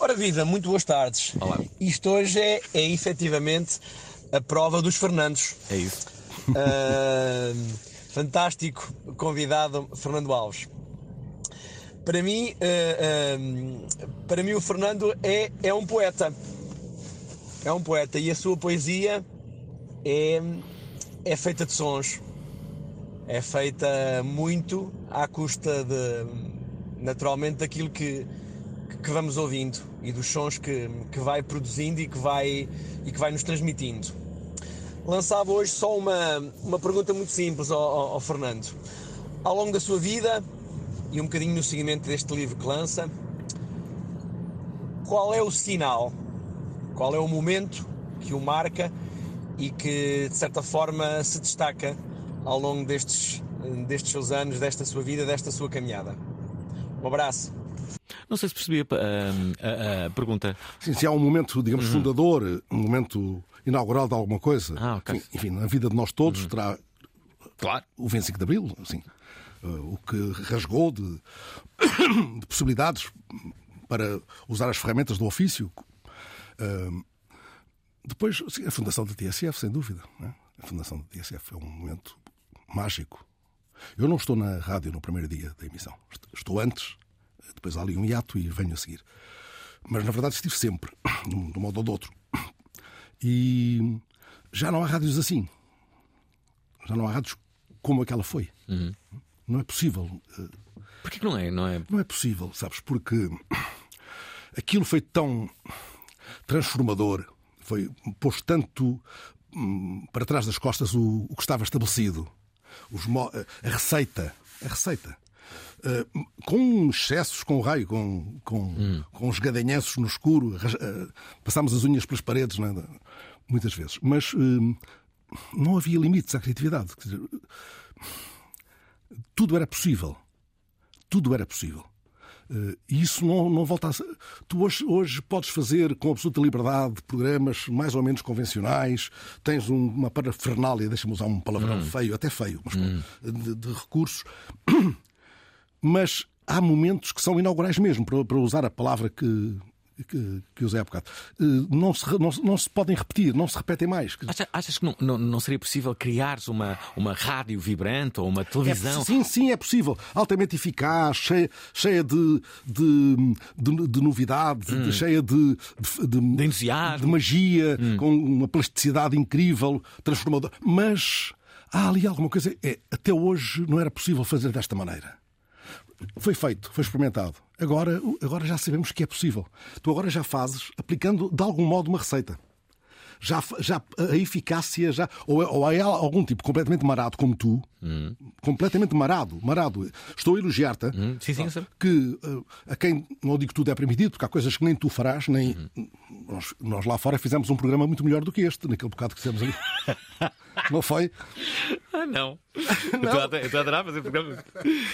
Ora 0.00 0.14
viva, 0.14 0.44
muito 0.44 0.68
boas 0.68 0.84
tardes. 0.84 1.34
Olá. 1.40 1.58
Isto 1.80 2.10
hoje 2.10 2.38
é, 2.38 2.60
é 2.72 2.90
efetivamente 2.90 3.80
a 4.32 4.40
prova 4.40 4.80
dos 4.80 4.96
Fernandos. 4.96 5.56
É 5.70 5.76
isso. 5.76 6.06
Uh, 6.48 7.78
fantástico 8.18 8.92
convidado 9.16 9.88
Fernando 9.94 10.32
Alves. 10.32 10.68
Para 12.04 12.20
mim, 12.20 12.52
uh, 12.52 13.38
uh, 13.38 14.08
para 14.26 14.42
mim 14.42 14.54
o 14.54 14.60
Fernando 14.60 15.14
é, 15.22 15.52
é 15.62 15.72
um 15.72 15.86
poeta. 15.86 16.34
É 17.64 17.72
um 17.72 17.80
poeta 17.80 18.18
e 18.18 18.28
a 18.28 18.34
sua 18.34 18.56
poesia 18.56 19.24
é, 20.04 20.42
é 21.24 21.36
feita 21.36 21.64
de 21.64 21.72
sons. 21.72 22.20
É 23.28 23.40
feita 23.40 23.86
muito 24.24 24.92
à 25.08 25.28
custa 25.28 25.84
de, 25.84 26.26
naturalmente, 26.96 27.58
daquilo 27.58 27.88
que, 27.88 28.26
que 29.00 29.10
vamos 29.12 29.36
ouvindo 29.36 29.78
e 30.02 30.10
dos 30.10 30.26
sons 30.26 30.58
que, 30.58 30.90
que 31.12 31.20
vai 31.20 31.40
produzindo 31.40 32.00
e 32.00 32.08
que 32.08 32.18
vai, 32.18 32.68
e 33.06 33.12
que 33.12 33.18
vai 33.18 33.30
nos 33.30 33.44
transmitindo 33.44 34.27
lançava 35.08 35.50
hoje 35.50 35.72
só 35.72 35.96
uma, 35.96 36.38
uma 36.62 36.78
pergunta 36.78 37.14
muito 37.14 37.32
simples 37.32 37.70
ao, 37.70 37.80
ao, 37.80 38.12
ao 38.12 38.20
Fernando. 38.20 38.68
Ao 39.42 39.54
longo 39.56 39.72
da 39.72 39.80
sua 39.80 39.98
vida, 39.98 40.44
e 41.10 41.18
um 41.18 41.24
bocadinho 41.24 41.54
no 41.54 41.62
seguimento 41.62 42.06
deste 42.06 42.34
livro 42.34 42.56
que 42.56 42.66
lança, 42.66 43.10
qual 45.06 45.32
é 45.32 45.42
o 45.42 45.50
sinal, 45.50 46.12
qual 46.94 47.14
é 47.14 47.18
o 47.18 47.26
momento 47.26 47.88
que 48.20 48.34
o 48.34 48.40
marca 48.40 48.92
e 49.56 49.70
que 49.70 50.28
de 50.28 50.36
certa 50.36 50.62
forma 50.62 51.24
se 51.24 51.40
destaca 51.40 51.96
ao 52.44 52.58
longo 52.58 52.84
destes, 52.84 53.42
destes 53.86 54.12
seus 54.12 54.30
anos, 54.30 54.60
desta 54.60 54.84
sua 54.84 55.02
vida, 55.02 55.24
desta 55.24 55.50
sua 55.50 55.70
caminhada? 55.70 56.14
Um 57.02 57.06
abraço. 57.06 57.56
Não 58.28 58.36
sei 58.36 58.50
se 58.50 58.54
percebi 58.54 58.80
a, 58.80 60.04
a, 60.04 60.06
a 60.06 60.10
pergunta. 60.10 60.54
Sim, 60.78 60.92
se 60.92 61.06
há 61.06 61.10
um 61.10 61.18
momento, 61.18 61.62
digamos, 61.62 61.86
uhum. 61.86 61.92
fundador, 61.92 62.62
um 62.70 62.76
momento 62.76 63.42
inaugural 63.68 64.08
de 64.08 64.14
alguma 64.14 64.38
coisa. 64.38 64.74
Ah, 64.78 64.96
okay. 64.96 65.22
Enfim, 65.34 65.50
na 65.50 65.66
vida 65.66 65.88
de 65.88 65.94
nós 65.94 66.12
todos 66.12 66.42
uhum. 66.42 66.48
terá 66.48 66.78
claro. 67.56 67.84
o 67.96 68.08
25 68.08 68.38
de 68.38 68.42
Abril, 68.42 68.76
assim, 68.80 69.02
uh, 69.62 69.94
o 69.94 69.98
que 69.98 70.42
rasgou 70.42 70.90
de, 70.90 71.02
de, 72.40 72.46
possibilidades 72.46 73.10
para 73.88 74.20
usar 74.48 74.68
as 74.68 74.76
ferramentas 74.76 75.18
do 75.18 75.26
ofício. 75.26 75.70
Uh, 76.60 77.04
depois, 78.04 78.42
sim, 78.48 78.66
a 78.66 78.70
fundação 78.70 79.04
da 79.04 79.14
TSF, 79.14 79.58
sem 79.58 79.70
dúvida. 79.70 80.02
Né? 80.18 80.34
A 80.62 80.66
fundação 80.66 80.98
da 80.98 81.04
TSF 81.04 81.54
é 81.54 81.56
um 81.56 81.60
momento 81.60 82.16
mágico. 82.74 83.24
Eu 83.96 84.08
não 84.08 84.16
estou 84.16 84.34
na 84.34 84.58
rádio 84.58 84.90
no 84.90 85.00
primeiro 85.00 85.28
dia 85.28 85.54
da 85.58 85.66
emissão. 85.66 85.94
Estou 86.34 86.58
antes, 86.58 86.96
depois 87.54 87.76
há 87.76 87.82
ali 87.82 87.96
um 87.96 88.04
hiato 88.04 88.38
e 88.38 88.48
venho 88.48 88.74
a 88.74 88.76
seguir. 88.76 89.04
Mas, 89.88 90.04
na 90.04 90.10
verdade, 90.10 90.34
estive 90.34 90.56
sempre, 90.56 90.90
de 91.28 91.34
um 91.34 91.52
modo 91.60 91.78
ou 91.78 91.84
de 91.84 91.90
outro. 91.90 92.12
E 93.22 93.98
já 94.52 94.70
não 94.70 94.82
há 94.82 94.86
rádios 94.86 95.18
assim. 95.18 95.48
Já 96.86 96.96
não 96.96 97.06
há 97.06 97.12
rádios 97.12 97.36
como 97.82 98.02
aquela 98.02 98.22
foi. 98.22 98.48
Uhum. 98.68 98.92
Não 99.46 99.60
é 99.60 99.64
possível. 99.64 100.20
Eh, 100.38 100.48
Porquê 101.02 101.18
que 101.18 101.24
não 101.24 101.36
é? 101.36 101.50
Não 101.50 101.66
é, 101.66 101.82
não 101.88 101.98
é 101.98 102.04
possível, 102.04 102.52
sabes? 102.52 102.80
Porque 102.80 103.30
aquilo 104.56 104.84
foi 104.84 105.00
tão 105.00 105.48
transformador, 106.46 107.24
foi 107.60 107.90
posto 108.18 108.44
tanto 108.44 109.00
hum, 109.54 110.06
para 110.12 110.24
trás 110.26 110.46
das 110.46 110.58
costas 110.58 110.94
o, 110.94 111.26
o 111.28 111.36
que 111.36 111.42
estava 111.42 111.64
estabelecido. 111.64 112.30
Os, 112.90 113.04
a 113.62 113.68
receita. 113.68 114.34
A 114.64 114.68
receita. 114.68 115.16
Uh, 115.78 116.26
com 116.44 116.90
excessos, 116.90 117.44
com 117.44 117.60
raio, 117.60 117.86
com, 117.86 118.40
com, 118.44 118.62
hum. 118.62 119.04
com 119.12 119.28
os 119.28 119.38
gadanhanços 119.38 119.96
no 119.96 120.06
escuro, 120.06 120.56
uh, 120.56 121.12
passámos 121.44 121.72
as 121.72 121.84
unhas 121.84 122.04
pelas 122.04 122.20
paredes, 122.20 122.58
né? 122.58 122.74
muitas 123.48 123.74
vezes. 123.74 123.98
Mas 124.02 124.32
uh, 124.34 124.76
não 125.54 125.76
havia 125.76 125.98
limites 125.98 126.34
à 126.34 126.40
criatividade. 126.40 126.92
Dizer, 127.00 127.20
tudo 129.36 129.54
era 129.54 129.66
possível. 129.66 130.16
Tudo 131.08 131.32
era 131.32 131.46
possível. 131.46 131.84
E 132.88 133.02
isso 133.02 133.26
não, 133.26 133.50
não 133.50 133.64
volta 133.64 133.88
a 133.88 133.92
ser. 133.92 134.06
Tu 134.46 134.62
hoje, 134.62 134.82
hoje 134.84 135.20
podes 135.20 135.50
fazer 135.50 135.94
com 135.96 136.10
absoluta 136.10 136.40
liberdade 136.40 137.02
programas 137.06 137.68
mais 137.68 137.94
ou 137.94 138.02
menos 138.02 138.22
convencionais, 138.22 139.10
tens 139.44 139.68
um, 139.68 139.76
uma 139.76 140.10
parafernália, 140.10 140.88
deixa-me 140.88 141.12
usar 141.12 141.26
um 141.26 141.40
palavrão 141.40 141.78
hum. 141.78 141.84
feio, 141.84 142.14
até 142.14 142.30
feio, 142.30 142.60
mas 142.64 142.74
hum. 142.74 143.02
de, 143.22 143.54
de 143.54 143.72
recursos 143.72 144.24
mas 145.80 146.26
há 146.46 146.60
momentos 146.60 147.12
que 147.12 147.20
são 147.20 147.38
inaugurais 147.38 147.78
mesmo, 147.78 148.04
para, 148.04 148.24
para 148.24 148.38
usar 148.38 148.64
a 148.64 148.70
palavra 148.70 149.08
que, 149.08 149.56
que, 150.04 150.42
que 150.54 150.64
usei 150.64 150.80
há 150.80 150.84
bocado, 150.84 151.06
eh, 151.40 151.44
não 151.70 151.92
se, 151.92 152.06
não, 152.18 152.30
não, 152.42 152.56
se 152.56 152.70
podem 152.70 152.96
repetir, 152.96 153.34
não 153.34 153.48
se 153.48 153.56
repetem 153.56 153.88
mais. 153.88 154.16
Achas, 154.26 154.46
achas 154.52 154.78
que 154.78 154.84
não, 154.84 154.96
não, 155.00 155.18
não, 155.18 155.40
seria 155.40 155.58
possível 155.58 155.94
criar 155.94 156.38
uma, 156.48 156.78
uma 156.96 157.12
rádio 157.12 157.58
vibrante 157.58 158.20
ou 158.20 158.28
uma 158.28 158.44
televisão? 158.44 159.02
É, 159.02 159.04
sim, 159.04 159.24
sim, 159.24 159.50
é 159.50 159.56
possível. 159.56 159.96
Altamente 160.14 160.56
eficaz, 160.56 161.16
cheia, 161.16 161.50
cheia 161.74 162.04
de, 162.04 162.42
de, 162.66 163.16
de, 163.56 163.88
de 163.88 164.00
novidade, 164.00 164.74
hum. 164.74 164.92
cheia 164.92 165.22
de, 165.22 165.56
de, 165.78 166.06
de, 166.06 166.44
entusiasmo, 166.44 167.06
de 167.06 167.12
magia, 167.12 167.78
hum. 167.80 167.96
com 167.96 168.14
uma 168.14 168.48
plasticidade 168.48 169.16
incrível, 169.16 169.82
transformadora. 170.02 170.54
Mas 170.64 171.32
há 171.72 171.88
ali 171.88 172.06
alguma 172.06 172.28
coisa. 172.28 172.54
É, 172.62 172.78
até 172.90 173.12
hoje 173.12 173.64
não 173.68 173.80
era 173.80 173.90
possível 173.90 174.24
fazer 174.24 174.50
desta 174.52 174.74
maneira. 174.74 175.18
Foi 176.16 176.34
feito, 176.34 176.70
foi 176.72 176.82
experimentado. 176.82 177.34
Agora, 177.58 178.00
agora 178.22 178.46
já 178.46 178.56
sabemos 178.56 178.92
que 178.92 179.02
é 179.02 179.06
possível. 179.06 179.46
Tu 179.82 179.90
agora 179.90 180.08
já 180.08 180.22
fazes 180.22 180.70
aplicando 180.76 181.30
de 181.32 181.42
algum 181.42 181.64
modo 181.64 181.88
uma 181.88 181.98
receita. 181.98 182.38
Já, 183.20 183.42
já 183.58 183.82
a 183.98 184.16
eficácia 184.16 184.92
já 184.92 185.08
ou, 185.26 185.42
ou 185.42 185.66
há 185.66 185.82
algum 185.82 186.24
tipo 186.24 186.42
completamente 186.42 186.84
marado 186.84 187.16
como 187.16 187.34
tu, 187.34 187.62
hum. 187.82 188.14
completamente 188.40 188.94
marado, 188.94 189.38
marado. 189.42 189.90
Estou 190.16 190.36
a 190.36 190.38
elogiar-te 190.38 190.86
hum. 190.86 191.16
sim, 191.20 191.34
sim, 191.34 191.50
sim. 191.50 191.66
que 191.78 192.18
uh, 192.24 192.46
a 192.68 192.76
quem 192.76 193.06
não 193.22 193.36
digo 193.36 193.48
que 193.48 193.54
tudo 193.54 193.70
é 193.70 193.74
permitido, 193.74 194.10
porque 194.10 194.24
há 194.24 194.28
coisas 194.28 194.56
que 194.56 194.64
nem 194.64 194.74
tu 194.74 194.88
farás, 194.88 195.28
nem 195.28 195.56
hum. 195.76 195.88
nós, 196.28 196.54
nós 196.60 196.84
lá 196.84 196.98
fora 196.98 197.18
fizemos 197.18 197.50
um 197.50 197.56
programa 197.56 197.86
muito 197.86 198.04
melhor 198.04 198.22
do 198.22 198.32
que 198.32 198.42
este, 198.42 198.68
naquele 198.68 198.90
bocado 198.90 199.14
que 199.14 199.20
fizemos 199.20 199.42
ali. 199.42 199.54
não 200.70 200.82
foi? 200.82 201.10
Ah, 201.92 202.06
não. 202.06 202.38
não. 203.02 203.38
Eu 203.38 203.46
estou 203.46 203.58
a 203.58 203.62
adorar 203.62 203.84
fazer 203.84 204.02
programas. 204.02 204.38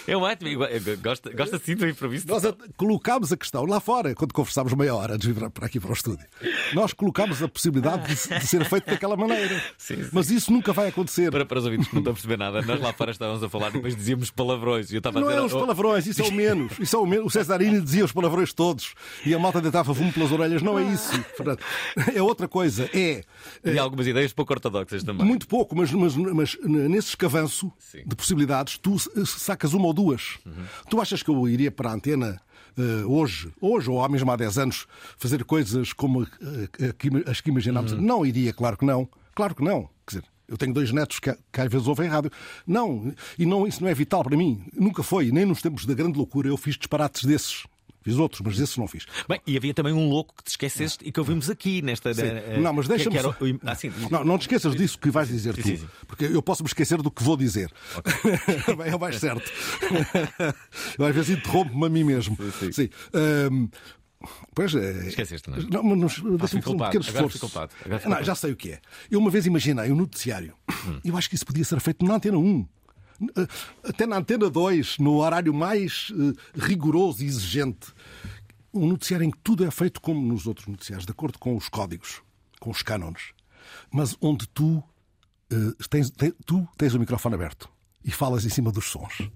É 0.06 0.16
ótimo. 0.16 0.50
Eu 0.50 0.98
gosto, 0.98 1.34
gosto 1.34 1.56
assim 1.56 1.74
do 1.74 1.88
improviso. 1.88 2.26
Nós 2.28 2.44
a, 2.44 2.54
colocámos 2.76 3.32
a 3.32 3.36
questão 3.36 3.64
lá 3.64 3.80
fora, 3.80 4.14
quando 4.14 4.32
conversámos 4.32 4.72
meia 4.74 4.94
hora 4.94 5.14
antes 5.14 5.26
de 5.26 5.32
vir 5.32 5.50
para 5.50 5.66
aqui 5.66 5.80
para 5.80 5.90
o 5.90 5.92
estúdio. 5.92 6.26
Nós 6.72 6.92
colocámos 6.92 7.42
a 7.42 7.48
possibilidade 7.48 8.06
de, 8.14 8.38
de 8.38 8.46
ser 8.46 8.64
feito 8.64 8.86
daquela 8.86 9.16
maneira. 9.16 9.62
Sim, 9.78 10.02
sim. 10.02 10.10
Mas 10.12 10.30
isso 10.30 10.52
nunca 10.52 10.72
vai 10.72 10.88
acontecer. 10.88 11.30
Para, 11.30 11.44
para 11.44 11.58
os 11.58 11.64
ouvintes 11.64 11.88
que 11.88 11.94
não 11.94 12.00
estão 12.00 12.12
a 12.12 12.14
perceber 12.14 12.36
nada, 12.36 12.62
nós 12.62 12.80
lá 12.80 12.92
fora 12.92 13.10
estávamos 13.10 13.42
a 13.42 13.48
falar 13.48 13.70
e 13.70 13.72
depois 13.72 13.94
dizíamos 13.94 14.30
palavrões. 14.30 14.90
E 14.90 14.94
eu 14.94 14.98
estava 14.98 15.20
não 15.20 15.28
a 15.28 15.30
dizer, 15.30 15.42
é 15.42 15.46
os 15.46 15.52
palavrões, 15.52 16.06
isso 16.06 16.22
é 16.22 16.24
o 16.24 16.32
menos. 16.32 16.78
Isso 16.78 16.96
é 16.96 16.98
o, 16.98 17.06
menos. 17.06 17.26
o 17.26 17.30
Cesarini 17.30 17.80
dizia 17.80 18.04
os 18.04 18.12
palavrões 18.12 18.52
todos 18.52 18.94
e 19.24 19.34
a 19.34 19.38
malta 19.38 19.60
deitava 19.60 19.94
fumo 19.94 20.12
pelas 20.12 20.32
orelhas. 20.32 20.62
Não 20.62 20.78
é 20.78 20.84
isso. 20.84 21.12
É 22.14 22.22
outra 22.22 22.48
coisa. 22.48 22.88
É. 22.92 23.22
E 23.64 23.70
é 23.70 23.78
algumas 23.78 24.06
ideias 24.06 24.32
pouco 24.32 24.52
ortodoxas 24.52 25.02
também. 25.02 25.26
Muito 25.26 25.46
pouco, 25.46 25.76
mas, 25.76 25.90
mas, 25.92 26.16
mas 26.16 26.58
nesse 26.62 27.08
escavanço 27.08 27.72
Sim. 27.78 28.02
de 28.06 28.14
possibilidades, 28.14 28.78
tu 28.78 28.96
sacas 29.26 29.72
uma 29.72 29.86
ou 29.86 29.92
duas. 29.92 30.38
Uhum. 30.44 30.64
Tu 30.88 31.00
achas 31.00 31.22
que 31.22 31.30
eu 31.30 31.48
iria 31.48 31.70
para 31.70 31.90
a 31.90 31.94
antena 31.94 32.40
hoje, 33.08 33.52
hoje 33.60 33.90
ou 33.90 34.02
há 34.02 34.08
mesmo 34.08 34.30
há 34.30 34.36
10 34.36 34.58
anos, 34.58 34.86
fazer 35.16 35.44
coisas 35.44 35.92
como 35.92 36.22
uh, 36.22 36.28
as 37.26 37.40
que 37.40 37.50
imaginámos? 37.50 37.92
Uhum. 37.92 38.00
Não 38.00 38.26
iria, 38.26 38.52
claro 38.52 38.76
que 38.76 38.84
não. 38.84 39.08
Claro 39.34 39.54
que 39.54 39.62
não. 39.62 39.88
Quer 40.06 40.18
dizer, 40.18 40.24
eu 40.46 40.56
tenho 40.56 40.74
dois 40.74 40.92
netos 40.92 41.18
que, 41.18 41.34
que 41.52 41.60
às 41.60 41.70
vezes 41.70 41.86
ouvem 41.86 42.08
rádio. 42.08 42.30
Não, 42.66 43.12
e 43.38 43.46
não, 43.46 43.66
isso 43.66 43.82
não 43.82 43.88
é 43.88 43.94
vital 43.94 44.22
para 44.22 44.36
mim. 44.36 44.64
Nunca 44.72 45.02
foi, 45.02 45.30
nem 45.30 45.44
nos 45.44 45.62
tempos 45.62 45.86
da 45.86 45.94
grande 45.94 46.18
loucura 46.18 46.48
eu 46.48 46.56
fiz 46.56 46.76
disparates 46.76 47.24
desses. 47.24 47.64
Fiz 48.04 48.18
outros, 48.18 48.42
mas 48.44 48.60
esses 48.60 48.76
não 48.76 48.86
fiz. 48.86 49.06
Bem, 49.26 49.40
e 49.46 49.56
havia 49.56 49.72
também 49.72 49.94
um 49.94 50.10
louco 50.10 50.34
que 50.36 50.44
te 50.44 50.50
esqueceste 50.50 51.02
e 51.08 51.10
que 51.10 51.18
ouvimos 51.18 51.48
aqui 51.48 51.80
nesta. 51.80 52.10
Uh, 52.10 52.60
não, 52.60 52.74
mas 52.74 52.86
deixa-me. 52.86 53.16
Era... 53.16 53.30
Ah, 53.30 53.76
não, 54.10 54.24
não 54.24 54.38
te 54.38 54.42
esqueças 54.42 54.76
disso 54.76 54.98
que 54.98 55.10
vais 55.10 55.26
dizer 55.26 55.54
sim, 55.54 55.62
tu. 55.62 55.68
Sim, 55.68 55.76
sim. 55.78 55.88
Porque 56.06 56.26
eu 56.26 56.42
posso 56.42 56.62
me 56.62 56.66
esquecer 56.66 57.00
do 57.00 57.10
que 57.10 57.22
vou 57.22 57.34
dizer. 57.34 57.72
Okay. 57.96 58.84
é 58.92 58.94
o 58.94 59.00
mais 59.00 59.16
certo. 59.16 59.50
eu 60.98 61.06
às 61.06 61.14
vezes 61.14 61.38
interrompo-me 61.38 61.86
a 61.86 61.88
mim 61.88 62.04
mesmo. 62.04 62.36
Sim. 62.60 62.72
sim. 62.72 62.90
Um, 63.50 63.68
Pois 64.54 64.74
é. 64.74 65.08
Esqueceste, 65.08 65.50
não 65.50 65.58
é? 65.58 65.60
Não, 65.62 65.82
mas 65.82 66.18
deixa-me 66.18 66.62
fazer 66.62 66.76
um 66.76 66.78
pequeno 66.78 67.04
esforço. 67.04 67.50
Não, 68.08 68.22
já 68.22 68.34
sei 68.34 68.52
o 68.52 68.56
que 68.56 68.72
é. 68.72 68.80
Eu 69.10 69.18
uma 69.18 69.30
vez 69.30 69.46
imaginei 69.46 69.90
um 69.90 69.96
noticiário. 69.96 70.54
Hum. 70.86 71.00
Eu 71.04 71.16
acho 71.16 71.28
que 71.28 71.34
isso 71.34 71.44
podia 71.44 71.64
ser 71.64 71.80
feito 71.80 72.04
na 72.04 72.14
Antena 72.14 72.38
1. 72.38 72.66
Eh, 73.20 73.46
até 73.88 74.06
na 74.06 74.16
Antena 74.18 74.50
2, 74.50 74.98
no 74.98 75.16
horário 75.16 75.54
mais 75.54 76.10
uh, 76.10 76.34
rigoroso 76.54 77.22
e 77.22 77.26
exigente. 77.26 77.92
Um 78.72 78.88
noticiário 78.88 79.24
em 79.24 79.30
que 79.30 79.38
tudo 79.38 79.64
é 79.64 79.70
feito 79.70 80.00
como 80.00 80.20
nos 80.20 80.46
outros 80.46 80.66
noticiários, 80.66 81.06
de 81.06 81.12
acordo 81.12 81.38
com 81.38 81.56
os 81.56 81.68
códigos, 81.68 82.22
com 82.58 82.70
os 82.70 82.82
cânones. 82.82 83.32
Mas 83.92 84.16
onde 84.20 84.48
tu, 84.48 84.82
uh, 85.52 85.88
tens, 85.88 86.10
te, 86.10 86.32
tu 86.44 86.66
tens 86.76 86.94
o 86.94 86.98
microfone 86.98 87.34
aberto 87.34 87.68
e 88.04 88.10
falas 88.10 88.44
em 88.44 88.50
cima 88.50 88.72
dos 88.72 88.86
sons. 88.86 89.30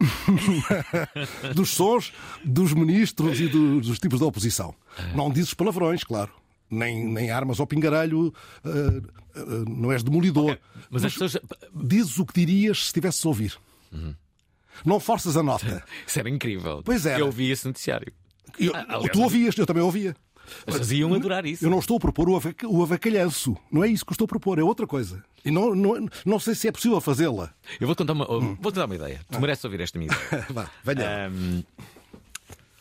dos 1.54 1.70
sons 1.70 2.12
dos 2.44 2.72
ministros 2.72 3.38
e 3.38 3.46
do, 3.46 3.80
dos 3.80 3.98
tipos 3.98 4.18
da 4.20 4.26
oposição. 4.26 4.74
Não 5.14 5.30
dizes 5.30 5.54
palavrões, 5.54 6.02
claro 6.02 6.43
nem, 6.70 7.04
nem 7.04 7.30
armas 7.30 7.60
ao 7.60 7.66
pingarelho, 7.66 8.32
uh, 8.64 9.40
uh, 9.40 9.64
não 9.68 9.92
és 9.92 10.02
demolidor. 10.02 10.52
Okay. 10.52 10.58
Mas, 10.90 11.02
Mas 11.02 11.12
pessoas... 11.12 11.36
dizes 11.74 12.18
o 12.18 12.26
que 12.26 12.34
dirias 12.34 12.78
se 12.78 12.84
estivesses 12.86 13.24
a 13.24 13.28
ouvir. 13.28 13.56
Uhum. 13.92 14.14
Não 14.84 14.98
forças 14.98 15.36
a 15.36 15.42
nota. 15.42 15.84
Isso 16.06 16.18
era 16.18 16.28
incrível. 16.28 16.82
Pois 16.84 17.06
é. 17.06 17.20
Eu 17.20 17.26
ouvi 17.26 17.50
esse 17.50 17.66
noticiário. 17.66 18.12
Eu, 18.58 18.72
ah, 18.74 19.00
tu 19.12 19.22
ouvias, 19.22 19.56
eu 19.56 19.66
também 19.66 19.82
ouvia. 19.82 20.14
As 20.66 20.74
pessoas 20.74 20.92
iam 20.92 21.14
adorar 21.14 21.46
isso. 21.46 21.64
Eu 21.64 21.70
não 21.70 21.78
estou 21.78 21.96
a 21.96 22.00
propor 22.00 22.28
o, 22.28 22.36
avac 22.36 22.66
o 22.66 22.82
avacalhanço. 22.82 23.56
Não 23.70 23.82
é 23.82 23.88
isso 23.88 24.04
que 24.04 24.12
eu 24.12 24.14
estou 24.14 24.26
a 24.26 24.28
propor, 24.28 24.58
é 24.58 24.62
outra 24.62 24.86
coisa. 24.86 25.24
E 25.44 25.50
não, 25.50 25.74
não, 25.74 26.08
não 26.24 26.38
sei 26.38 26.54
se 26.54 26.68
é 26.68 26.72
possível 26.72 27.00
fazê-la. 27.00 27.52
Eu 27.80 27.86
vou-te 27.86 27.98
contar 27.98 28.12
uma, 28.12 28.30
hum. 28.30 28.56
vou 28.60 28.70
dar 28.70 28.86
uma 28.86 28.94
ideia. 28.94 29.20
Tu 29.30 29.36
ah. 29.36 29.40
mereces 29.40 29.64
ouvir 29.64 29.80
esta 29.80 29.98
minha 29.98 30.12
ideia. 30.12 30.46
Vá, 30.52 30.70
venha. 30.84 31.30
Um, 31.30 31.62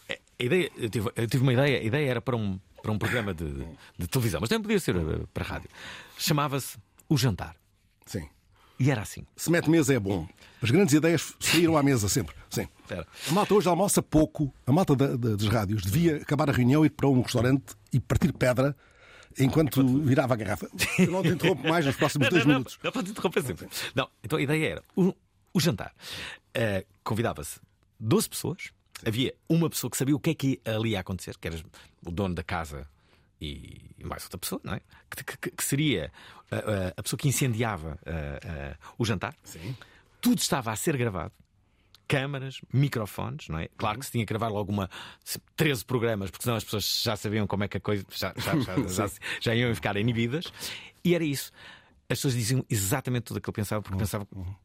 a 0.10 0.44
ideia, 0.44 0.72
eu 0.78 0.90
tive, 0.90 1.12
eu 1.16 1.28
tive 1.28 1.44
uma 1.44 1.54
ideia. 1.54 1.80
A 1.80 1.84
ideia 1.84 2.10
era 2.10 2.22
para 2.22 2.36
um, 2.36 2.60
para 2.84 2.92
um 2.92 2.98
programa 3.00 3.34
de, 3.34 3.46
de 3.98 4.08
televisão, 4.08 4.42
mas 4.42 4.50
também 4.50 4.62
podia 4.62 4.80
ser 4.80 4.96
eh, 4.96 5.26
para 5.34 5.46
rádio. 5.46 5.70
Chamava-se 6.18 6.78
O 7.10 7.18
Jantar. 7.18 7.56
Sim. 8.06 8.28
E 8.78 8.92
era 8.92 9.02
assim. 9.02 9.26
Se 9.36 9.50
mete 9.50 9.70
mesa 9.70 9.94
é 9.94 10.00
bom. 10.00 10.28
As 10.62 10.70
grandes 10.70 10.94
ideias 10.94 11.34
saíram 11.40 11.78
à 11.78 11.84
mesa 11.84 12.10
sempre. 12.10 12.36
Sim. 12.50 12.68
A 13.30 13.34
malta 13.34 13.54
hoje 13.54 13.70
almoça 13.70 14.04
pouco. 14.04 14.54
A 14.68 14.72
malta 14.74 14.96
da, 14.96 15.16
da, 15.16 15.36
das 15.36 15.48
rádios 15.48 15.84
devia 15.84 16.18
acabar 16.18 16.50
a 16.50 16.54
reunião, 16.54 16.86
ir 16.86 16.90
para 16.90 17.08
um 17.08 17.22
restaurante 17.22 17.76
e 17.94 18.00
partir 18.00 18.34
pedra 18.34 18.76
enquanto 19.40 19.86
virava 20.02 20.34
a 20.34 20.38
garrafa. 20.38 20.68
Eu 21.00 21.12
não 21.12 21.24
te 21.24 21.30
interrompo 21.30 21.68
mais 21.68 21.86
nos 21.86 21.96
próximos 21.96 22.28
dois 22.30 22.44
não, 22.46 22.54
minutos. 22.54 22.78
Não, 22.84 22.88
não, 22.88 22.92
pode 22.92 23.12
interromper 23.12 23.44
sempre. 23.44 23.70
Não, 23.96 24.10
então 24.22 24.38
a 24.38 24.42
ideia 24.42 24.68
era 24.68 24.84
o, 24.96 25.14
o 25.54 25.60
jantar. 25.60 25.94
Uh, 26.50 26.86
Convidava-se 27.04 27.60
12 28.00 28.30
pessoas 28.30 28.74
havia 29.06 29.34
uma 29.48 29.70
pessoa 29.70 29.90
que 29.90 29.98
sabia 29.98 30.16
o 30.16 30.20
que 30.20 30.30
é 30.32 30.36
que 30.36 30.62
ali 30.66 30.92
ia 30.92 31.00
acontecer, 31.00 31.38
que 31.38 31.48
era 31.48 31.58
o 32.06 32.12
dono 32.12 32.36
da 32.36 32.44
casa 32.44 32.88
e 33.42 33.82
mais 34.04 34.24
outra 34.24 34.38
pessoa, 34.38 34.62
não 34.64 34.74
é? 34.74 34.82
Que, 35.10 35.38
que, 35.38 35.52
que 35.52 35.64
seria 35.64 36.12
a, 36.50 36.56
a, 36.56 36.88
a, 36.98 37.04
pessoa 37.04 37.18
que 37.18 37.28
incendiava 37.28 38.00
o 38.98 39.06
jantar. 39.06 39.36
Sim. 39.44 39.76
Tudo 40.22 40.40
estava 40.40 40.72
a 40.72 40.76
ser 40.76 40.96
gravado. 40.98 41.34
Câmaras, 42.08 42.60
microfones, 42.72 43.48
não 43.48 43.60
é? 43.60 43.70
Claro 43.78 44.00
que 44.00 44.06
se 44.06 44.12
tinha 44.12 44.26
que 44.26 44.34
gravar 44.34 44.50
logo 44.50 44.72
uma 44.72 44.90
13 45.56 45.86
programas, 45.86 46.30
porque 46.30 46.44
senão 46.44 46.58
as 46.58 46.64
pessoas 46.64 47.02
já 47.02 47.16
sabiam 47.16 47.48
como 47.48 47.64
é 47.64 47.68
que 47.68 47.78
a 47.78 47.80
coisa. 47.80 48.06
Já, 48.12 48.34
já, 48.38 48.88
já, 48.88 49.12
já 49.42 49.56
iam 49.56 49.74
ficar 49.74 49.98
inibidas. 49.98 50.52
E 51.04 51.16
era 51.16 51.24
isso 51.24 51.52
as 52.10 52.18
pessoas 52.18 52.34
diziam 52.34 52.66
exatamente 52.70 53.24
tudo 53.24 53.38
aquilo 53.38 53.54
que 53.54 53.62
pensavam, 53.62 53.82
porque 53.82 53.96
uhum. 53.96 54.00
pensavam. 54.00 54.28
Uhum. 54.32 54.56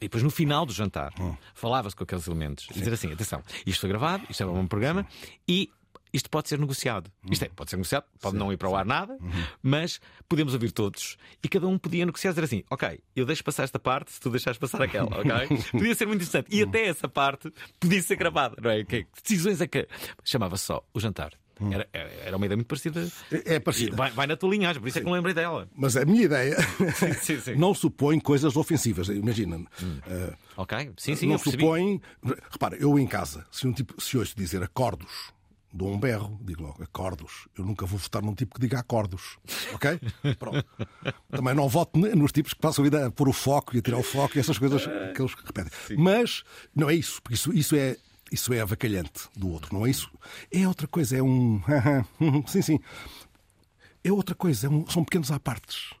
E 0.00 0.04
depois 0.04 0.22
no 0.22 0.30
final 0.30 0.64
do 0.64 0.72
jantar 0.72 1.12
uhum. 1.18 1.36
falava-se 1.54 1.94
com 1.94 2.04
aqueles 2.04 2.26
elementos 2.26 2.66
e 2.70 2.78
dizer 2.78 2.92
assim: 2.92 3.12
atenção, 3.12 3.42
isto 3.66 3.80
foi 3.80 3.88
gravado, 3.88 4.24
isto 4.30 4.42
é 4.42 4.46
um 4.46 4.66
programa 4.66 5.06
e 5.48 5.70
isto 6.12 6.30
pode 6.30 6.48
ser 6.48 6.58
negociado. 6.58 7.10
Isto 7.30 7.44
é, 7.44 7.48
pode 7.48 7.68
ser 7.68 7.76
negociado, 7.76 8.04
pode 8.20 8.34
sim, 8.34 8.38
não 8.38 8.52
ir 8.52 8.56
para 8.56 8.68
o 8.68 8.76
ar 8.76 8.86
nada, 8.86 9.18
uhum. 9.20 9.44
mas 9.62 10.00
podemos 10.28 10.54
ouvir 10.54 10.72
todos 10.72 11.18
e 11.42 11.48
cada 11.48 11.66
um 11.66 11.76
podia 11.76 12.06
negociar, 12.06 12.30
dizer 12.30 12.44
assim: 12.44 12.62
ok, 12.70 13.00
eu 13.14 13.26
deixo 13.26 13.44
passar 13.44 13.64
esta 13.64 13.78
parte 13.78 14.12
se 14.12 14.20
tu 14.20 14.30
deixares 14.30 14.58
passar 14.58 14.80
aquela, 14.80 15.08
ok? 15.20 15.58
podia 15.72 15.94
ser 15.94 16.06
muito 16.06 16.22
interessante. 16.22 16.48
E 16.54 16.62
até 16.62 16.86
essa 16.86 17.08
parte 17.08 17.52
podia 17.78 18.00
ser 18.00 18.16
gravada, 18.16 18.56
não 18.62 18.70
é? 18.70 18.84
Que 18.84 19.06
decisões 19.22 19.60
é 19.60 19.66
que. 19.66 19.86
Chamava-se 20.24 20.64
só 20.64 20.82
o 20.94 21.00
jantar. 21.00 21.32
Hum. 21.60 21.72
Era, 21.72 21.88
era 21.92 22.36
uma 22.36 22.44
ideia 22.44 22.56
muito 22.56 22.68
parecida. 22.68 23.08
É, 23.30 23.54
é 23.54 23.60
parecida. 23.60 23.96
Vai, 23.96 24.10
vai, 24.10 24.26
na 24.26 24.36
tua 24.36 24.50
linhagem, 24.50 24.80
por 24.80 24.88
isso 24.88 24.94
sim. 24.94 25.00
é 25.00 25.02
que 25.02 25.06
não 25.06 25.14
lembrei 25.14 25.34
dela. 25.34 25.68
Mas 25.74 25.96
a 25.96 26.04
minha 26.04 26.24
ideia 26.24 26.56
sim, 27.22 27.40
sim, 27.40 27.54
não 27.56 27.72
supõe 27.74 28.20
coisas 28.20 28.56
ofensivas. 28.56 29.08
Imagina. 29.08 29.56
Hum. 29.56 29.98
Uh, 30.06 30.36
ok, 30.56 30.92
sim, 30.96 31.16
sim. 31.16 31.26
Não 31.26 31.38
supõe. 31.38 32.00
Repara, 32.50 32.76
eu 32.76 32.98
em 32.98 33.06
casa, 33.06 33.46
se 33.50 33.66
um 33.66 33.72
tipo 33.72 34.00
se 34.00 34.18
hoje 34.18 34.34
dizer 34.36 34.62
acordos, 34.62 35.32
dou 35.72 35.92
um 35.92 35.98
berro, 35.98 36.38
digo 36.42 36.62
logo 36.62 36.82
acordos. 36.82 37.48
Eu 37.56 37.64
nunca 37.64 37.86
vou 37.86 37.98
votar 37.98 38.22
num 38.22 38.34
tipo 38.34 38.54
que 38.54 38.60
diga 38.60 38.78
acordos. 38.78 39.38
Ok? 39.72 39.98
Pronto. 40.38 40.64
Também 41.30 41.54
não 41.54 41.68
voto 41.68 41.98
nos 41.98 42.32
tipos 42.32 42.52
que 42.52 42.60
passam 42.60 42.82
a 42.82 42.86
vida 42.86 43.06
a 43.06 43.10
pôr 43.10 43.28
o 43.28 43.32
foco 43.32 43.74
e 43.74 43.78
a 43.78 43.82
tirar 43.82 43.98
o 43.98 44.02
foco 44.02 44.36
e 44.36 44.40
essas 44.40 44.58
coisas 44.58 44.84
que 44.84 45.22
eles 45.22 45.34
repetem. 45.34 45.72
Mas 45.96 46.42
não 46.74 46.90
é 46.90 46.94
isso, 46.94 47.22
porque 47.22 47.34
isso, 47.34 47.52
isso 47.52 47.76
é 47.76 47.96
isso 48.30 48.52
é 48.52 48.60
avacalhante 48.60 49.28
do 49.36 49.48
outro, 49.48 49.74
não 49.74 49.86
é 49.86 49.90
isso? 49.90 50.10
É 50.50 50.66
outra 50.66 50.86
coisa, 50.86 51.16
é 51.16 51.22
um. 51.22 51.62
sim, 52.46 52.62
sim. 52.62 52.80
É 54.02 54.12
outra 54.12 54.34
coisa, 54.34 54.66
é 54.66 54.70
um... 54.70 54.86
são 54.88 55.04
pequenos 55.04 55.30
apartes 55.30 55.94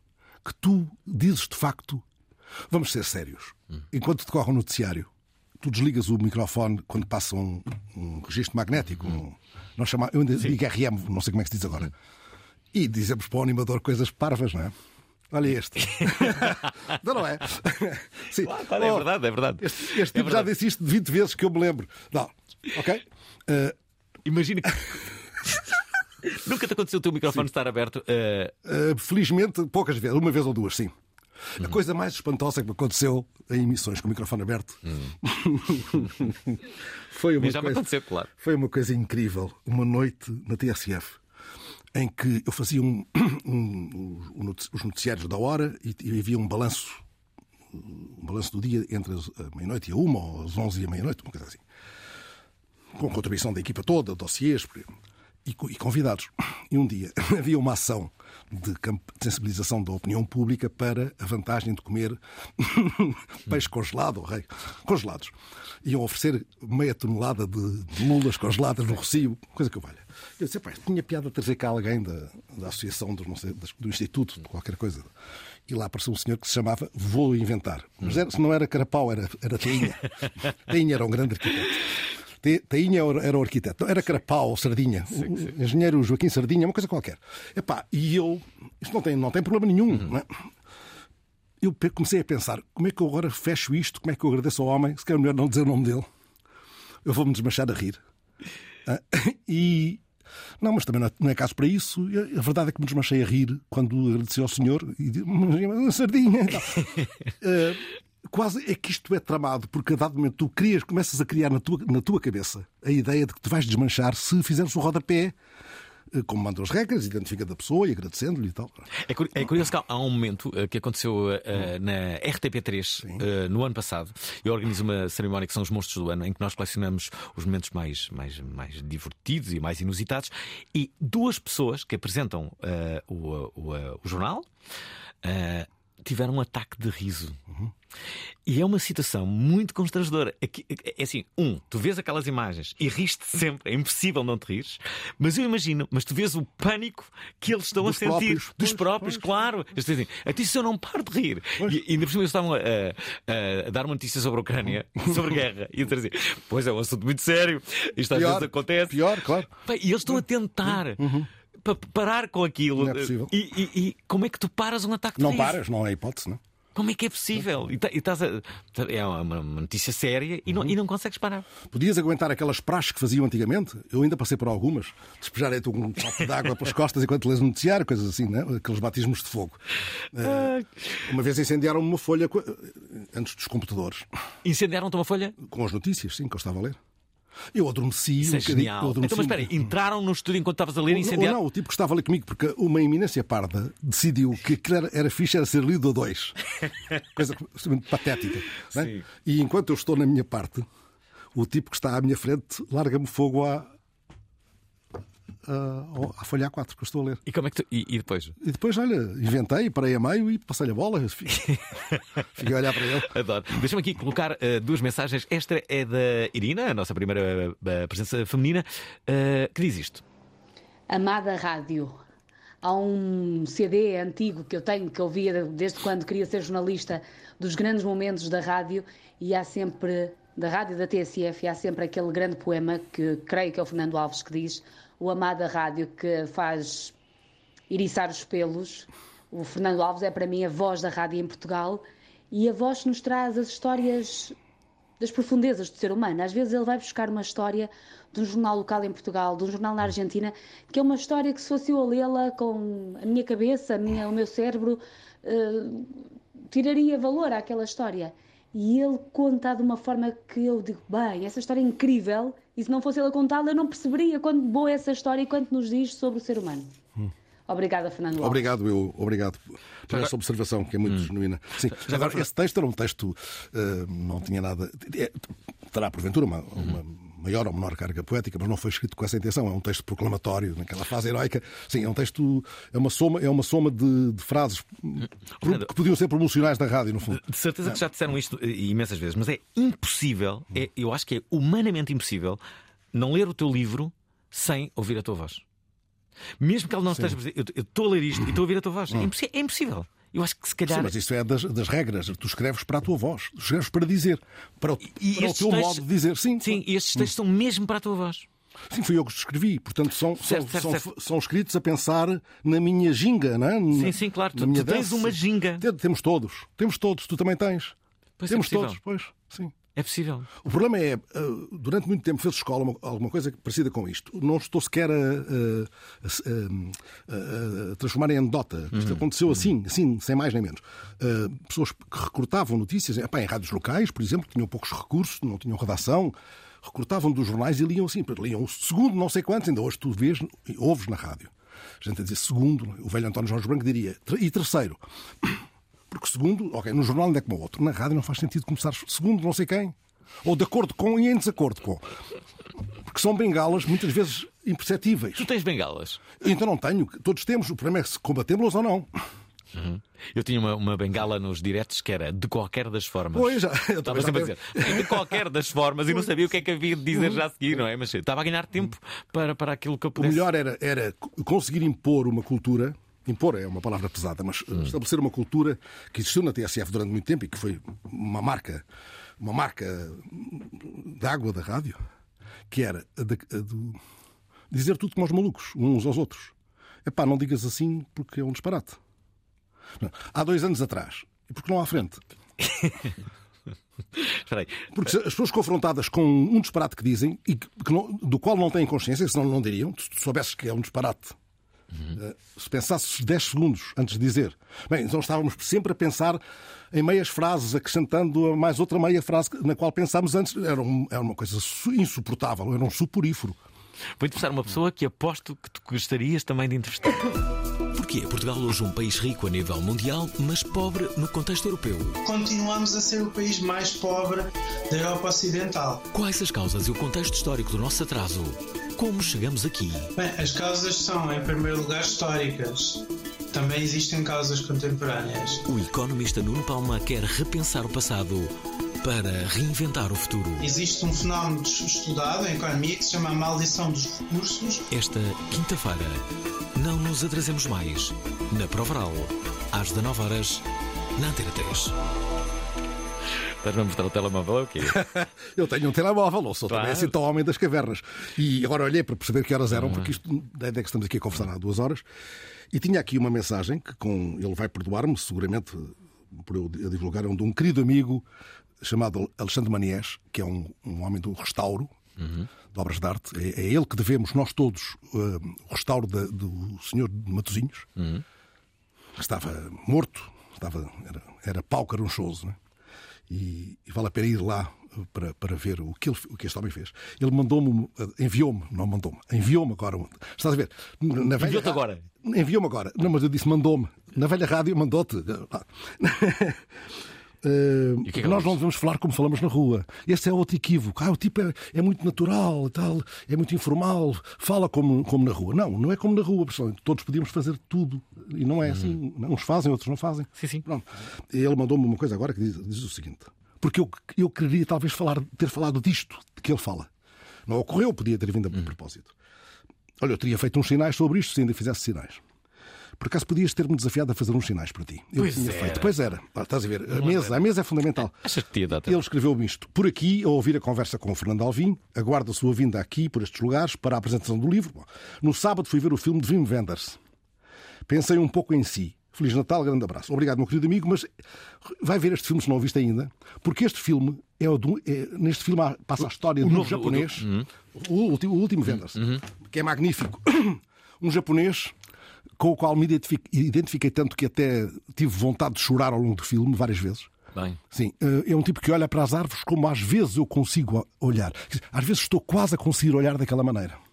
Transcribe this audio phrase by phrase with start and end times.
[0.44, 2.02] que tu dizes de facto.
[2.70, 3.52] Vamos ser sérios.
[3.92, 5.08] Enquanto decorre o noticiário,
[5.60, 7.62] tu desligas o microfone quando passa um,
[7.96, 9.06] um registro magnético.
[9.06, 9.34] Um,
[9.76, 11.92] nós chamamos, eu ainda digo RM, não sei como é que se diz agora.
[12.72, 14.72] E dizemos para o animador coisas parvas, não é?
[15.32, 15.80] Olha este.
[17.02, 17.38] não, não é?
[18.30, 18.44] Sim.
[18.44, 19.58] Claro, claro, é verdade, é verdade.
[19.62, 20.50] Este, este é tipo já verdade.
[20.50, 21.88] disse isto de 20 vezes que eu me lembro.
[22.12, 22.30] Não.
[22.76, 23.02] Ok?
[23.48, 23.86] Uh,
[24.26, 24.68] Imagina que.
[26.48, 27.50] Nunca te aconteceu o teu microfone Sim.
[27.50, 27.96] estar aberto?
[28.00, 28.92] Uh...
[28.92, 30.90] Uh, felizmente, poucas vezes, uma vez ou duas, sim.
[31.62, 34.74] A coisa mais espantosa que me aconteceu em emissões com o microfone aberto
[37.10, 38.26] foi, uma Mas já me coisa, aconteceu, claro.
[38.38, 39.52] foi uma coisa incrível.
[39.66, 41.18] Uma noite na TSF
[42.02, 43.04] em que eu fazia um,
[43.44, 47.04] um- um- os noticiários da hora e, e havia um balanço
[47.74, 50.90] um balanço do dia entre a meia-noite e a uma, ou às onze e a
[50.90, 51.58] meia-noite, uma coisa assim.
[52.98, 54.66] Com contribuição da equipa toda, dossiês
[55.44, 56.30] e, e convidados.
[56.70, 58.10] E um dia havia uma ação
[58.50, 58.74] de
[59.20, 62.18] sensibilização da opinião pública para a vantagem de comer
[63.48, 64.44] peixe congelado, rei,
[64.84, 65.30] congelados.
[65.84, 69.98] Iam oferecer meia tonelada de, lulas congeladas no Rocio, coisa que eu valha.
[70.40, 74.48] Eu disse, tinha piada trazer cá alguém da, da associação não sei, do instituto, de
[74.48, 75.04] qualquer coisa.
[75.68, 77.84] E lá apareceu um senhor que se chamava Vou Inventar.
[78.00, 79.98] Mas era, se não era Carapau, era, era Tainha.
[80.66, 82.15] Tainha era um grande arquiteto.
[82.68, 83.84] Tainha era o arquiteto.
[83.84, 85.04] Não, Era Carapau, Sardinha.
[85.10, 87.18] O engenheiro Joaquim Sardinha, uma coisa qualquer.
[87.54, 88.40] Epá, e eu.
[88.80, 89.96] Isto não tem, não tem problema nenhum.
[89.96, 90.22] não é?
[91.60, 94.00] Eu comecei a pensar: como é que eu agora fecho isto?
[94.00, 94.96] Como é que eu agradeço ao homem?
[94.96, 96.04] Se calhar é melhor não dizer o nome dele.
[97.04, 97.98] Eu vou-me desmanchar a rir.
[98.86, 99.00] Ah,
[99.48, 100.00] E.
[100.60, 102.06] Não, mas também não é, é caso para isso.
[102.36, 105.94] A verdade é que me desmanchei a rir quando agradeci ao senhor e disse: "Mas,
[105.94, 106.42] sardinha.
[106.42, 106.62] e tal."
[107.44, 107.74] Ah,
[108.30, 111.50] quase é que isto é tramado, porque a dado momento tu crias, começas a criar
[111.50, 114.80] na tua, na tua cabeça a ideia de que te vais desmanchar se fizeres o
[114.80, 115.32] rodapé,
[116.14, 118.70] eh, como mandam as regras, identificando a pessoa e agradecendo-lhe e tal.
[119.08, 123.64] É, é curioso que há- um momento eh, que aconteceu eh, na RTP3 eh, no
[123.64, 124.12] ano passado.
[124.44, 127.44] Eu organizo uma cerimónia que são os Monstros do Ano, em que nós colecionamos os
[127.44, 130.30] momentos mais, mais, mais divertidos e mais inusitados.
[130.74, 133.72] E duas pessoas que apresentam eh, o, o,
[134.04, 134.44] o jornal
[135.22, 135.66] eh,
[136.04, 137.34] tiveram um ataque de riso.
[138.46, 140.34] E é uma situação muito constrangedora.
[140.98, 144.78] É assim, um, tu vês aquelas imagens e riste sempre, é impossível não te rires,
[145.18, 147.04] mas eu imagino, mas tu vês o pânico
[147.40, 148.44] que eles estão Dos a sentir, próprios.
[148.44, 149.64] dos Pois, próprios, claro.
[149.72, 151.42] Eles dizem, até se eu não paro de rir.
[151.70, 154.42] E, e ainda por cima eles estavam a, a- a dar uma notícia sobre a
[154.42, 157.62] Ucrânia, sobre guerra, e a dizer assim, pois é um assunto muito sério,
[157.96, 158.90] isto às Pior, vezes acontece.
[158.90, 159.46] Pior, claro.
[159.70, 160.86] E eles estão a tentar.
[161.74, 162.84] Para parar com aquilo.
[162.84, 163.26] Não é possível.
[163.32, 165.92] E, e- e como é que tu paras um ataque de Não paras, não é
[165.92, 166.38] hipótese, não?
[166.74, 167.70] Como é que é possível?
[167.70, 168.42] E, tá- e estás a-
[168.90, 171.42] é uma, uma notícia séria e não, e não consegues parar.
[171.70, 173.78] Podias aguentar aquelas praxes que faziam antigamente?
[173.90, 174.88] Eu ainda passei por algumas.
[175.18, 178.44] Despejarem-te um copo de água pelas costas enquanto lês um noticiário, coisas assim, né?
[178.58, 179.52] aqueles batismos de fogo.
[180.14, 180.64] Eh,
[181.12, 182.44] uma vez incendiaram uma folha co-
[183.14, 184.04] antes dos computadores.
[184.44, 185.32] Incendiaram-te uma folha?
[185.48, 186.76] Com as notícias, sim, que eu estava a ler.
[187.54, 188.58] Eu adormeci Isso um é bocadinho.
[188.58, 188.84] genial.
[188.84, 191.00] eu adormeci Então, mas espera aí, entraram no estúdio enquanto estavas a ler e Ou-
[191.00, 191.38] incendiaram.
[191.40, 194.90] não, o tipo que estava ali comigo, porque uma eminência parda decidiu que aquilo era,
[194.92, 196.32] era fixe, era ser lido a dois.
[197.14, 198.38] Coisa absolutamente patética.
[198.76, 199.02] é?
[199.26, 200.64] E enquanto eu estou na minha parte,
[201.34, 203.66] o tipo que está à minha frente larga-me fogo à,
[205.48, 207.18] à, à folha A4 que eu estou a ler.
[207.26, 207.66] E como é que tu...
[207.70, 208.30] e, e depois?
[208.44, 211.06] E depois, olha, inventei, parei a meio e passei-lhe a bola.
[211.08, 211.58] Fiquei
[212.34, 213.02] fiquei a olhar para ele.
[213.14, 213.44] Adoro.
[213.60, 215.26] Deixa-me aqui colocar eh, duas mensagens.
[215.30, 218.64] Esta é da Irina, a nossa primeira eh, presença feminina,
[219.06, 220.04] eh, que diz isto.
[220.88, 221.92] Amada Rádio.
[222.62, 227.02] Há um CD antigo que eu tenho, que eu via desde quando queria ser jornalista,
[227.38, 228.84] dos grandes momentos da rádio,
[229.20, 233.52] e há sempre, da rádio da TSF, e há sempre aquele grande poema que creio
[233.52, 234.62] que é o Fernando Alves que diz:
[234.98, 236.94] O Amada Rádio, que faz
[237.70, 238.86] eriçar os pelos.
[239.30, 241.82] O Fernando Alves é para mim a voz da rádio em Portugal
[242.30, 244.32] e a voz nos traz as histórias
[244.98, 246.22] das profundezas do ser humano.
[246.22, 247.68] Às vezes ele vai buscar uma história
[248.12, 250.32] de um jornal local em Portugal, de um jornal na Argentina,
[250.72, 253.78] que é uma história que se fosse eu a lê-la com a minha cabeça, a
[253.78, 254.78] minha, o meu cérebro,
[255.22, 255.68] eh,
[256.50, 258.14] tiraria valor àquela história.
[258.54, 262.64] E ele conta de uma forma que eu digo, bem, essa história é incrível, e
[262.64, 265.26] se não fosse ele a contá-la, eu não perceberia quanto boa é essa história e
[265.26, 266.64] quanto nos diz sobre o ser humano.
[267.48, 268.26] Obrigada, Fernando Alves.
[268.26, 269.38] Obrigado, eu, obrigado
[269.86, 271.40] por essa observação, que é muito genuína.
[271.58, 273.14] Sim, agora, esse texto era um texto,
[273.54, 274.68] eh, não tinha nada.
[274.96, 275.12] é,
[275.70, 276.84] terá, porventura, uma, uma
[277.16, 279.46] maior ou menor carga poética, mas não foi escrito com essa intenção.
[279.46, 281.42] É um texto proclamatório, naquela fase heroica.
[281.68, 284.60] Sim, é um texto, é uma soma, é uma soma de, de frases
[285.40, 287.20] que podiam ser promocionais da rádio, no fundo.
[287.28, 291.06] De certeza que já disseram isto eh, imensas vezes, mas é impossível, é, eu acho
[291.06, 292.38] que é humanamente impossível,
[292.92, 293.92] não ler o teu livro
[294.30, 295.40] sem ouvir a tua voz.
[296.40, 297.04] Mesmo que ela não Sim.
[297.06, 297.32] esteja.
[297.36, 298.92] Eu eu estou a ler isto e estou a ouvir a tua voz.
[298.92, 299.86] É impossi- é impossível.
[300.16, 300.78] Eu acho que se calhar.
[300.78, 302.06] Sim, mas isso é das, das regras.
[302.18, 304.20] Tu escreves para a tua voz, tu escreves para dizer,
[304.58, 306.16] para o, E para o teu textos- modo de dizer.
[306.16, 308.26] Sim, Sim, e estes textos são mesmo para a tua voz.
[308.70, 309.58] Sim, fui eu que os escrevi.
[309.60, 311.00] Portanto, são, Certo, são, certo, são, certo.
[311.02, 312.08] são escritos a pensar
[312.42, 313.60] na minha ginga, não é?
[313.60, 314.32] Na- Sim, sim, claro.
[314.34, 315.58] Tu, tu tens uma ginga.
[315.60, 316.32] Tem- Temos todos.
[316.56, 317.06] Temos todos.
[317.06, 317.74] Tu também tens.
[318.16, 318.66] Pois é Temos possível.
[318.68, 319.02] todos, pois.
[319.28, 319.52] Sim.
[319.78, 320.24] É possível.
[320.42, 320.98] O problema é, eh,
[321.52, 324.10] durante muito tempo fez escola uma- alguma coisa parecida com isto.
[324.18, 325.66] Não estou sequer a, a-
[327.12, 328.68] a- a- transformar em anedota.
[328.72, 328.96] Isto Uhum.
[328.96, 330.60] aconteceu assim, assim, sem mais nem menos.
[331.00, 335.20] Eh, pessoas que recrutavam notícias, epá, em rádios locais, por exemplo, que tinham poucos recursos,
[335.22, 336.12] não tinham redação,
[336.62, 339.92] recrutavam dos jornais e liam assim, liam o segundo não sei quantos, ainda hoje tu
[339.92, 340.18] vês,
[340.48, 341.28] e ouves na rádio.
[341.80, 344.76] A gente a dizer segundo, o velho António Jorge Branco diria, e terceiro.
[345.98, 347.62] Porque segundo, ok, no jornal ainda é como o outro.
[347.64, 349.74] Na rádio não faz sentido começar segundo não sei quem.
[350.24, 351.78] Ou de acordo com e em desacordo com.
[352.84, 355.16] Porque são bengalas muitas vezes imperceptíveis.
[355.16, 356.00] Tu tens bengalas?
[356.24, 356.86] Então não tenho.
[357.02, 357.50] Todos temos.
[357.50, 358.86] O problema é se combatemos ou não.
[359.54, 359.80] Uhum.
[360.14, 363.20] Eu tinha uma, uma bengala nos diretos que era de qualquer das formas.
[363.20, 364.38] Pois, já- eu Estava sempre a dizer
[364.76, 367.26] de qualquer das formas e não sabia o que é que havia de dizer já
[367.26, 367.74] a seguir, não é?
[367.76, 368.76] Mas estava a ganhar tempo
[369.12, 370.14] para, para aquilo que eu O pudesse.
[370.14, 370.92] melhor era, era
[371.24, 372.74] conseguir impor uma cultura.
[373.06, 374.60] Impor é uma palavra pesada, mas Hum.
[374.60, 375.58] eh, estabelecer uma cultura
[375.92, 378.64] que existiu na TSF durante muito tempo e que foi uma marca,
[379.18, 379.66] uma marca
[381.00, 381.76] d'água da rádio,
[382.50, 383.74] que era a de, a do-
[384.50, 386.32] dizer tudo como aos malucos, uns aos outros.
[386.84, 388.74] Epá, não digas assim porque é um disparate.
[389.80, 389.90] Não.
[390.14, 391.98] Há dois anos atrás, e porque não à frente.
[394.74, 398.36] Porque as pessoas confrontadas com um disparate que dizem e que, que não- do qual
[398.36, 401.10] não têm consciência, senão não diriam, se soubesses que é um disparate,
[402.00, 404.36] eh, se pensasses 10 segundos antes de dizer,
[404.70, 406.20] bem, então estávamos sempre a pensar
[406.72, 410.36] em meias frases, acrescentando a mais outra meia frase na qual pensámos antes.
[410.36, 413.34] Era, um- era uma coisa su- insuportável, era um suporífero.
[413.98, 416.90] Vou entrevistar uma pessoa que aposto que tu gostarias também de entrevistar.
[417.76, 421.76] Porquê é Portugal hoje um país rico a nível mundial, mas pobre no contexto europeu?
[422.06, 424.22] Continuamos a ser o país mais pobre
[424.70, 425.82] da Europa Ocidental.
[425.92, 428.24] Quais as causas e o contexto histórico do nosso atraso?
[428.76, 429.72] Como chegamos aqui?
[429.96, 432.84] Bem, as causas são, em primeiro lugar, históricas.
[433.32, 435.40] Também existem causas contemporâneas.
[435.46, 438.28] O economista Nuno Palma quer repensar o passado
[438.84, 440.30] para reinventar o futuro.
[440.42, 444.60] Existe um fenómeno estudado em economia que se chama a maldição dos recursos.
[444.70, 445.00] Esta
[445.30, 445.90] quinta-feira,
[446.56, 447.92] não nos atrasemos mais.
[448.32, 448.92] Na Provaral,
[449.52, 450.42] às 19 horas,
[451.00, 451.72] na Antena 3.
[453.46, 454.58] Estás-me a mostrar o telemóvel ou o quê?
[455.36, 456.76] Eu tenho um telemóvel, não sou também Claro.
[456.78, 457.80] assim tão homem das cavernas.
[458.18, 461.00] E agora olhei para perceber que horas eram, porque isto, desde que estamos aqui a
[461.00, 461.82] conversar há duas horas,
[462.52, 465.56] e tinha aqui uma mensagem que com ele vai perdoar-me, seguramente,
[466.24, 468.04] por eu divulgar, é um de um querido amigo
[468.62, 473.10] chamado Alexandre Maniés, que é um, um homem do restauro, de obras de arte.
[473.16, 474.98] É, é ele que devemos, nós todos, eh,
[475.48, 480.02] o restauro da- do senhor de Matosinhos, que estava morto,
[480.34, 482.36] estava, era, era pau carunchoso, não é?
[483.10, 484.52] E, e vale a pena ir lá
[484.92, 486.70] para, para ver o que, ele, o que este homem fez.
[487.00, 489.78] Ele mandou-me, enviou-me, não mandou-me, enviou-me agora.
[490.16, 490.50] Estás a ver?
[490.82, 491.82] Enviou-te ra- agora?
[492.04, 492.70] Enviou-me agora.
[492.76, 493.68] Não, mas eu disse mandou-me.
[493.96, 494.96] Na velha rádio mandou-te.
[497.24, 499.66] Uh, que é que nós não devemos falar como falamos na rua.
[499.86, 500.82] Esse é outro equívoco.
[500.82, 505.12] Ah, o tipo é, é muito natural tal, é muito informal, fala como, como na
[505.12, 505.34] rua.
[505.34, 506.54] Não, não é como na rua, pessoal.
[506.64, 507.80] Todos podíamos fazer tudo.
[508.14, 508.94] E não é assim.
[508.98, 510.06] Uns fazem, outros não fazem.
[510.12, 510.40] Sim, sim.
[510.40, 510.64] Pronto.
[511.12, 512.98] Ele mandou-me uma coisa agora que diz, diz o seguinte:
[513.40, 516.68] porque eu, eu queria talvez falar, ter falado disto de que ele fala.
[517.26, 518.94] Não ocorreu, podia ter vindo a propósito.
[519.80, 522.00] Olha, eu teria feito uns sinais sobre isto se ainda fizesse sinais.
[522.78, 524.82] Por acaso podias ter-me desafiado a fazer uns sinais para ti.
[524.92, 525.40] Eu Pois tinha era.
[525.40, 525.60] feito.
[525.60, 526.00] Pois era.
[526.14, 526.70] Ah, estás a ver?
[526.70, 527.92] A mesa, a mesa é fundamental.
[528.04, 529.48] Achas que tinha dado Ele escreveu-me isto.
[529.48, 532.88] Por aqui, a ouvir a conversa com o Fernando Alvim, aguardo a sua vinda aqui,
[532.88, 534.52] por estes lugares, para a apresentação do livro.
[534.54, 534.64] Bom,
[535.02, 536.78] no sábado fui ver o filme de Wim Wenders.
[537.66, 538.74] Pensei um pouco em si.
[538.92, 539.92] Feliz Natal, grande abraço.
[539.92, 540.86] Obrigado, meu querido amigo, mas
[541.62, 542.90] vai ver este filme se não o viste ainda,
[543.22, 546.38] porque este filme é o do, é- neste filme passa a história o de um
[546.38, 547.24] novo- o do- japonês, Uhum.
[547.68, 548.74] o, último, o último Wenders,
[549.30, 550.00] que é magnífico.
[550.80, 551.52] Um japonês
[552.18, 552.64] com o qual me
[553.12, 556.86] identifiquei, tanto que até tive vontade de chorar ao longo do filme várias vezes.
[557.14, 557.38] Bem.
[557.48, 560.66] Sim, eh, é um tipo que olha para as árvores como às vezes eu consigo
[560.78, 561.12] olhar.
[561.50, 563.65] Às vezes estou quase a conseguir olhar daquela maneira.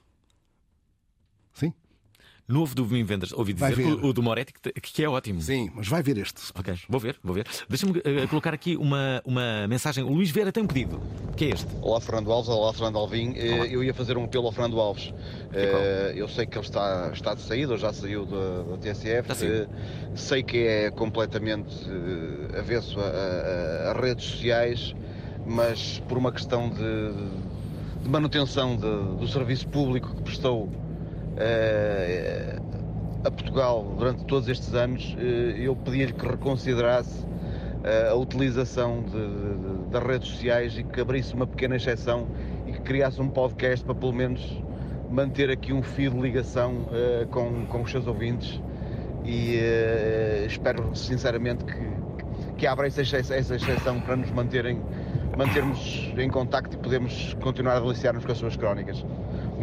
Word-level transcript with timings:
Novo 2.47 2.75
do 2.75 2.83
Vim 2.85 3.03
Vendas. 3.03 3.31
Ouvi 3.31 3.53
dizer 3.53 3.79
o, 3.79 4.07
o 4.07 4.13
do 4.13 4.21
Moretti 4.21 4.53
que, 4.53 4.71
que 4.81 5.03
é 5.03 5.07
ótimo. 5.09 5.41
Sim, 5.41 5.71
mas 5.73 5.87
vai 5.87 6.03
ver 6.03 6.17
este. 6.17 6.41
Ok, 6.53 6.73
vou 6.89 6.99
ver, 6.99 7.15
vou 7.23 7.33
ver. 7.33 7.45
Deixa-me 7.69 8.01
eh, 8.03 8.27
colocar 8.27 8.53
aqui 8.53 8.75
uma, 8.75 9.21
uma 9.25 9.65
mensagem. 9.67 10.03
O 10.03 10.09
Luís 10.13 10.29
Vera 10.29 10.51
tem 10.51 10.61
um 10.63 10.67
pedido. 10.67 10.99
Que 11.37 11.45
é 11.45 11.49
este? 11.51 11.67
Olá 11.81 12.01
Fernando 12.01 12.31
Alves, 12.31 12.49
olá 12.49 12.73
Fernando 12.73 12.97
Alvim. 12.97 13.33
Eh, 13.35 13.67
Eu 13.73 13.83
ia 13.83 13.93
fazer 13.93 14.17
um 14.17 14.25
apelo 14.25 14.45
ao 14.47 14.51
Fernando 14.51 14.79
Alves. 14.79 15.13
Eh, 15.53 16.13
Eu 16.15 16.27
sei 16.27 16.45
que 16.45 16.57
ele 16.57 16.65
está, 16.65 17.09
está 17.13 17.33
de 17.33 17.41
saída, 17.41 17.71
ou 17.71 17.77
já 17.77 17.93
saiu 17.93 18.25
da, 18.25 18.63
da 18.63 18.77
TSF. 18.77 19.27
Sei 20.15 20.43
que 20.43 20.57
é 20.57 20.91
completamente 20.91 21.73
avesso 22.59 22.99
a, 22.99 23.03
a- 23.03 23.91
a 23.91 24.01
redes 24.01 24.25
sociais, 24.25 24.93
mas 25.45 25.99
por 26.07 26.17
uma 26.17 26.31
questão 26.31 26.69
de, 26.69 28.03
de 28.03 28.09
manutenção 28.09 28.75
de- 28.75 29.17
do 29.17 29.27
serviço 29.27 29.67
público 29.69 30.13
que 30.15 30.21
prestou, 30.23 30.69
a 33.23 33.31
Portugal 33.31 33.83
durante 33.97 34.25
todos 34.25 34.49
estes 34.49 34.73
anos, 34.73 35.15
eh, 35.17 35.55
eu 35.59 35.75
pedia-lhe 35.75 36.13
que 36.13 36.27
reconsiderasse 36.27 37.25
eh, 37.83 38.09
a 38.09 38.15
utilização 38.15 39.03
das 39.89 40.03
redes 40.03 40.29
sociais 40.29 40.77
e 40.77 40.83
que 40.83 40.99
abrisse 40.99 41.33
uma 41.33 41.47
pequena 41.47 41.75
exceção 41.75 42.27
e 42.67 42.73
que 42.73 42.81
criasse 42.81 43.21
um 43.21 43.29
podcast 43.29 43.85
para 43.85 43.95
pelo 43.95 44.13
menos 44.13 44.61
manter 45.09 45.49
aqui 45.49 45.71
um 45.71 45.81
fio 45.83 46.11
de 46.11 46.19
ligação 46.19 46.87
uh, 46.87 47.27
com, 47.27 47.67
com 47.67 47.83
os 47.83 47.91
seus 47.91 48.07
ouvintes 48.07 48.59
e 49.23 49.59
uh, 49.59 50.45
espero 50.47 50.95
sinceramente 50.95 51.63
que, 51.65 52.55
que 52.57 52.65
abra 52.65 52.87
essa, 52.87 53.01
essa 53.01 53.35
exceção 53.37 54.01
para 54.01 54.15
nos 54.15 54.31
manterem, 54.31 54.81
mantermos 55.37 56.11
em 56.17 56.29
contacto 56.29 56.75
e 56.75 56.79
podermos 56.79 57.35
continuar 57.43 57.77
a 57.77 57.79
deliciar-nos 57.79 58.25
com 58.25 58.31
as 58.31 58.37
suas 58.39 58.55
crónicas. 58.55 59.05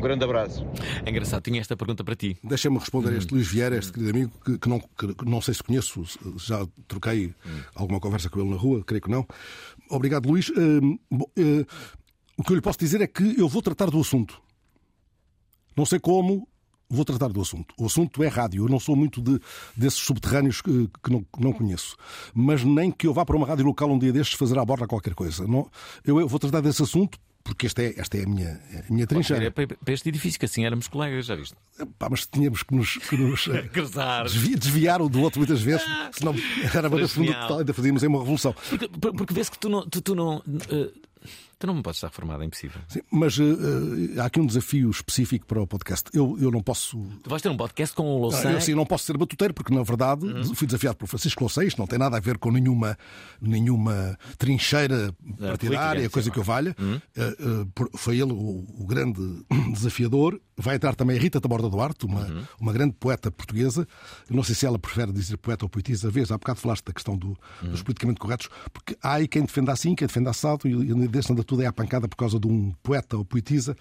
Um 0.01 0.03
grande 0.03 0.25
abraço. 0.25 0.67
É 1.05 1.11
engraçado, 1.11 1.43
tinha 1.43 1.61
esta 1.61 1.77
pergunta 1.77 2.03
para 2.03 2.17
ti. 2.17 2.35
Deixa-me 2.43 2.79
responder 2.79 3.11
a 3.11 3.19
este 3.19 3.35
Luís 3.35 3.47
Vieira, 3.47 3.77
este 3.77 3.93
querido 3.93 4.11
amigo, 4.11 4.33
que, 4.43 4.59
que, 4.59 4.67
não, 4.67 4.81
que, 4.81 5.27
não 5.27 5.43
sei 5.43 5.53
se 5.53 5.63
conheço, 5.63 6.03
já 6.39 6.67
troquei 6.89 7.35
alguma 7.75 8.01
conversa 8.01 8.31
com 8.31 8.41
ele 8.41 8.49
na 8.49 8.57
rua, 8.57 8.83
creio 8.83 9.03
que 9.03 9.11
não. 9.11 9.27
Obrigado, 9.91 10.27
Luís. 10.27 10.49
Uh, 10.49 10.99
bom, 11.11 11.27
uh, 11.39 11.67
o 12.35 12.43
que 12.43 12.51
eu 12.51 12.57
lhe 12.57 12.63
posso 12.63 12.79
dizer 12.79 13.03
é 13.03 13.07
que 13.07 13.39
eu 13.39 13.47
vou 13.47 13.61
tratar 13.61 13.91
do 13.91 14.01
assunto. 14.01 14.41
Não 15.77 15.85
sei 15.85 16.01
como, 16.01 16.49
vou 16.89 17.05
tratar 17.05 17.29
do 17.29 17.43
assunto. 17.43 17.75
O 17.79 17.85
assunto 17.85 18.25
é 18.25 18.29
rádio. 18.29 18.65
Eu 18.65 18.71
não 18.71 18.81
sou 18.81 18.97
muito 18.97 19.21
de, 19.21 19.39
desses 19.77 20.01
subterrâneos 20.01 20.63
que, 20.63 20.89
que, 21.05 21.13
não, 21.13 21.27
não, 21.39 21.53
conheço. 21.53 21.95
Mas 22.33 22.65
nem 22.65 22.91
que 22.91 23.07
eu 23.07 23.13
vá 23.13 23.27
para 23.27 23.37
uma 23.37 23.47
rádio 23.47 23.67
local 23.67 23.91
um 23.91 23.99
dia 23.99 24.15
destes 24.15 24.39
fazer 24.39 24.59
à 24.59 24.65
borda 24.65 24.87
qualquer 24.87 25.13
coisa. 25.15 25.47
Não, 25.47 25.71
eu, 26.07 26.19
eu 26.19 26.27
vou 26.27 26.39
tratar 26.39 26.63
desse 26.63 26.83
assunto 26.83 27.19
porque 27.43 27.67
esta 27.67 27.83
é, 27.83 27.95
esta 27.97 28.19
é 28.19 28.25
a 28.25 28.27
minha, 28.29 28.61
a 28.89 28.93
minha 28.93 29.07
trincheira. 29.07 29.51
Para, 29.51 29.67
para 29.67 29.95
este 29.95 30.09
edifício, 30.09 30.39
que 30.39 30.47
assim 30.47 30.65
éramos 30.65 30.89
colegas, 30.89 31.27
já 31.27 31.35
viste? 31.35 31.57
Pá, 31.99 32.09
mas 32.11 32.27
tínhamos 32.27 32.63
que 32.63 32.75
nos, 32.75 32.97
que 32.97 33.17
nos 33.17 33.49
desviar, 33.73 34.59
desviar 34.59 35.03
o 35.03 35.09
do 35.09 35.21
outro 35.21 35.41
muitas 35.41 35.63
vezes, 35.63 35.85
ah, 35.89 36.11
senão 36.13 36.35
era 36.75 36.89
uma 36.89 37.09
fundo 37.09 37.33
total, 37.33 37.59
ainda 37.61 37.73
fazíamos 37.73 38.03
aí 38.03 38.09
uma 38.09 38.19
revolução. 38.21 38.55
Porque, 38.69 38.89
porque 38.89 39.35
vês 39.35 39.49
que 39.49 39.59
tu 39.59 39.69
não. 39.69 39.89
Tu, 39.89 40.01
tu 40.01 40.15
não 40.15 40.37
uh 40.39 41.10
Tu 41.61 41.67
não 41.67 41.75
me 41.75 41.83
podes 41.83 41.99
estar 41.99 42.07
reformado, 42.07 42.43
é 42.43 42.47
impossível. 42.47 42.81
Sim, 42.89 43.01
mas 43.11 43.39
uh, 43.39 43.45
há 44.19 44.25
aqui 44.25 44.41
um 44.41 44.47
desafio 44.47 44.89
específico 44.89 45.45
para 45.45 45.61
o 45.61 45.67
podcast. 45.67 46.09
Eu, 46.15 46.39
eu 46.41 46.51
não 46.51 46.63
posso. 46.63 46.99
Tu 47.23 47.29
vais 47.29 47.43
ter 47.43 47.51
um 47.51 47.57
podcast 47.57 47.95
com 47.95 48.03
o 48.03 48.19
Louçã? 48.19 48.49
Ah, 48.49 48.53
eu 48.53 48.61
sim, 48.63 48.75
não 48.75 48.87
posso 48.87 49.05
ser 49.05 49.19
batuteiro, 49.19 49.53
porque 49.53 49.75
na 49.75 49.83
verdade 49.83 50.25
uhum. 50.25 50.55
fui 50.55 50.67
desafiado 50.67 50.97
por 50.97 51.07
Francisco 51.07 51.45
Louçã. 51.45 51.63
Isto 51.63 51.79
não 51.79 51.87
tem 51.87 51.99
nada 51.99 52.17
a 52.17 52.21
ver 52.21 52.39
com 52.39 52.51
nenhuma, 52.51 52.97
nenhuma 53.43 54.19
trincheira 54.39 55.15
partidária, 55.39 56.09
coisa 56.09 56.31
que 56.31 56.39
eu 56.39 56.43
valha. 56.43 56.75
Uhum. 56.79 56.97
Uh, 56.97 57.83
uh, 57.83 57.99
foi 57.99 58.15
ele 58.15 58.33
o, 58.33 58.65
o, 58.79 58.87
grande 58.87 59.21
desafiador. 59.75 60.41
Vai 60.61 60.77
entrar 60.77 60.95
também 60.95 61.17
a 61.17 61.21
Rita 61.21 61.41
Taborda 61.41 61.69
Duarte, 61.69 62.07
uma, 62.07 62.21
uhum. 62.21 62.45
uma 62.61 62.73
grande 62.73 62.95
poeta 62.99 63.31
portuguesa. 63.31 63.87
Eu 64.29 64.37
não 64.37 64.43
sei 64.43 64.55
se 64.55 64.67
ela 64.67 64.79
prefere 64.79 65.13
dizer 65.13 65.37
poeta 65.37 65.65
ou 65.65 65.69
poetisa. 65.69 66.11
Vês, 66.11 66.31
há 66.31 66.39
bocado 66.39 66.61
falaste 66.61 66.85
da 66.85 66.93
questão 66.93 67.17
do, 67.17 67.37
dos 67.63 67.83
politicamente 67.83 68.21
corretos, 68.21 68.49
porque 68.73 68.97
há 69.03 69.15
aí 69.15 69.29
quem 69.29 69.43
defenda 69.43 69.73
assim, 69.73 69.95
quem 69.95 70.07
defenda 70.07 70.31
assado, 70.31 70.69
e, 70.69 70.73
e 70.73 71.09
desse 71.09 71.33
anda 71.33 71.43
tudo 71.43 71.63
é 71.63 71.67
a 71.67 71.73
pancada 71.73 72.09
por 72.09 72.17
causa 72.17 72.39
de 72.39 72.47
um 72.47 72.73
poeta 72.83 73.17
ou 73.17 73.25
poetisa. 73.25 73.77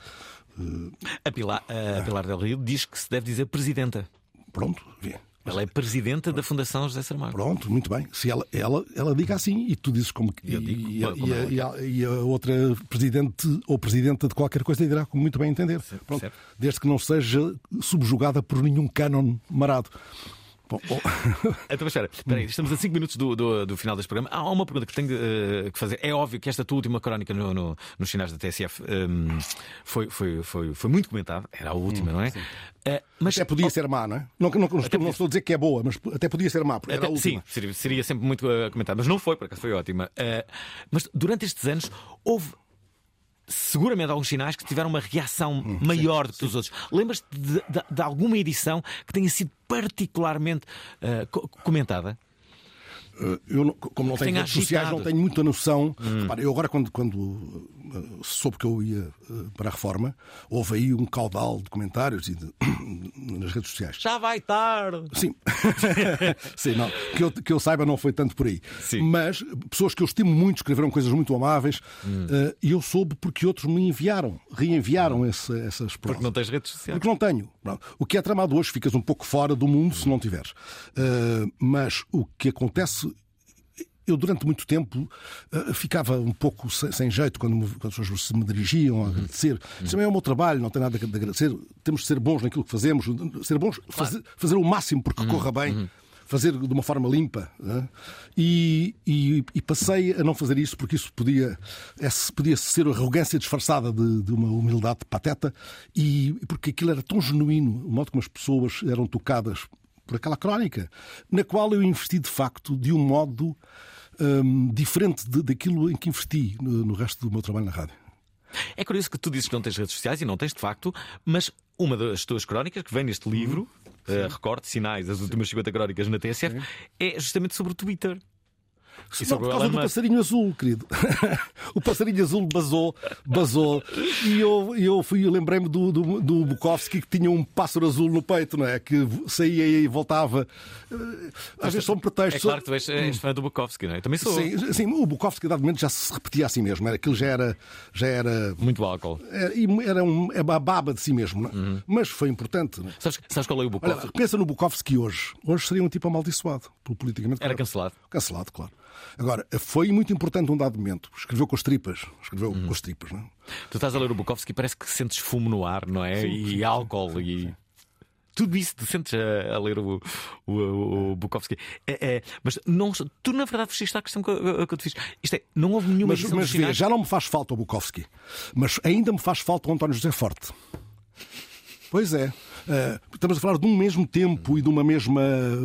A 1.24 1.32
Pilar, 1.32 1.64
a 1.98 2.04
Pilar 2.04 2.26
Del 2.26 2.38
Rio 2.38 2.58
diz 2.58 2.86
que 2.86 3.00
se 3.00 3.10
deve 3.10 3.26
dizer 3.26 3.46
presidenta. 3.46 4.08
Pronto, 4.52 4.84
vê. 5.02 5.16
Ela 5.50 5.64
é 5.64 5.66
presidenta 5.66 6.32
da 6.32 6.44
Fundação 6.44 6.84
José 6.84 7.02
Saramago. 7.02 7.34
Pronto, 7.34 7.72
muito 7.72 7.90
bem. 7.90 8.08
Se 8.12 8.30
ela, 8.30 8.46
ela, 8.52 8.86
ela 8.96 9.16
diga 9.16 9.36
assim 9.36 9.68
e 9.68 9.76
tu 9.76 9.92
dizes 9.92 10.12
como 10.12 10.32
que. 10.32 10.54
Eu 10.54 10.62
digo, 10.62 10.90
e, 10.90 11.02
como 11.02 11.28
e, 11.28 11.34
a, 11.34 11.46
e, 11.46 11.62
a, 11.62 11.82
e, 11.82 12.06
a, 12.06 12.12
outra 12.22 12.54
presidente 12.88 13.62
ou 13.68 13.78
presidenta 13.78 14.28
de 14.28 14.36
qualquer 14.36 14.64
coisa 14.64 14.86
dirá 14.88 15.06
como 15.06 15.22
muito 15.22 15.40
bem 15.40 15.50
entender. 15.50 15.82
Certo, 15.82 16.06
Pronto. 16.06 16.32
Desde 16.58 16.80
que 16.80 16.88
não 16.88 17.00
seja 17.00 17.54
subjugada 17.82 18.42
por 18.42 18.62
nenhum 18.62 18.88
cânon 18.88 19.38
marado. 19.50 19.90
Bom, 20.70 20.80
bom. 20.88 21.02
então, 21.68 21.88
espera, 21.88 22.08
espera 22.14 22.40
aí, 22.40 22.46
estamos 22.46 22.72
a 22.72 22.78
5 22.78 22.94
minutos 22.94 23.16
do, 23.16 23.36
do, 23.36 23.66
do, 23.66 23.76
final 23.76 23.96
deste 23.96 24.08
programa. 24.08 24.30
Há 24.32 24.48
uma 24.52 24.68
pergunta 24.68 24.86
que 24.86 24.94
tenho 24.94 25.08
uh, 25.08 25.72
que 25.72 25.80
fazer. 25.80 26.00
É 26.04 26.14
óbvio 26.14 26.40
que 26.40 26.48
esta 26.48 26.64
tua 26.64 26.76
última 26.76 27.02
crónica 27.02 27.34
no, 27.34 27.54
no, 27.56 27.78
nos 27.98 28.10
sinais 28.10 28.32
da 28.32 28.38
TSF 28.38 28.84
um, 28.84 29.40
foi, 29.84 30.10
foi, 30.12 30.44
foi, 30.44 30.76
foi 30.76 30.90
muito 30.90 31.10
comentada. 31.10 31.50
Era 31.52 31.72
a 31.72 31.74
última, 31.74 32.12
hum, 32.12 32.14
não 32.14 32.22
é? 32.22 32.28
Uh, 32.28 33.04
mas 33.20 33.36
até 33.36 33.46
podia 33.46 33.66
oh, 33.66 33.70
ser 33.72 33.88
má, 33.88 34.08
não 34.08 34.18
é? 34.18 34.28
Não, 34.38 34.50
não, 34.52 34.60
não, 34.60 34.80
estou, 34.80 35.00
não, 35.00 35.10
estou, 35.10 35.26
a 35.26 35.28
dizer 35.30 35.42
que 35.42 35.54
é 35.54 35.58
boa, 35.58 35.82
mas 35.84 36.00
até 36.14 36.30
podia 36.30 36.50
ser 36.52 36.64
má, 36.64 36.80
porque 36.80 36.94
até, 36.94 37.04
era 37.04 37.08
a 37.08 37.16
última. 37.16 37.42
Sim, 37.42 37.52
seria, 37.52 37.74
seria 37.74 38.04
sempre 38.04 38.28
muito 38.28 38.48
uh, 38.48 38.70
comentada, 38.72 38.98
mas 38.98 39.08
não 39.08 39.18
foi, 39.18 39.36
porque 39.36 39.56
foi 39.56 39.74
ótima. 39.74 40.12
mas 40.92 41.10
durante 41.16 41.46
estes 41.46 41.66
anos 41.66 41.92
houve 42.24 42.54
seguramente 43.50 44.12
alguns 44.12 44.28
sinais 44.28 44.56
que 44.56 44.64
tiveram 44.64 44.90
uma 44.90 45.00
reação 45.00 45.60
hum, 45.60 45.80
maior 45.82 46.28
do 46.28 46.34
que 46.34 46.46
os 46.46 46.56
outros. 46.56 46.74
Lembras-te 46.92 47.26
de, 47.32 47.54
de, 47.68 47.84
de, 47.90 48.02
alguma 48.02 48.38
edição 48.38 48.82
que 49.06 49.12
tenha 49.12 49.30
sido 49.30 49.52
particularmente 49.68 50.66
uh, 51.02 51.50
comentada? 51.64 52.18
Eh, 53.20 53.40
eu, 53.48 53.74
como 53.74 54.10
não 54.10 54.18
tenho 54.18 54.36
redes 54.36 54.54
sociais, 54.54 54.90
não 54.90 55.02
tenho 55.02 55.18
muita 55.18 55.44
noção. 55.44 55.96
Hum. 56.00 56.22
Repara, 56.22 56.42
eu 56.42 56.52
agora, 56.52 56.70
quando, 56.70 56.92
quando 56.92 57.70
eh, 57.94 58.20
soube 58.24 58.58
que 58.58 58.66
eu 58.66 58.82
ia 58.82 59.10
para 59.56 59.70
a 59.70 59.72
reforma, 59.72 60.16
houve 60.50 60.76
aí 60.76 60.94
um 60.94 61.06
caudal 61.06 61.62
de 61.62 61.70
comentários 61.70 62.28
e 62.28 62.36
de, 62.36 62.54
nas 63.38 63.52
redes 63.52 63.72
sociais. 63.72 63.98
Já 64.00 64.18
vai 64.18 64.40
tarde! 64.40 65.08
Sim, 65.14 65.36
Sim 66.56 66.76
não, 66.76 66.90
que, 67.16 67.24
eu, 67.24 67.32
que 67.32 67.54
eu 67.54 67.60
saiba, 67.60 67.86
não 67.86 67.98
foi 67.98 68.14
tanto 68.14 68.36
por 68.36 68.48
aí. 68.48 68.62
Sim. 68.80 69.02
Mas 69.02 69.44
pessoas 69.70 69.94
que 69.94 70.02
eu 70.02 70.06
estimo 70.06 70.32
muito 70.32 70.58
escreveram 70.58 70.90
coisas 70.90 71.12
muito 71.12 71.36
amáveis 71.36 71.82
hum. 72.06 72.28
e 72.62 72.72
eu 72.72 72.82
soube 72.82 73.16
porque 73.16 73.46
outros 73.46 73.66
me 73.66 73.88
enviaram, 73.88 74.40
reenviaram 74.52 75.22
hum. 75.22 75.26
esse, 75.26 75.52
essas 75.62 75.96
provas. 75.96 76.18
Porque 76.18 76.24
não 76.24 76.32
tens 76.32 76.50
redes 76.50 76.72
sociais? 76.72 76.98
Porque 76.98 77.08
não 77.08 77.18
tenho. 77.18 77.50
O 77.98 78.06
que 78.06 78.18
é 78.18 78.22
tramado 78.22 78.56
hoje 78.56 78.72
ficas 78.72 78.94
um 78.94 79.02
pouco 79.02 79.26
fora 79.26 79.56
do 79.56 79.68
mundo 79.68 79.96
se 79.96 80.08
não 80.08 80.20
tiveres. 80.20 80.52
Uh, 80.52 81.52
mas 81.60 82.04
o 82.12 82.26
que 82.38 82.50
acontece 82.50 83.14
eu 84.12 84.18
durante 84.18 84.46
muito 84.46 84.66
tempo 84.66 85.08
uh, 85.54 85.74
ficava 85.74 86.20
um 86.20 86.32
pouco 86.32 86.70
sem, 86.70 86.92
sem 86.92 87.12
jeito 87.12 87.40
quando, 87.40 87.56
me, 87.56 87.68
quando, 87.68 87.88
as 87.88 87.96
pessoas 87.96 88.24
se 88.24 88.36
me 88.36 88.44
dirigiam 88.44 88.98
a 88.98 89.00
uhum. 89.02 89.08
agradecer. 89.08 89.54
Uhum. 89.54 89.60
Isso 89.82 89.92
também 89.92 90.06
é 90.06 90.08
o 90.08 90.12
meu 90.12 90.22
trabalho, 90.22 90.60
não 90.60 90.70
tem 90.70 90.82
nada 90.82 90.98
de 90.98 91.06
agradecer. 91.06 91.56
Temos 91.84 92.02
de 92.02 92.08
ser 92.08 92.20
bons 92.20 92.42
naquilo 92.42 92.64
que 92.64 92.72
fazemos, 92.72 93.06
ser 93.44 93.58
bons, 93.58 93.78
claro. 93.78 93.92
fazer, 93.92 94.24
fazer, 94.36 94.56
o 94.56 94.64
máximo 94.64 95.04
porque 95.04 95.22
uhum. 95.22 95.30
corra 95.30 95.52
bem. 95.52 95.90
Fazer 96.30 96.52
de 96.52 96.72
uma 96.72 96.84
forma 96.84 97.10
limpa. 97.10 97.52
Né? 97.60 97.90
E, 98.38 98.96
e, 99.06 99.44
e, 99.56 99.62
passei 99.64 100.14
a 100.14 100.24
não 100.24 100.36
fazer 100.36 100.60
isso 100.60 100.78
porque 100.78 100.96
isso 100.96 101.12
podia, 101.12 101.58
esse, 102.00 102.32
podia 102.32 102.56
ser 102.56 102.88
arrogância 102.88 103.40
disfarçada 103.40 103.92
de, 103.92 104.22
de 104.22 104.32
uma 104.32 104.48
humildade 104.48 105.00
pateta 105.10 105.52
e 105.96 106.40
porque 106.48 106.70
aquilo 106.70 106.92
era 106.92 107.02
tão 107.02 107.20
genuíno, 107.20 107.84
o 107.84 107.92
modo 107.92 108.12
como 108.12 108.22
as 108.22 108.28
pessoas 108.28 108.82
eram 108.88 109.08
tocadas 109.08 109.68
por 110.06 110.18
aquela 110.18 110.38
crónica, 110.38 110.88
na 111.32 111.44
qual 111.44 111.74
eu 111.74 111.82
investi 111.82 112.20
de 112.20 112.30
facto 112.30 112.78
de 112.78 112.94
um 112.94 113.00
modo 113.00 113.58
um, 114.20 114.72
diferente 114.72 115.28
de, 115.28 115.42
daquilo 115.42 115.90
em 115.90 115.96
que 115.96 116.10
investi 116.10 116.56
no, 116.62 116.86
no 116.86 116.94
resto 116.94 117.26
do 117.26 117.32
meu 117.32 117.42
trabalho 117.42 117.66
na 117.66 117.72
rádio. 117.72 117.96
É 118.78 118.84
curioso 118.84 119.10
que 119.10 119.18
tu 119.18 119.30
dizes 119.32 119.48
que 119.48 119.54
não 119.54 119.62
tens 119.62 119.78
redes 119.78 119.94
sociais 119.94 120.22
e 120.22 120.26
não 120.26 120.38
tens 120.38 120.54
de 120.54 120.60
facto, 120.60 120.94
mas 121.26 121.52
uma 121.78 121.96
das 121.96 122.26
tuas 122.26 122.44
crónicas 122.44 122.84
que 122.84 122.94
vem 122.94 123.06
neste 123.06 123.30
livro. 123.30 123.68
Uh, 124.08 124.32
Recorte, 124.32 124.68
Sinais, 124.68 125.10
as 125.10 125.22
últimas 125.22 125.50
50 125.50 125.72
crónicas 125.72 126.08
na 126.08 126.20
TSF, 126.20 126.60
Sim. 126.60 126.66
é 127.00 127.20
justamente 127.20 127.56
sobre 127.56 127.72
o 127.74 127.76
Twitter. 127.76 128.18
E 129.22 129.30
não, 129.30 129.38
por 129.38 129.50
causa 129.50 129.70
do 129.70 129.78
passarinho 129.78 130.20
azul, 130.20 130.54
querido. 130.54 130.86
o 131.74 131.82
passarinho 131.82 132.24
azul 132.24 132.48
basou, 132.52 132.96
basou. 133.26 133.84
E 134.26 134.40
eu, 134.40 134.76
eu 134.78 135.04
fui, 135.04 135.30
lembrei-me 135.30 135.68
do, 135.68 135.92
do, 135.92 136.22
do 136.22 136.46
Bukowski 136.46 137.02
que 137.02 137.18
tinha 137.18 137.30
um 137.30 137.44
pássaro 137.44 137.88
azul 137.88 138.10
no 138.10 138.22
peito, 138.22 138.58
não 138.58 138.66
é? 138.66 138.80
Que 138.80 139.08
saía 139.28 139.66
e 139.66 139.88
voltava. 139.88 140.48
Eh, 140.92 140.96
às 141.62 141.74
vezes 141.74 141.86
são 141.86 141.98
pretextos. 141.98 142.42
É 142.42 142.48
claro 142.48 142.60
que 142.60 142.66
tu 142.66 142.74
és, 142.74 142.90
és 142.90 143.18
fã 143.18 143.34
do 143.34 143.42
Bukowski, 143.42 143.88
não 143.88 143.96
é? 143.96 143.98
Eu 143.98 144.02
também 144.02 144.20
sou. 144.20 144.34
Sim, 144.34 144.74
sim, 144.74 144.86
o 144.86 145.06
Bukowski, 145.06 145.48
dado 145.48 145.62
momento, 145.62 145.80
já 145.80 145.90
se 145.90 146.14
repetia 146.14 146.46
a 146.46 146.50
si 146.50 146.62
mesmo. 146.62 146.88
Era, 146.88 146.96
aquilo 146.96 147.16
já 147.16 147.28
era. 147.28 147.58
Já 147.94 148.08
era 148.08 148.56
Muito 148.58 148.84
álcool. 148.84 149.20
Era, 149.32 149.54
era 149.86 150.04
um, 150.04 150.32
é 150.32 150.40
a 150.40 150.60
baba 150.60 150.94
de 150.94 151.02
si 151.02 151.14
mesmo, 151.14 151.42
não 151.42 151.50
é? 151.50 151.54
uhum. 151.54 151.82
Mas 151.88 152.10
foi 152.10 152.30
importante. 152.30 152.82
Não 152.82 152.90
é? 152.90 152.94
sabes, 153.00 153.20
sabes 153.28 153.48
qual 153.48 153.62
é 153.62 153.66
o 153.66 153.70
Bukowski? 153.70 154.00
Olha, 154.02 154.12
pensa 154.12 154.38
no 154.38 154.46
Bukowski 154.46 154.98
hoje. 154.98 155.34
Hoje 155.46 155.68
seria 155.68 155.84
um 155.84 155.90
tipo 155.90 156.08
amaldiçoado, 156.08 156.68
politicamente. 156.84 157.44
Era 157.44 157.56
cancelado. 157.56 157.96
Cancelado, 158.10 158.52
claro. 158.52 158.72
Agora, 159.18 159.46
foi 159.60 159.92
muito 159.92 160.14
importante 160.14 160.52
um 160.52 160.58
dado 160.58 160.78
momento. 160.78 161.10
Escreveu 161.18 161.46
com 161.46 161.56
as 161.56 161.64
tripas. 161.64 162.06
Escreveu 162.22 162.52
uhum. 162.52 162.68
com 162.68 162.72
as 162.72 162.82
tripas, 162.82 163.12
não 163.12 163.20
é? 163.20 163.24
Tu 163.70 163.78
estás 163.78 163.96
a 163.96 164.00
ler 164.00 164.12
o 164.12 164.16
Bukowski 164.16 164.54
parece 164.54 164.78
que 164.78 164.90
sentes 164.90 165.18
fumo 165.18 165.50
no 165.50 165.66
ar, 165.66 165.88
não 165.88 166.04
é? 166.04 166.22
Sim, 166.22 166.28
e 166.28 166.50
sim, 166.52 166.64
álcool 166.64 167.12
sim, 167.14 167.20
e. 167.20 167.56
Tudo 168.36 168.56
isso 168.56 168.74
te 168.74 168.86
sentes 168.86 169.14
a, 169.14 169.56
a 169.56 169.60
ler 169.60 169.78
o, 169.80 170.00
o, 170.48 171.12
o 171.12 171.16
Bukowski. 171.16 171.58
É, 171.86 172.16
é, 172.16 172.22
mas 172.42 172.58
não, 172.66 172.92
tu, 173.22 173.34
na 173.34 173.44
verdade, 173.44 173.72
fizeste 173.72 173.98
a 173.98 174.02
questão 174.02 174.24
que, 174.24 174.34
que 174.34 174.74
eu 174.74 174.78
te 174.78 174.84
fiz. 174.84 174.94
Isto 175.22 175.36
é, 175.36 175.42
não 175.54 175.74
houve 175.74 175.90
nenhuma 175.90 176.14
Mas, 176.14 176.32
mas 176.32 176.50
vê, 176.50 176.72
já 176.72 176.88
não 176.88 177.00
me 177.00 177.06
faz 177.06 177.26
falta 177.26 177.54
o 177.54 177.58
Bukowski. 177.58 178.06
Mas 178.56 178.80
ainda 178.84 179.12
me 179.12 179.20
faz 179.20 179.40
falta 179.40 179.70
o 179.70 179.74
António 179.74 179.94
José 179.94 180.12
Forte. 180.12 180.54
Pois 181.92 182.14
é. 182.14 182.32
Uh, 182.70 183.00
estamos 183.12 183.38
a 183.38 183.42
falar 183.42 183.58
de 183.58 183.66
um 183.66 183.76
mesmo 183.76 184.06
tempo 184.06 184.56
e 184.56 184.62
de 184.62 184.70
uma 184.70 184.84
mesma, 184.84 185.22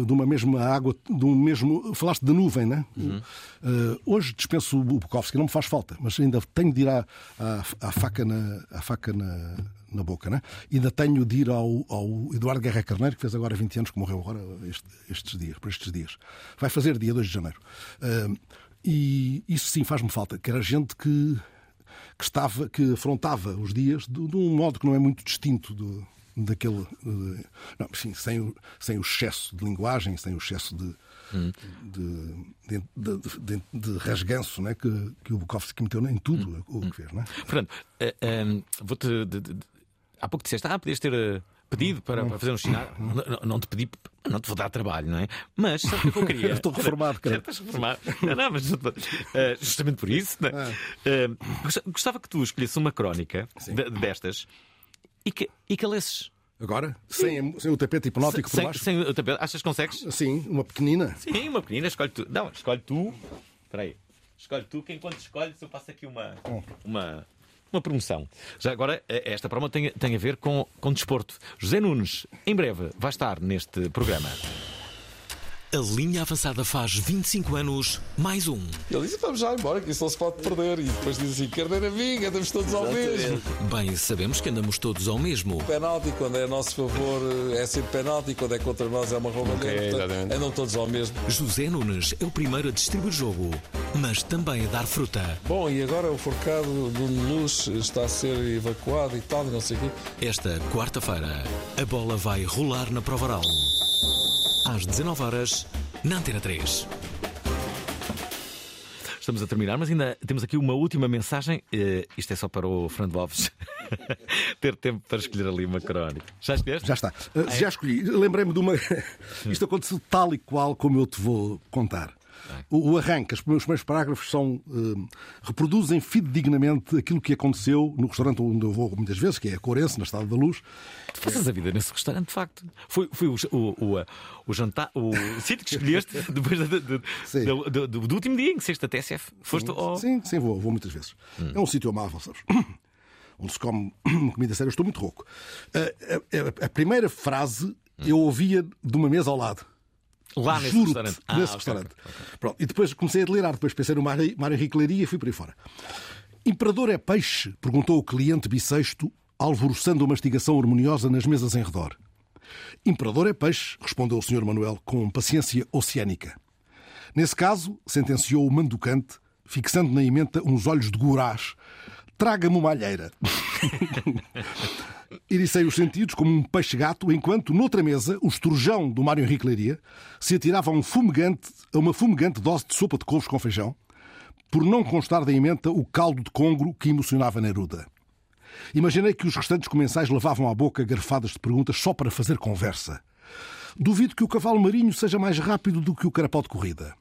de 0.07 0.11
uma 0.11 0.25
mesma 0.25 0.63
água, 0.65 0.97
de 1.07 1.25
um 1.25 1.35
mesmo. 1.35 1.95
Falaste 1.95 2.25
de 2.25 2.33
nuvem, 2.33 2.65
né? 2.65 2.83
Uhum. 2.97 3.21
Uh, 3.63 4.01
hoje 4.07 4.33
dispenso 4.33 4.81
o 4.81 4.83
Bukowski, 4.83 5.37
não 5.37 5.45
me 5.45 5.51
faz 5.51 5.67
falta, 5.67 5.99
mas 6.01 6.19
ainda 6.19 6.41
tenho 6.55 6.73
de 6.73 6.81
ir 6.81 6.89
à, 6.89 7.07
à, 7.39 7.65
à 7.89 7.93
faca, 7.93 8.25
na, 8.25 8.65
à 8.71 8.81
faca 8.81 9.13
na, 9.13 9.57
na 9.93 10.03
boca, 10.03 10.31
né? 10.31 10.41
Ainda 10.73 10.91
tenho 10.91 11.27
de 11.27 11.37
ir 11.37 11.51
ao, 11.51 11.85
ao 11.91 12.35
Eduardo 12.35 12.63
Guerra 12.63 12.83
Carneiro, 12.83 13.17
que 13.17 13.21
fez 13.21 13.35
agora 13.35 13.55
20 13.55 13.81
anos, 13.81 13.91
que 13.91 13.99
morreu 13.99 14.21
agora 14.21 14.41
este, 14.67 14.89
estes 15.11 15.39
dias, 15.39 15.59
por 15.59 15.69
estes 15.69 15.93
dias. 15.93 16.17
Vai 16.59 16.71
fazer 16.71 16.99
dia 16.99 17.13
2 17.13 17.27
de 17.27 17.33
janeiro. 17.33 17.61
Uh, 18.01 18.35
e 18.83 19.45
isso 19.47 19.69
sim 19.69 19.85
faz-me 19.85 20.09
falta, 20.09 20.39
que 20.39 20.51
era 20.51 20.63
gente 20.63 20.97
que, 20.97 21.39
que, 22.19 22.25
estava, 22.25 22.67
que 22.69 22.95
afrontava 22.95 23.51
os 23.51 23.75
dias 23.75 24.07
de, 24.09 24.27
de 24.27 24.37
um 24.37 24.57
modo 24.57 24.81
que 24.81 24.87
não 24.87 24.95
é 24.95 24.99
muito 24.99 25.23
distinto 25.23 25.75
do, 25.75 26.07
daquele. 26.37 26.87
Uh, 27.05 27.45
não, 27.79 27.89
enfim, 27.93 28.15
sem, 28.15 28.41
o, 28.41 28.55
sem 28.79 28.99
o 28.99 29.01
excesso 29.01 29.55
de 29.57 29.65
linguagem, 29.65 30.17
sem 30.17 30.35
o 30.35 30.39
excesso 30.39 30.77
de. 30.77 30.95
Hum. 31.35 31.53
De, 31.83 32.83
de, 32.97 33.19
de, 33.41 33.63
de, 33.73 33.99
rasganço 33.99 34.61
né, 34.63 34.75
que, 34.75 35.13
que 35.25 35.33
o 35.33 35.39
Bukowski 35.39 35.83
meteu 35.83 36.07
em 36.07 36.19
tudo 36.19 36.65
hum. 36.69 36.79
o 36.79 36.91
que 36.91 36.97
fez. 36.97 37.13
Né? 37.13 37.25
Fernando, 37.47 37.69
uh, 37.69 38.27
um, 38.47 38.63
vou-te. 38.83 39.09
Há 40.21 40.29
pouco 40.29 40.45
disseste, 40.45 40.67
ah, 40.67 40.79
podias 40.79 40.99
ter 40.99 41.13
eh, 41.13 41.43
pedido 41.69 42.01
para, 42.01 42.25
para 42.25 42.39
fazer 42.39 42.53
um 42.53 42.57
sinal. 42.57 42.95
Não, 42.99 43.41
não, 43.45 43.61
te 43.61 43.67
pedi, 43.67 43.91
não 44.27 44.41
te 44.41 44.47
vou 44.47 44.57
dar 44.57 44.71
trabalho, 44.71 45.11
não 45.11 45.19
é? 45.19 45.29
Mas 45.55 45.83
sabe 45.83 46.09
o 46.09 46.13
que 46.13 46.19
eu 46.19 46.25
queria? 46.27 46.53
Estou 46.53 46.73
reformado, 46.73 47.21
cara. 47.21 47.37
Estás 47.37 47.59
reformado. 47.59 48.01
Não, 48.23 48.35
não, 48.35 48.51
mas 48.51 48.73
uh, 48.73 48.79
justamente 49.61 49.97
por 49.97 50.09
isso, 50.09 50.39
não 50.41 50.49
é? 50.49 50.69
uh, 51.27 51.37
gostava 51.91 52.19
que 52.19 52.29
tu 52.29 52.43
escolhesses 52.43 52.77
uma 52.77 52.91
crónica 52.91 53.47
de, 53.67 53.91
destas 53.91 54.47
e 55.25 55.33
que, 55.33 55.49
e. 55.69 55.77
Agora? 56.61 56.97
Sem, 57.09 57.59
sem 57.59 57.71
o 57.71 57.77
tapete 57.77 58.09
hipnótico 58.09 58.49
sem, 58.49 58.61
por 58.61 58.67
baixo? 58.67 58.85
Sem 58.85 59.01
o 59.01 59.15
tapete. 59.15 59.39
Achas 59.41 59.61
que 59.61 59.69
consegues? 59.69 60.07
Sim, 60.11 60.45
uma 60.49 60.65
pequenina. 60.65 61.15
Sim, 61.17 61.49
uma 61.49 61.61
pequenina. 61.61 61.89
Escolhe 61.89 62.11
tu. 62.11 62.27
Não, 62.31 62.49
escolhe 62.51 62.81
tu. 62.81 63.13
Espera 63.65 63.83
aí. 63.83 63.97
Escolhe 64.37 64.65
tu, 64.65 64.83
que 64.83 64.93
enquanto 64.93 65.19
escolhes 65.19 65.61
eu 65.61 65.69
passo 65.69 65.91
aqui 65.91 66.07
uma, 66.07 66.35
uma, 66.85 67.27
uma 67.73 67.81
promoção. 67.81 68.29
Já 68.59 68.73
agora, 68.73 69.03
eh, 69.09 69.33
esta 69.33 69.49
promo 69.49 69.69
tem, 69.69 69.91
tem 69.93 70.15
a 70.15 70.19
ver 70.19 70.37
com, 70.37 70.67
com 70.81 70.93
desporto. 70.93 71.39
José 71.59 71.81
Nunes, 71.81 72.27
em 72.47 72.55
breve, 72.55 72.91
vai 72.99 73.11
estar 73.11 73.41
neste 73.41 73.89
programa. 73.91 74.29
A 75.75 75.79
linha 75.79 76.23
avançada 76.23 76.65
faz 76.65 76.95
25 76.95 77.57
anos, 77.57 78.01
mais 78.17 78.47
um. 78.47 78.61
Ele 78.89 79.01
disse: 79.01 79.19
vamos 79.21 79.41
já 79.41 79.53
embora, 79.55 79.81
que 79.81 79.91
isso 79.91 80.05
não 80.05 80.09
se 80.09 80.17
pode 80.17 80.41
perder. 80.41 80.79
E 80.79 80.85
depois 80.85 81.19
diz 81.19 81.33
assim: 81.33 81.49
carneira 81.49 81.89
amiga, 81.89 82.29
andamos 82.29 82.53
todos 82.53 82.73
ao 82.73 82.85
mesmo. 82.93 83.43
Bem, 83.69 83.97
sabemos 83.97 84.41
que 84.41 84.51
andamos 84.51 84.79
todos 84.79 85.09
ao 85.09 85.19
mesmo. 85.19 85.59
Penalti, 85.65 86.13
quando 86.17 86.37
é 86.37 86.45
a 86.45 86.47
nosso 86.47 86.77
favor, 86.77 87.21
é 87.57 87.67
sempre 87.67 87.91
penalti, 87.91 88.37
quando 88.37 88.55
é 88.55 88.59
contra 88.61 88.89
nós, 88.89 89.11
é 89.11 89.17
uma 89.17 89.33
roubalheira. 89.33 90.05
Okay, 90.05 90.37
andam 90.37 90.53
todos 90.53 90.77
ao 90.77 90.87
mesmo. 90.87 91.17
José 91.29 91.69
Nunes 91.69 92.15
é 92.21 92.25
o 92.25 92.31
primeiro 92.31 92.69
a 92.69 92.71
distribuir 92.71 93.13
jogo, 93.13 93.51
mas 93.97 94.23
também 94.23 94.67
a 94.67 94.69
dar 94.69 94.87
fruta. 94.87 95.41
Bom, 95.49 95.69
e 95.69 95.83
agora 95.83 96.09
o 96.09 96.17
forcado 96.17 96.89
do 96.91 97.33
Luz 97.33 97.67
está 97.67 98.05
a 98.05 98.09
ser 98.09 98.39
evacuado 98.39 99.17
e 99.17 99.21
tal, 99.23 99.45
e 99.45 99.51
não 99.51 99.61
sei 99.61 99.77
o 99.77 99.81
quê. 99.81 99.91
Esta 100.25 100.57
quarta-feira, 100.73 101.43
a 101.77 101.85
bola 101.85 102.17
vai 102.17 102.45
rolar 102.45 102.93
na 102.93 103.03
Provaral 103.03 103.43
às 104.67 104.87
19 104.87 105.23
horas 105.23 105.67
na 106.03 106.17
Antena 106.17 106.41
3. 106.41 106.89
Estamos 109.21 109.43
a 109.43 109.47
terminar, 109.47 109.79
mas 109.79 109.91
ainda 109.91 110.19
temos 110.27 110.43
aqui 110.43 110.57
uma 110.57 110.75
última 110.75 111.09
mensagem. 111.09 111.63
Uh, 111.73 112.07
isto 112.17 112.33
é 112.33 112.37
só 112.37 112.49
para 112.49 112.67
o 112.67 112.89
Fernando 112.89 113.19
Alves 113.19 113.51
ter 114.61 114.77
tempo 114.77 115.03
para 115.09 115.19
escolher 115.19 115.47
ali 115.47 115.65
uma 115.65 115.81
crónica. 115.81 116.27
Já 116.41 116.55
escolheste? 116.55 116.87
Já 116.87 116.95
está. 116.95 117.13
Uh? 117.35 117.51
Já 117.59 117.69
escolhi. 117.69 118.03
Lembrei-me 118.03 118.53
de 118.53 118.59
uma. 118.59 118.75
isto 119.47 119.65
aconteceu 119.65 120.01
tal 120.11 120.35
e 120.35 120.39
qual 120.39 120.77
como 120.77 120.99
eu 120.99 121.07
te 121.07 121.21
vou 121.21 121.61
contar. 121.71 122.13
O, 122.71 122.93
o 122.93 122.99
arranque, 122.99 123.35
os 123.35 123.41
primeiros 123.41 123.85
parágrafos 123.85 124.31
são, 124.31 124.61
uh, 124.67 125.09
reproduzem 125.43 126.01
fidedignamente 126.01 126.97
aquilo 126.97 127.21
que 127.21 127.33
aconteceu 127.33 127.95
no 127.97 128.07
restaurante 128.07 128.43
onde 128.43 128.65
eu 128.65 128.73
vou 128.73 128.93
muitas 128.97 129.19
vezes, 129.19 129.39
que 129.39 129.49
é 129.49 129.55
a 129.55 129.59
Corense, 129.59 129.99
na 129.99 130.05
Estrada 130.05 130.27
da 130.27 130.37
Luz. 130.37 130.63
Tu 131.13 131.21
passas 131.21 131.47
a 131.49 131.53
vida 131.53 131.73
nesse 131.73 131.93
restaurante, 131.93 132.29
de 132.29 132.33
facto. 132.33 132.65
Foi, 132.89 133.09
foi 133.13 133.29
o, 133.29 133.37
o, 133.51 133.97
o, 133.97 134.05
o 134.47 134.55
jantar, 134.55 134.91
o 134.95 135.13
sítio 135.41 135.65
que 135.65 135.75
escolheste 135.75 136.33
depois 136.33 136.59
do, 136.59 136.81
do, 136.81 137.03
do, 137.71 137.89
do, 137.89 138.09
do, 138.09 138.15
último 138.15 138.37
dia 138.37 138.51
em 138.51 138.59
que 138.59 138.75
da 138.79 138.89
TSF. 138.89 139.33
Foste 139.43 139.67
sim, 139.67 139.73
ao... 139.77 139.97
sim, 139.97 140.23
sim, 140.25 140.39
vou, 140.39 140.59
vou 140.59 140.71
muitas 140.71 140.93
vezes. 140.93 141.15
Hum. 141.41 141.53
É 141.55 141.61
um 141.61 141.67
sítio 141.67 141.91
amável, 141.91 142.21
sabes? 142.21 142.43
Onde 143.39 143.53
se 143.53 143.59
come 143.59 143.93
comida 144.35 144.55
séria. 144.55 144.69
estou 144.69 144.85
muito 144.85 145.01
rouco. 145.01 145.25
A, 145.75 145.79
a, 145.79 146.65
a, 146.65 146.67
a 146.67 146.69
primeira 146.69 147.09
frase 147.09 147.67
hum. 147.67 148.05
eu 148.07 148.19
ouvia 148.19 148.63
de 148.63 148.97
uma 148.97 149.09
mesa 149.09 149.31
ao 149.31 149.37
lado. 149.37 149.67
Lá 150.37 150.61
nesse 150.61 150.79
restaurante. 150.79 151.19
Ah, 151.29 151.39
nesse 151.39 151.55
restaurante. 151.55 151.87
Okay, 151.87 152.05
okay. 152.05 152.39
Pronto. 152.41 152.57
E 152.59 152.67
depois 152.67 152.93
comecei 152.93 153.23
a 153.23 153.25
delirar. 153.25 153.53
Depois 153.53 153.75
pensei 153.75 153.95
no 153.95 154.03
Mário 154.03 154.35
Henrique 154.53 154.77
Leiria 154.77 155.05
e 155.05 155.07
fui 155.07 155.19
por 155.19 155.27
aí 155.27 155.33
fora. 155.33 155.55
Imperador 156.45 156.91
é 156.91 156.99
peixe? 156.99 157.55
perguntou 157.61 157.99
o 157.99 158.03
cliente 158.03 158.49
bissexto, 158.49 159.11
alvoroçando 159.39 160.05
uma 160.05 160.11
mastigação 160.11 160.59
harmoniosa 160.59 161.09
nas 161.09 161.25
mesas 161.25 161.55
em 161.55 161.63
redor. 161.63 161.97
Imperador 162.85 163.27
é 163.27 163.33
peixe, 163.33 163.79
respondeu 163.81 164.19
o 164.19 164.23
Sr. 164.23 164.45
Manuel 164.45 164.79
com 164.85 165.09
paciência 165.09 165.67
oceânica. 165.73 166.39
Nesse 167.15 167.35
caso, 167.35 167.79
sentenciou 167.87 168.47
o 168.47 168.53
manducante, 168.53 169.19
fixando 169.47 169.93
na 169.93 170.03
emenda 170.03 170.43
uns 170.45 170.67
olhos 170.67 170.91
de 170.91 170.99
gorás, 170.99 171.55
traga-me 172.19 172.57
uma 172.57 172.71
alheira. 172.71 173.11
Ericei 175.31 175.65
os 175.65 175.75
sentidos 175.75 176.15
como 176.15 176.31
um 176.31 176.43
peixe-gato, 176.43 177.11
enquanto, 177.13 177.55
noutra 177.55 177.83
mesa, 177.83 178.19
o 178.23 178.29
esturjão 178.29 178.91
do 178.91 179.03
Mário 179.03 179.25
Henrique 179.25 179.47
Leiria 179.47 179.79
se 180.21 180.35
atirava 180.35 180.71
a, 180.71 180.75
um 180.75 180.83
fumegante, 180.83 181.51
a 181.73 181.79
uma 181.79 181.93
fumegante 181.93 182.41
dose 182.41 182.65
de 182.67 182.75
sopa 182.75 182.99
de 182.99 183.05
couves 183.05 183.29
com 183.29 183.39
feijão, 183.39 183.75
por 184.51 184.65
não 184.65 184.85
constar 184.85 185.25
da 185.25 185.33
emenda 185.33 185.71
o 185.71 185.85
caldo 185.85 186.23
de 186.23 186.31
congro 186.31 186.75
que 186.75 186.89
emocionava 186.89 187.41
Neruda. 187.41 187.87
Imaginei 188.75 189.13
que 189.13 189.27
os 189.27 189.35
restantes 189.35 189.69
comensais 189.69 190.09
lavavam 190.09 190.49
à 190.49 190.55
boca 190.55 190.85
garfadas 190.85 191.33
de 191.33 191.39
perguntas 191.39 191.77
só 191.77 191.93
para 191.93 192.11
fazer 192.11 192.39
conversa. 192.39 193.01
Duvido 193.77 194.15
que 194.15 194.23
o 194.23 194.29
cavalo 194.29 194.61
marinho 194.61 194.93
seja 194.93 195.19
mais 195.19 195.39
rápido 195.39 195.81
do 195.81 195.95
que 195.95 196.07
o 196.07 196.11
carapau 196.11 196.43
de 196.43 196.49
corrida. 196.49 196.95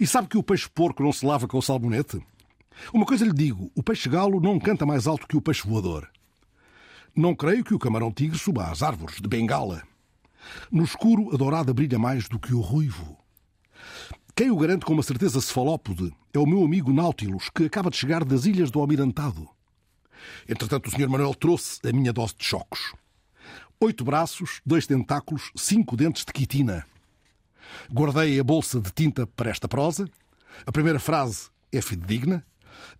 E 0.00 0.06
sabe 0.06 0.28
que 0.28 0.38
o 0.38 0.42
peixe-porco 0.42 1.02
não 1.02 1.12
se 1.12 1.26
lava 1.26 1.46
com 1.46 1.58
o 1.58 1.62
salmonete? 1.62 2.20
Uma 2.92 3.04
coisa 3.04 3.24
lhe 3.24 3.32
digo: 3.32 3.70
o 3.74 3.82
peixe-galo 3.82 4.40
não 4.40 4.58
canta 4.58 4.86
mais 4.86 5.06
alto 5.06 5.26
que 5.26 5.36
o 5.36 5.42
peixe 5.42 5.68
voador. 5.68 6.08
Não 7.14 7.34
creio 7.34 7.62
que 7.62 7.74
o 7.74 7.78
camarão-tigre 7.78 8.38
suba 8.38 8.70
às 8.70 8.82
árvores 8.82 9.20
de 9.20 9.28
Bengala. 9.28 9.82
No 10.70 10.82
escuro, 10.82 11.32
a 11.34 11.36
dourada 11.36 11.72
brilha 11.74 11.98
mais 11.98 12.26
do 12.26 12.38
que 12.38 12.54
o 12.54 12.60
ruivo. 12.60 13.18
Quem 14.34 14.50
o 14.50 14.56
garante 14.56 14.86
com 14.86 14.94
uma 14.94 15.02
certeza 15.02 15.40
cefalópode 15.40 16.10
é 16.32 16.38
o 16.38 16.46
meu 16.46 16.64
amigo 16.64 16.90
Nautilus, 16.90 17.50
que 17.50 17.64
acaba 17.64 17.90
de 17.90 17.98
chegar 17.98 18.24
das 18.24 18.46
Ilhas 18.46 18.70
do 18.70 18.80
Almirantado. 18.80 19.46
Entretanto, 20.48 20.86
o 20.86 20.90
Sr. 20.90 21.08
Manuel 21.08 21.34
trouxe 21.34 21.86
a 21.86 21.92
minha 21.92 22.14
dose 22.14 22.34
de 22.38 22.44
chocos. 22.44 22.94
Oito 23.78 24.04
braços, 24.04 24.62
dois 24.64 24.86
tentáculos, 24.86 25.50
cinco 25.54 25.96
dentes 25.96 26.24
de 26.24 26.32
quitina. 26.32 26.86
Guardei 27.92 28.40
a 28.40 28.44
bolsa 28.44 28.80
de 28.80 28.90
tinta 28.90 29.26
para 29.26 29.50
esta 29.50 29.68
prosa. 29.68 30.08
A 30.64 30.72
primeira 30.72 30.98
frase 30.98 31.50
é 31.70 31.82
fidedigna. 31.82 32.42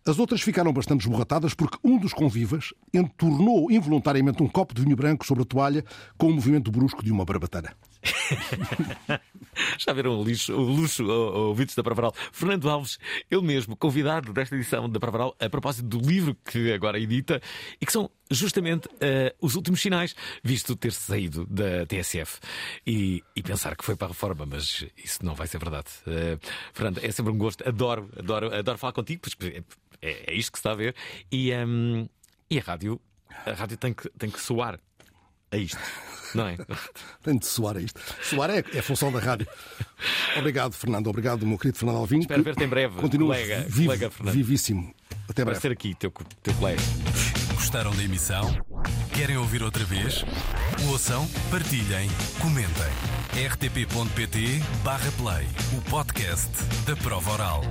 As 0.07 0.19
outras 0.19 0.41
ficaram 0.41 0.73
bastante 0.73 1.03
esborratadas 1.03 1.55
porque 1.55 1.79
um 1.85 1.99
dos 1.99 2.13
convivas 2.13 2.73
entornou 2.93 3.71
involuntariamente 3.71 4.43
um 4.43 4.49
copo 4.49 4.75
de 4.75 4.83
vinho 4.83 4.97
branco 4.97 5.27
sobre 5.27 5.43
a 5.43 5.47
toalha 5.47 5.85
com 6.17 6.29
o 6.29 6.35
movimento 6.35 6.71
brusco 6.71 7.05
de 7.05 7.13
uma 7.13 7.25
barbatana. 7.25 7.75
Já 9.79 9.93
viram 9.93 10.19
o, 10.19 10.25
lixo, 10.25 10.55
o 10.55 10.61
luxo, 10.61 11.05
ouvintes 11.05 11.75
da 11.75 11.83
Pravaral? 11.83 12.15
Fernando 12.33 12.69
Alves, 12.69 12.99
ele 13.31 13.43
mesmo, 13.43 13.77
convidado 13.77 14.33
desta 14.33 14.57
edição 14.57 14.89
da 14.89 14.99
Pravaral, 14.99 15.37
a 15.39 15.49
propósito 15.49 15.87
do 15.87 15.99
livro 15.99 16.37
que 16.45 16.73
agora 16.73 16.99
edita 16.99 17.41
e 17.81 17.87
que 17.87 17.93
são 17.93 18.11
justamente 18.31 18.87
uh, 18.87 19.35
os 19.41 19.55
últimos 19.55 19.81
sinais, 19.81 20.17
visto 20.43 20.75
ter 20.75 20.93
saído 20.93 21.47
da 21.47 21.87
TSF 21.87 22.41
e, 22.87 23.23
e, 23.37 23.43
pensar 23.43 23.77
que 23.77 23.85
foi 23.85 23.95
para 23.95 24.07
a 24.07 24.11
reforma, 24.11 24.47
mas 24.47 24.87
isso 24.97 25.25
não 25.25 25.35
vai 25.35 25.47
ser 25.47 25.59
verdade. 25.59 25.89
Uh, 26.07 26.39
Fernando, 26.73 27.01
é 27.03 27.11
sempre 27.11 27.33
um 27.33 27.39
gosto, 27.39 27.67
adoro, 27.69 28.11
adoro, 28.19 28.55
adoro 28.55 28.79
falar 28.79 28.93
contigo, 28.93 29.21
porque 29.21 29.63
é, 30.01 30.33
é 30.33 30.35
isto 30.35 30.51
que 30.53 30.59
se 30.59 30.61
está 30.61 30.73
a 30.73 30.75
ver. 30.75 30.95
E, 31.31 31.53
um, 31.55 32.09
e 32.51 32.59
a 32.59 32.63
rádio, 32.63 33.01
a 33.47 33.53
rádio 33.53 33.77
tem 33.77 33.93
que, 33.93 34.09
tem 34.11 34.31
que 34.31 34.41
soar 34.41 34.81
a 35.53 35.57
isto. 35.57 35.79
Não 36.35 36.47
é? 36.49 36.57
Tem 37.23 37.37
de 37.39 37.45
soar 37.47 37.77
a 37.77 37.81
isto. 37.81 38.01
Soar 38.23 38.51
é, 38.51 38.65
é 38.73 38.79
a 38.79 38.83
função 38.83 39.13
da 39.13 39.19
rádio. 39.21 39.47
Obrigado, 40.37 40.73
Fernando. 40.73 41.09
Obrigado, 41.09 41.47
meu 41.47 41.59
querido 41.59 41.79
Fernando 41.79 41.99
Alvim. 41.99 42.21
Espero 42.21 42.43
ver-te 42.43 42.65
em 42.65 42.69
breve. 42.69 42.97
Continua 43.01 43.35
colega, 43.35 43.65
vivo, 43.69 43.85
colega 43.85 44.11
Fernando. 44.11 44.35
vivíssimo. 44.35 44.95
Até 45.29 45.45
breve. 45.45 45.61
Para 45.61 45.61
ser 45.61 45.71
aqui, 45.73 45.95
teu, 45.95 46.11
teu 46.43 46.55
colega. 46.55 46.81
Gostaram 47.55 47.95
da 47.95 48.03
emissão? 48.03 48.57
Querem 49.15 49.37
ouvir 49.37 49.63
outra 49.63 49.85
vez? 49.85 50.25
Ouçam, 50.89 51.29
partilhem, 51.51 52.09
comentem. 52.41 52.93
rtp.pt/play 53.51 55.47
o 55.77 55.83
podcast 55.91 56.51
da 56.87 56.97
prova 56.97 57.31
oral. 57.33 57.63